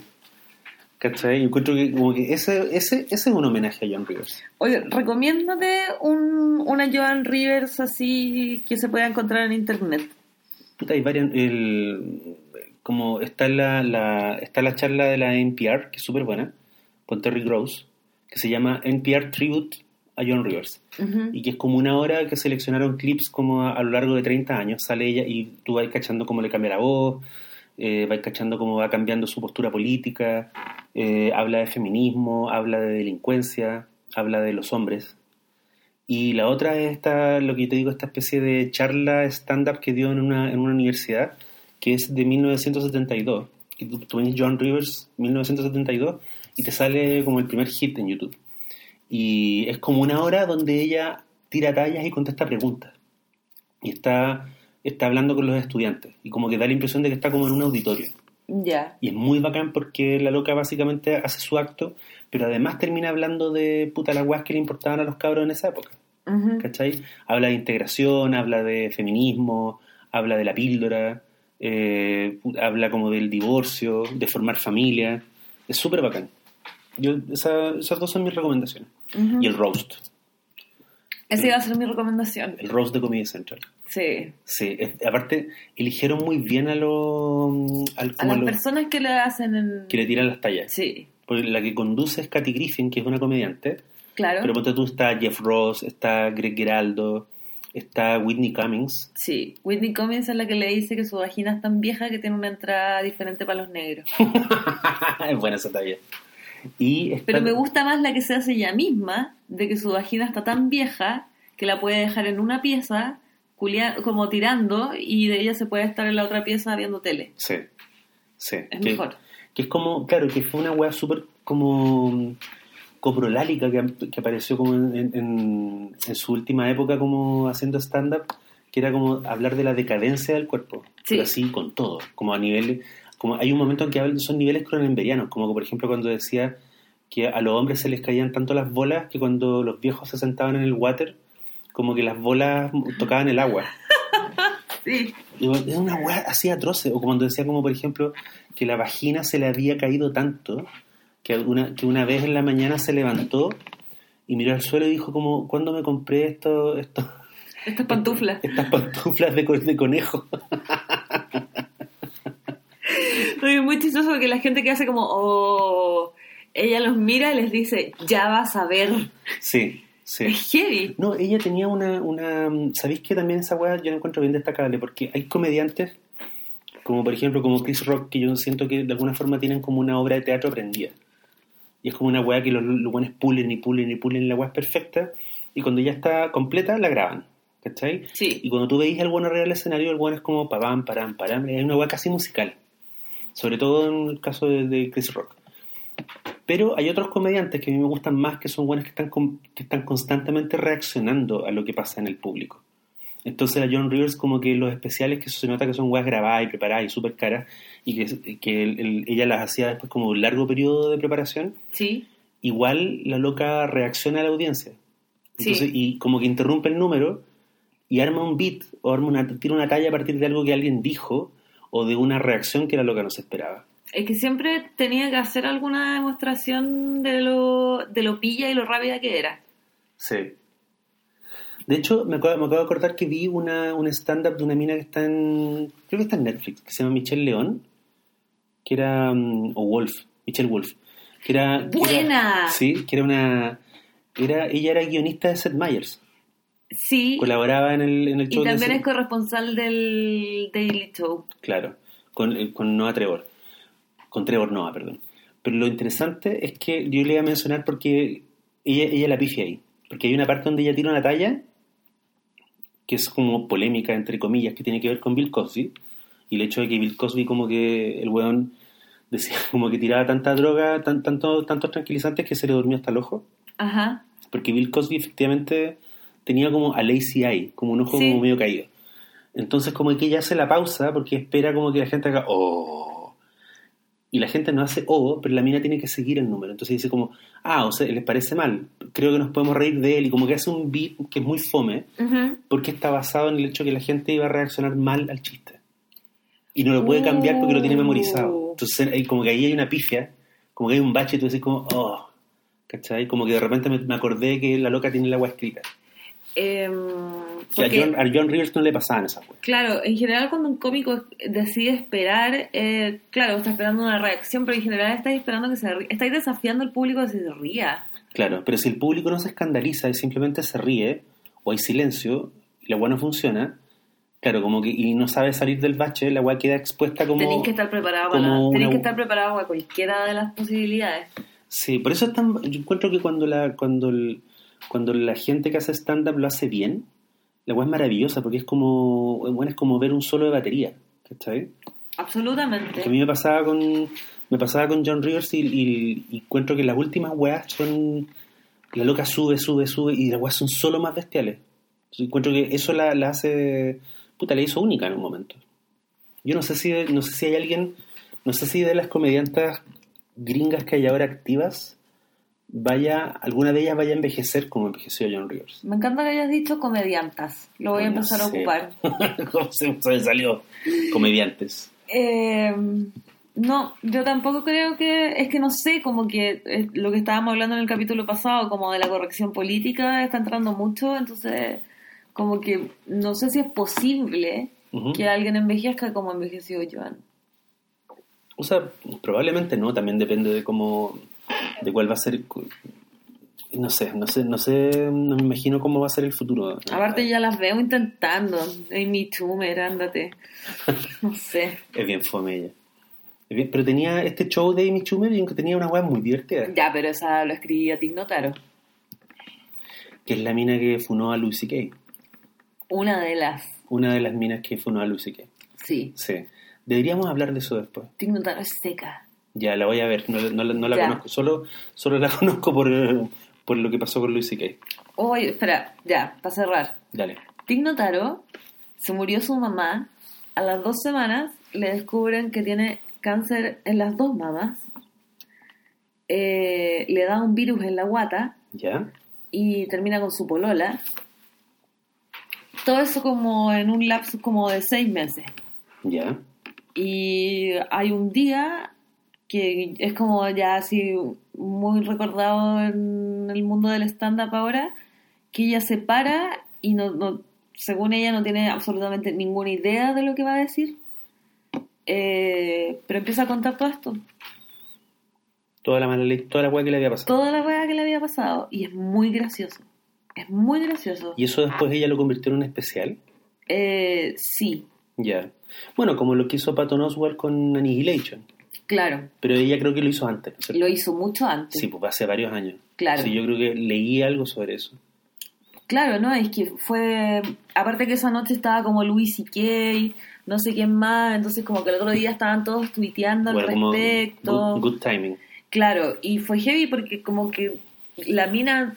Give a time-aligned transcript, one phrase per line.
[1.01, 1.41] ¿Cachai?
[1.41, 4.43] Y encuentro que como que ese, ese, ese es un homenaje a John Rivers.
[4.59, 10.03] Oye, recomiéndate un, una Joan Rivers así que se pueda encontrar en internet.
[10.77, 11.31] Puta, hay varias.
[11.33, 12.37] El,
[12.83, 16.53] como está la, la, está la charla de la NPR, que es súper buena,
[17.07, 17.87] con Terry Gross,
[18.29, 19.77] que se llama NPR Tribute
[20.15, 20.83] a John Rivers.
[20.99, 21.31] Ujú.
[21.33, 24.21] Y que es como una hora que seleccionaron clips como a, a lo largo de
[24.21, 24.83] 30 años.
[24.83, 27.23] Sale ella y tú vas cachando cómo le cambia la voz,
[27.83, 30.51] eh, cachando cómo va cambiando su postura política,
[30.93, 35.17] eh, habla de feminismo, habla de delincuencia, habla de los hombres.
[36.05, 39.93] Y la otra es esta, lo que te digo, esta especie de charla stand-up que
[39.93, 41.33] dio en una, en una universidad,
[41.79, 43.47] que es de 1972.
[43.75, 46.21] Que tú, tú John Rivers 1972
[46.55, 48.37] y te sale como el primer hit en YouTube.
[49.09, 52.93] Y es como una hora donde ella tira tallas y contesta preguntas.
[53.81, 54.45] Y está,
[54.83, 56.13] está hablando con los estudiantes.
[56.23, 58.07] Y como que da la impresión de que está como en un auditorio.
[58.47, 58.97] Ya.
[58.99, 61.95] Y es muy bacán porque la loca básicamente hace su acto,
[62.29, 65.51] pero además termina hablando de puta las weas que le importaban a los cabros en
[65.51, 65.91] esa época.
[66.61, 67.01] ¿Cachai?
[67.27, 69.79] Habla de integración, habla de feminismo,
[70.11, 71.23] habla de la píldora,
[71.59, 75.23] eh, habla como del divorcio, de formar familia.
[75.67, 76.29] Es súper bacán.
[76.97, 78.89] Yo, esa- esas dos son mis recomendaciones.
[79.39, 79.93] Y el roast,
[81.29, 82.55] Esa iba a ser mi recomendación.
[82.59, 83.59] el roast de Comedy Central.
[83.91, 84.31] Sí.
[84.45, 89.85] Sí, aparte eligieron muy bien a los al- A las personas que le hacen en...
[89.89, 90.71] que le tiran las tallas.
[90.71, 93.77] Sí, Porque la que conduce es Kathy Griffin, que es una comediante.
[94.15, 94.39] claro.
[94.41, 97.27] Pero ponte tú, está Jeff Ross, está Greg Geraldo,
[97.73, 99.11] está Whitney Cummings.
[99.15, 102.19] Sí, Whitney Cummings es la que le dice que su vagina es tan vieja que
[102.19, 104.05] tiene una entrada diferente para los negros.
[105.29, 105.95] es buena esa talla.
[106.79, 109.89] Y está- Pero me gusta más la que se hace ella misma, de que su
[109.91, 111.27] vagina está tan vieja
[111.57, 113.19] que la puede dejar en una pieza,
[114.03, 117.31] como tirando, y de ella se puede estar en la otra pieza viendo tele.
[117.35, 117.55] Sí,
[118.37, 118.57] sí.
[118.69, 119.15] Es que, mejor.
[119.53, 122.35] Que es como, claro, que fue una wea súper como
[122.99, 128.23] coprolálica que, que apareció como en, en- en- su última época como haciendo stand-up,
[128.71, 130.83] que era como hablar de la decadencia del cuerpo.
[130.97, 131.15] Sí.
[131.15, 132.81] Pero así con todo, como a nivel...
[133.17, 136.57] Como hay un momento en que son niveles cronenberianos, como por ejemplo cuando decía
[137.07, 140.17] que a los hombres se les caían tanto las bolas que cuando los viejos se
[140.17, 141.15] sentaban en el water,
[141.81, 143.65] como que las bolas tocaban el agua.
[144.83, 145.13] Sí.
[145.39, 146.91] Es una weá así atroce.
[146.91, 148.13] O cuando decía, como por ejemplo,
[148.55, 150.65] que la vagina se le había caído tanto
[151.21, 153.49] que una, que una vez en la mañana se levantó
[154.25, 157.07] y miró al suelo y dijo, como, ¿cuándo me compré esto, esto,
[157.63, 158.39] Estas pantuflas.
[158.43, 160.27] estas pantuflas de, co- de conejo?
[163.43, 166.13] Es muy chistoso porque la gente que hace como, oh,
[166.55, 168.89] ella los mira y les dice, ya vas a ver.
[169.39, 170.25] sí, sí.
[170.25, 170.95] Es heavy.
[170.97, 172.49] No, ella tenía una, una...
[172.73, 174.77] ¿Sabéis que también esa weá yo la encuentro bien destacable?
[174.77, 175.97] Porque hay comediantes,
[176.83, 179.79] como por ejemplo como Chris Rock, que yo siento que de alguna forma tienen como
[179.79, 180.89] una obra de teatro aprendida.
[181.81, 184.35] Y es como una weá que los, los buenos pulen y pulen y pulen, la
[184.35, 185.11] weá es perfecta,
[185.53, 187.25] y cuando ya está completa, la graban.
[187.63, 188.07] ¿Cachai?
[188.13, 188.41] Sí.
[188.43, 191.47] Y cuando tú veis al bueno del escenario, el bueno es como pam, param, param,
[191.47, 192.55] es una weá casi musical.
[193.33, 195.35] Sobre todo en el caso de, de Chris Rock.
[196.53, 199.09] Pero hay otros comediantes que a mí me gustan más, que son buenos que están,
[199.09, 202.61] con- que están constantemente reaccionando a lo que pasa en el público.
[203.23, 206.43] Entonces a John Rivers como que los especiales que se nota que son weas grabadas
[206.43, 207.47] y preparadas y súper caras
[207.85, 211.53] y que, que el- el- ella las hacía después como un largo periodo de preparación,
[211.71, 212.07] Sí.
[212.41, 214.73] igual la loca reacciona a la audiencia.
[215.37, 215.53] Sí.
[215.73, 217.21] Y como que interrumpe el número
[217.89, 220.53] y arma un beat o arma una, tira una talla a partir de algo que
[220.53, 221.31] alguien dijo
[221.69, 223.65] o de una reacción que la loca no se esperaba.
[223.93, 228.65] Es que siempre tenía que hacer alguna demostración de lo, de lo pilla y lo
[228.65, 229.41] rápida que era.
[229.97, 230.33] Sí.
[231.67, 234.55] De hecho, me acabo, me acabo de acordar que vi una, un stand-up de una
[234.55, 235.71] mina que está en.
[235.87, 237.63] Creo que está en Netflix, que se llama Michelle León.
[238.65, 239.13] Que era.
[239.13, 239.91] mm, O Wolf.
[240.25, 240.71] Michelle Wolf.
[241.23, 241.69] Que era.
[241.69, 242.47] que era- ¡Buena!
[242.49, 243.59] sí, que era una.
[244.17, 246.01] Era, ella era guionista de Seth Meyers.
[246.71, 247.17] Sí.
[247.19, 251.25] Colaboraba en el, en el Y show de también es corresponsal del Daily Show.
[251.41, 251.75] Claro,
[252.13, 253.27] con, eh, con Noah Trevor.
[254.11, 254.99] Con Trevor Noah, perdón.
[255.41, 258.23] Pero lo interesante es que yo le iba a mencionar porque
[258.65, 259.61] ella, ella la pifia ahí.
[259.89, 261.41] Porque hay una parte donde ella tira una talla
[262.85, 265.71] que es como polémica, entre comillas, que tiene que ver con Bill Cosby.
[266.29, 268.51] Y el hecho de que Bill Cosby como que el weón
[269.11, 272.91] decía como que tiraba tanta droga, tan, tanto, tantos tranquilizantes que se le durmió hasta
[272.91, 273.23] el ojo.
[273.57, 274.03] Ajá.
[274.29, 275.77] Porque Bill Cosby efectivamente
[276.25, 278.09] tenía como a lazy eye, como un ojo Sí.
[278.09, 278.65] como medio caído.
[279.33, 282.90] Entonces como que ella hace la pausa porque espera como que la gente haga oh.
[284.13, 286.51] Y la gente no hace oh, pero la mina tiene que seguir el número.
[286.51, 287.11] Entonces dice como,
[287.43, 288.67] ah, o sea, les parece mal.
[288.91, 290.07] Creo que nos podemos reír de él.
[290.07, 292.37] Y como que hace un beat que es muy fome Ujú.
[292.49, 295.59] porque está basado en el hecho que la gente iba a reaccionar mal al chiste.
[296.53, 298.35] Y no lo puede cambiar porque lo tiene memorizado.
[298.35, 298.51] Uh.
[298.51, 300.11] Entonces como que ahí hay una pifia,
[300.53, 302.09] como que hay un bache y tú dices como, oh,
[302.67, 303.07] ¿cachai?
[303.07, 305.61] Como que de repente me, me acordé que la loca tiene el agua escrita.
[306.35, 306.71] Em,
[307.55, 309.39] Que a John, a John Rivers no le pasaban esas weas.
[309.41, 314.57] Claro, en general cuando un cómico decide esperar, eh, claro, está esperando una reacción, pero
[314.57, 315.87] en general estáis esperando que se ría.
[315.89, 317.83] Estáis desafiando al público a que se ría.
[318.13, 321.03] Claro, pero si el público no se escandaliza y simplemente se ríe,
[321.43, 322.31] o hay silencio,
[322.61, 323.57] y la wea no funciona,
[324.19, 327.19] claro, como que y no sabe salir del bache, la wea queda expuesta como...
[327.19, 331.07] tenéis que estar preparado para, tenéis una- que estar preparado para cualquiera de las posibilidades.
[331.47, 334.21] Sí, por eso es tan, yo encuentro que cuando la, cuando el-
[334.67, 336.83] cuando la gente que hace stand-up lo hace bien,
[337.45, 340.73] la wea es maravillosa, porque es como, bueno, es como ver un solo de batería,
[341.07, 341.49] ¿cachai?
[341.97, 342.81] Absolutamente.
[342.81, 343.89] Que a mí me pasaba con
[344.29, 348.07] me pasaba con John Rivers y, y- y encuentro que las últimas weas son
[348.73, 351.39] la loca sube, sube, sube y las weas son solo más bestiales.
[351.85, 353.79] Entonces, encuentro que eso la, la hace
[354.17, 355.35] puta, la hizo única en un momento.
[356.23, 357.75] Yo no sé si no sé si hay alguien,
[358.23, 359.61] no sé si de las comediantas
[360.15, 361.77] gringas que hay ahora activas
[362.51, 365.63] vaya alguna de ellas vaya a envejecer como envejeció John Rivers.
[365.63, 367.49] Me encanta que hayas dicho comediantas.
[367.57, 368.71] Lo voy a No empezar a ocupar.
[369.31, 370.43] ¿Cómo se, salió?
[370.91, 371.71] Comediantes.
[371.87, 372.53] Eh,
[373.35, 377.33] no, yo tampoco creo que, es que no sé, como que eh, lo que estábamos
[377.33, 381.59] hablando en el capítulo pasado, como de la corrección política, está entrando mucho, entonces
[382.13, 384.49] como que no sé si es posible
[384.93, 386.97] que alguien envejezca como envejeció Joan.
[388.35, 388.69] O sea,
[389.01, 390.97] probablemente no, también depende de cómo,
[391.61, 392.21] de cuál va a ser,
[393.53, 396.57] no sé, no sé, no sé, no me imagino cómo va a ser el futuro.
[396.71, 398.37] Aparte ya las veo intentando,
[398.71, 400.11] Amy Schumer, ándate,
[401.01, 401.59] no sé.
[401.73, 402.49] Es bien fome ella.
[403.29, 406.47] Es bien- pero tenía este show de Amy Schumer y tenía una web muy divertida,
[406.53, 408.33] Ya, pero esa lo escribía Tig Notaro.
[410.05, 411.75] que es la mina que funó a Louis C.K.
[412.69, 415.23] Una de las, Una de las minas que funó a Louis C.K.
[415.63, 415.91] sí.
[415.95, 416.25] Sí.
[416.65, 417.87] Deberíamos hablar de eso después.
[417.97, 419.05] Tig Notaro es seca.
[419.33, 420.87] Ya, la voy a ver, no, no la- no la Ya.
[420.87, 422.69] conozco, solo, solo la conozco por,
[423.45, 424.45] por lo que pasó con Louis C.K.
[424.95, 426.75] Oye, espera, ya, para cerrar.
[426.91, 427.17] Dale.
[427.47, 428.23] Tig Notaro
[428.77, 429.89] se murió su mamá.
[430.35, 434.65] A las dos semanas le descubren que tiene cáncer en las dos mamas.
[436.07, 438.91] Eh, le da un virus en la guata ¿Ya?
[439.31, 440.79] y termina con su polola.
[442.65, 445.25] Todo eso como en un lapso como de seis meses.
[445.83, 446.17] ¿Ya?
[446.75, 448.71] Y hay un día
[449.31, 450.93] que es como ya así
[451.37, 454.75] muy recordado en el mundo del stand-up ahora,
[455.31, 457.21] que ella se para y no, no,
[457.55, 460.75] según ella no tiene absolutamente ninguna idea de lo que va a decir,
[461.85, 463.93] Eh, pero empieza a contar todo esto,
[465.63, 467.17] Toda la mala toda la weá que le había pasado.
[467.17, 469.61] toda la weá que le había pasado, y es muy gracioso,
[470.15, 471.13] es muy gracioso.
[471.15, 472.97] Y eso después ella lo convirtió en un especial.
[473.47, 474.65] Eh, sí,
[474.97, 475.31] Ya.
[475.77, 478.23] Bueno, como lo que hizo Patton Oswalt con Annihilation.
[478.71, 480.33] Claro, Pero ella creo que lo hizo antes.
[480.39, 480.59] ¿cierto?
[480.59, 481.59] lo hizo mucho antes.
[481.59, 482.55] Sí, pues hace varios años.
[482.77, 483.01] Claro.
[483.03, 484.71] Sí, yo creo que leí algo sobre eso.
[485.67, 486.13] Claro, ¿no?
[486.13, 487.21] Es que fue.
[487.55, 489.93] Aparte que esa noche estaba como Luis y Kay,
[490.25, 493.51] no sé quién más, entonces como que el otro día estaban todos tuiteando al Bueno,
[493.53, 494.53] como respecto.
[494.55, 495.17] good, good timing.
[495.49, 497.59] Claro, y fue heavy porque como que
[498.07, 498.75] la mina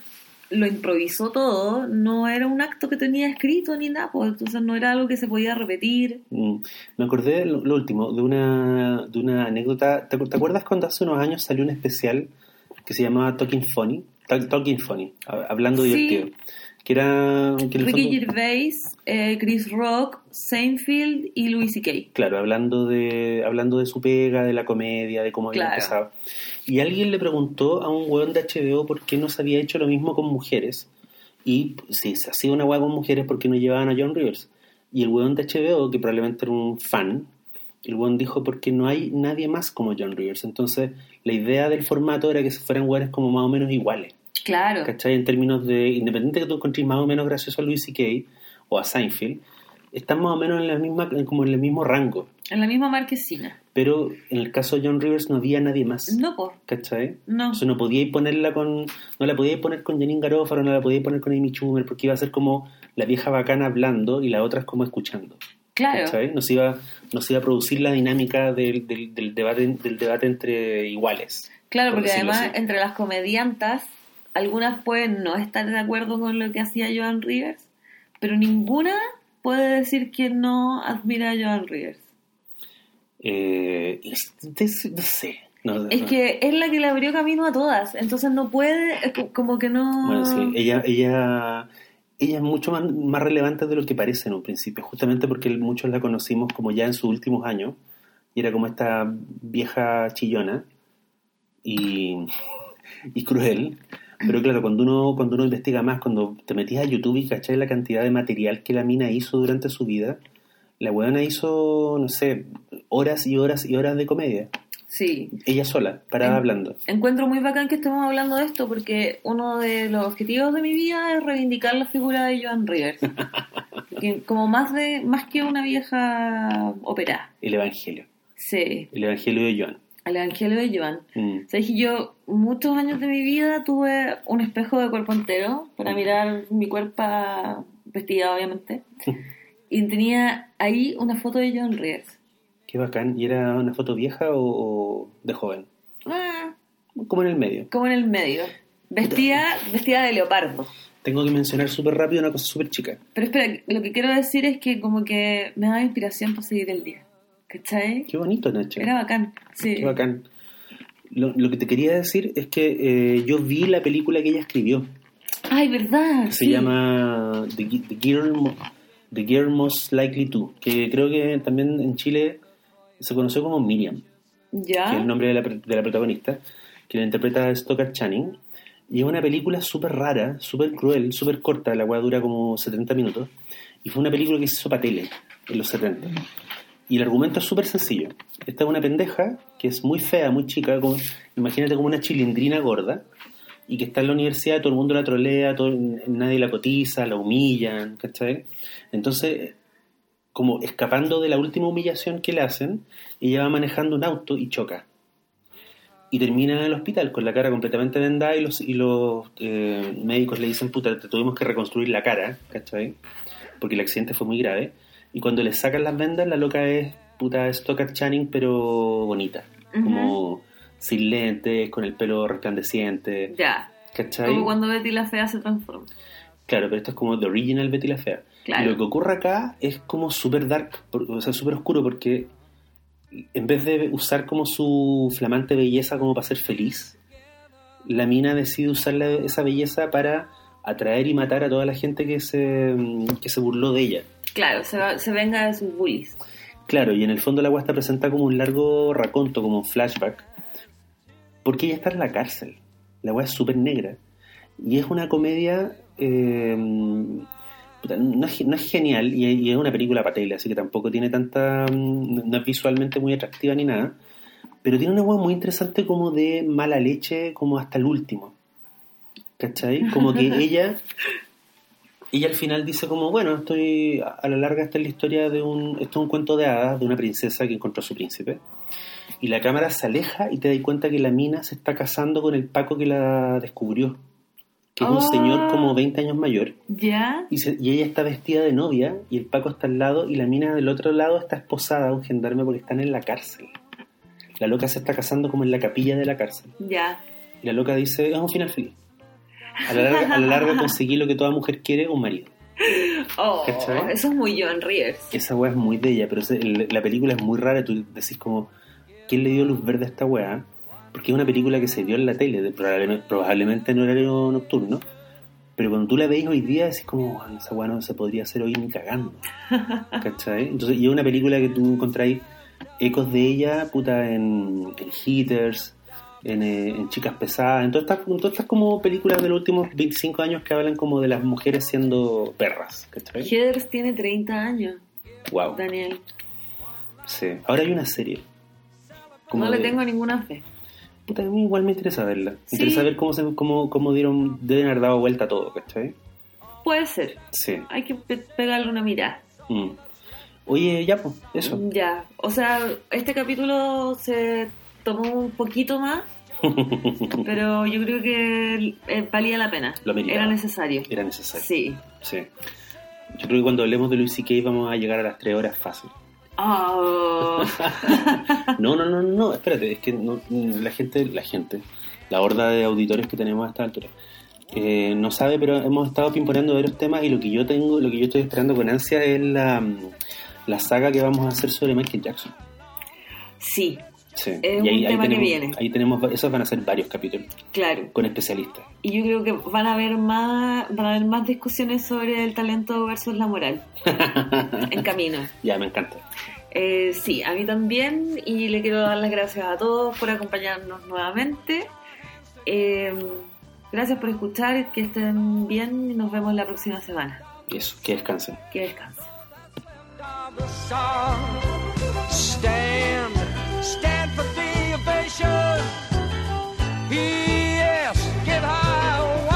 [0.54, 4.74] lo improvisó todo, no era un acto que tenía escrito ni nada, pues entonces no
[4.76, 6.22] era algo que se podía repetir.
[6.30, 6.56] Mm.
[6.96, 10.08] Me acordé lo, lo último, de una, de una anécdota.
[10.08, 12.28] ¿Te, te acuerdas cuando hace unos años salió un especial
[12.86, 14.04] que se llamaba Talking Funny?
[14.26, 16.32] Tal- Talking Funny, hab- hablando Sí.
[16.84, 17.56] Que era.
[17.70, 22.10] Que Ricky fondo- Gervais, eh, Chris Rock, Seinfeld y Louis C.K.
[22.12, 25.74] Claro, hablando de, hablando de su pega, de la comedia, de cómo había Claro.
[25.74, 26.10] empezado.
[26.66, 29.78] Y alguien le preguntó a un weón de HBO por qué no se había hecho
[29.78, 30.88] lo mismo con mujeres.
[31.46, 34.48] Y si se hacía una weá con mujeres, ¿por qué no llevaban a John Rivers?
[34.92, 37.26] Y el weón de HBO, que probablemente era un fan,
[37.82, 40.44] el weón dijo porque no hay nadie más como John Rivers.
[40.44, 40.90] Entonces,
[41.22, 44.14] la idea del formato era que se fueran weones como más o menos iguales.
[44.44, 44.84] Claro.
[44.84, 45.14] ¿Cachai?
[45.14, 48.28] En términos de, independiente que tú encontres más o menos gracioso a Louis C.K.
[48.68, 49.40] o a Seinfeld,
[49.92, 52.28] están más o menos en la misma, como en el mismo rango.
[52.50, 53.58] En la misma marquesina.
[53.72, 56.12] Pero en el caso de John Rivers no había nadie más.
[56.12, 56.54] No, por.
[56.66, 57.16] ¿Cachai?
[57.26, 57.44] No.
[57.44, 58.86] Entonces no podíais ponerla con.
[59.18, 62.06] No la podíais poner con Janine Garófaro, no la podíais poner con Amy Schumer, porque
[62.06, 65.36] iba a ser como la vieja bacana hablando y la otra es como escuchando.
[65.74, 66.04] Claro.
[66.04, 66.34] ¿Cachai?
[66.34, 66.76] Nos iba,
[67.12, 71.50] nos iba a producir la dinámica del, del, del debate, del debate entre iguales.
[71.68, 72.50] Claro, por porque además así.
[72.54, 73.84] entre las comediantas,
[74.34, 77.64] algunas pueden no estar de acuerdo con lo que hacía Joan Rivers,
[78.20, 78.94] pero ninguna
[79.42, 82.00] puede decir que no admira a Joan Rivers.
[83.20, 85.38] Eh, no sé.
[85.62, 86.06] No, Es no.
[86.06, 90.06] que es la que le abrió camino a todas, entonces no puede, como que no...
[90.06, 91.68] Bueno, sí, ella, ella,
[92.18, 95.48] ella es mucho más, más relevante de lo que parece en un principio, justamente porque
[95.48, 97.76] muchos la conocimos como ya en sus últimos años,
[98.34, 100.64] y era como esta vieja chillona
[101.62, 102.26] y,
[103.14, 103.78] y cruel,
[104.26, 107.56] Pero claro, cuando uno, cuando uno investiga más, cuando te metías a YouTube y cachai
[107.56, 110.18] la cantidad de material que la mina hizo durante su vida,
[110.78, 112.46] la weona hizo, no sé,
[112.88, 114.48] horas y horas y horas de comedia.
[114.86, 115.30] Sí.
[115.44, 116.76] Ella sola, parada En- hablando.
[116.86, 120.72] Encuentro muy bacán que estemos hablando de esto porque uno de los objetivos de mi
[120.72, 123.00] vida es reivindicar la figura de Joan Rivers.
[124.26, 127.30] Como más de más que una vieja ópera.
[127.40, 128.04] El Evangelio.
[128.36, 129.78] Sí, El Evangelio de Joan.
[130.04, 131.00] Al evangelio de Joan.
[131.14, 131.46] Mm.
[131.48, 135.94] Sabes que yo muchos años de mi vida tuve un espejo de cuerpo entero para
[135.94, 137.02] mirar mi cuerpo
[137.86, 138.82] vestida, obviamente.
[139.70, 142.18] Y tenía ahí una foto de Joan Rivers.
[142.66, 143.18] Qué bacán.
[143.18, 144.40] ¿Y era una foto vieja o,
[145.04, 145.66] o de joven?
[146.06, 146.54] Ah,
[147.08, 147.66] Como en el medio.
[147.70, 148.42] como en el medio.
[148.90, 150.66] Vestida, vestida de leopardo.
[151.02, 152.98] Tengo que mencionar súper rápido una cosa súper chica.
[153.14, 156.70] Pero espera, lo que quiero decir es que como que me daba inspiración para seguir
[156.70, 157.02] el día.
[157.54, 158.04] ¿Cachai?
[158.04, 158.80] Qué bonito, Nacho.
[158.80, 159.32] Era bacán.
[159.54, 159.76] Sí.
[159.76, 160.24] Qué bacán.
[161.10, 162.66] Lo, lo que te quería decir es que
[163.16, 164.84] eh, yo vi la película que ella escribió.
[165.50, 166.24] Ay, ¿verdad?
[166.30, 166.50] Se Sí.
[166.50, 168.32] llama The, The Girl,
[169.12, 172.40] The Girl Most Likely To, que creo que también en Chile
[172.98, 174.02] se conoció como Miriam,
[174.50, 174.86] ¿Ya?
[174.86, 176.40] que es el nombre de la, de la protagonista,
[176.88, 178.36] que la interpreta Stoker Channing.
[178.90, 182.94] Y es una película súper rara, súper cruel, súper corta, la cual dura como 70
[182.94, 183.28] minutos.
[183.84, 185.08] Y fue una película que se hizo para tele
[185.48, 186.08] en los 70.
[186.88, 188.08] Y el argumento es súper sencillo.
[188.46, 190.78] Esta es una pendeja que es muy fea, muy chica,
[191.36, 193.04] imagínate como una chilindrina gorda,
[193.66, 195.70] y que está en la universidad, todo el mundo la trolea, todo,
[196.06, 198.44] nadie la cotiza, la humillan, ¿cachai?
[198.92, 199.54] Entonces,
[200.32, 202.84] como escapando de la última humillación que le hacen,
[203.20, 204.86] ella va manejando un auto y choca.
[206.10, 209.94] Y termina en el hospital con la cara completamente vendada y los, y los eh,
[210.04, 212.94] médicos le dicen, puta, te tuvimos que reconstruir la cara, ¿cachai?
[213.58, 214.72] Porque el accidente fue muy grave.
[215.14, 218.52] Y cuando le sacan las vendas, la loca es puta Stoker Channing, pero
[219.06, 219.44] bonita.
[219.72, 220.42] Como
[220.78, 223.70] sin lentes, con el pelo resplandeciente, Ya.
[223.94, 224.28] ¿cachai?
[224.28, 225.86] Como cuando Betty la Fea se transforma.
[226.46, 228.22] Claro, pero esto es como The Original Betty la Fea.
[228.44, 228.64] Claro.
[228.64, 232.26] Y lo que ocurre acá es como súper dark, o sea, súper oscuro, porque
[233.32, 236.98] en vez de usar como su flamante belleza como para ser feliz,
[237.86, 240.28] la mina decide usar la- esa belleza para
[240.64, 242.74] atraer y matar a toda la gente que se,
[243.22, 244.02] que se burló de ella.
[244.34, 246.16] Claro, se, va- se venga de sus bullies.
[246.66, 249.64] Claro, y en el fondo la agua está presenta como un largo raconto, como un
[249.64, 250.24] flashback,
[251.42, 252.56] porque ella está en la cárcel.
[253.02, 253.96] La agua es súper negra.
[254.64, 257.26] Y es una comedia, eh, no,
[258.26, 261.10] es, no es genial, y, y es una película para tele, así que tampoco tiene
[261.10, 263.94] tanta, mm, no es visualmente muy atractiva ni nada,
[264.62, 268.32] pero tiene una agua muy interesante como de mala leche, como hasta el último.
[269.36, 269.86] ¿Cachai?
[269.90, 270.76] Como que ella
[272.16, 275.42] ella al final dice como, bueno, estoy a la larga esta es la historia de
[275.42, 278.38] un, esto es un cuento de hadas de una princesa que encontró a su príncipe.
[279.20, 282.20] Y la cámara se aleja y te das cuenta que la mina se está casando
[282.22, 283.96] con el Paco que la descubrió.
[284.74, 285.00] Que es un Ah.
[285.02, 286.54] señor como 20 años mayor.
[286.68, 287.26] ¿Ya?
[287.30, 290.16] Y, se- y ella está vestida de novia y el Paco está al lado y
[290.16, 293.46] la mina del otro lado está esposada a un gendarme porque están en la cárcel.
[294.40, 296.50] La loca se está casando como en la capilla de la cárcel.
[296.58, 296.98] Ya.
[297.40, 298.72] Y la loca dice, es un final feliz.
[299.68, 302.26] A la larga, a la larga conseguí lo que toda mujer quiere, un marido.
[303.18, 303.92] Oh, ¿Cachai?
[303.92, 304.98] eso es muy Joan Rivers.
[305.12, 307.64] Esa weá es muy de ella, pero el- la película es muy rara.
[307.64, 308.48] Tú decís como,
[309.08, 310.44] ¿quién le dio luz verde a esta weá?
[310.92, 314.30] Porque es una película que se vio en la tele, de- probablemente, probablemente en horario
[314.32, 314.78] nocturno.
[315.56, 318.22] Pero cuando tú la veis hoy día, decís como, "Ah, esa weá no se podría
[318.24, 319.12] hacer hoy ni cagando.
[320.02, 320.48] ¿Cachai?
[320.48, 322.20] Entonces, y es una película que tú encontráis
[322.80, 325.74] ecos de ella, puta, en, en Hitters,
[326.24, 329.38] en, eh, en Chicas Pesadas, en todas estas, en todas estas como películas de los
[329.38, 332.86] últimos 25 años que hablan como de las mujeres siendo perras.
[332.90, 333.22] ¿Cachai?
[333.28, 334.76] Heathers tiene 30 años,
[335.30, 335.54] Wow.
[335.56, 336.00] Daniel.
[337.06, 337.28] Sí.
[337.46, 338.20] Ahora hay una serie.
[339.28, 340.42] Como no le tengo ninguna fe.
[341.06, 342.30] Puta, a mí igual me interesa verla.
[342.32, 342.56] Me Sí.
[342.56, 345.94] interesa ver cómo, se, cómo, cómo dieron, deben haber dado vuelta a todo, ¿cachai?
[346.62, 347.16] Puede ser.
[347.30, 347.58] Sí.
[347.68, 349.20] Hay que pe- pegarle una mirada.
[349.50, 349.70] Mm.
[350.46, 351.58] Oye, ya, pues, eso.
[351.70, 352.04] Ya.
[352.16, 352.60] O sea,
[352.90, 354.48] este capítulo se
[354.84, 356.02] tomó un poquito más,
[357.24, 359.74] pero yo creo que eh, valía la pena.
[359.84, 359.96] Lo.
[359.96, 360.82] Era necesario.
[360.88, 361.44] Era necesario.
[361.46, 361.74] Sí.
[362.02, 362.18] Sí.
[363.18, 364.34] Yo creo que cuando hablemos de Luis C.K.
[364.44, 365.90] vamos a llegar a las 3 horas fácil.
[366.36, 367.42] Oh.
[368.58, 371.60] No, no, no, no, espérate, es que no- la gente, la gente,
[372.10, 373.88] la horda de auditores que tenemos a esta altura,
[374.54, 377.90] eh, no sabe, pero hemos estado pimponeando varios temas y lo que yo tengo, lo
[377.90, 379.62] que yo estoy esperando con ansia es la,
[380.46, 382.32] la saga que vamos a hacer sobre Michael Jackson.
[383.38, 383.78] sí,
[384.14, 384.32] Sí.
[384.42, 385.50] Es un tema que tenemos, viene.
[385.58, 387.92] ahí tenemos, esos van a ser varios capítulos claro.
[387.92, 388.64] con especialistas.
[388.82, 392.34] Y yo creo que van a haber más, van a haber más discusiones sobre el
[392.34, 393.62] talento versus la moral
[394.70, 395.18] en camino.
[395.42, 395.96] Ya, me encanta.
[396.52, 400.86] Eh, sí, a mí también y le quiero dar las gracias a todos por acompañarnos
[400.86, 401.66] nuevamente.
[402.46, 402.94] Eh,
[403.74, 407.20] Gracias por escuchar, que estén bien y nos vemos la próxima semana.
[407.48, 408.38] Y eso, que descansen.
[408.52, 409.04] Que descansen.
[415.16, 415.62] should.
[416.90, 419.33] Yes, get high.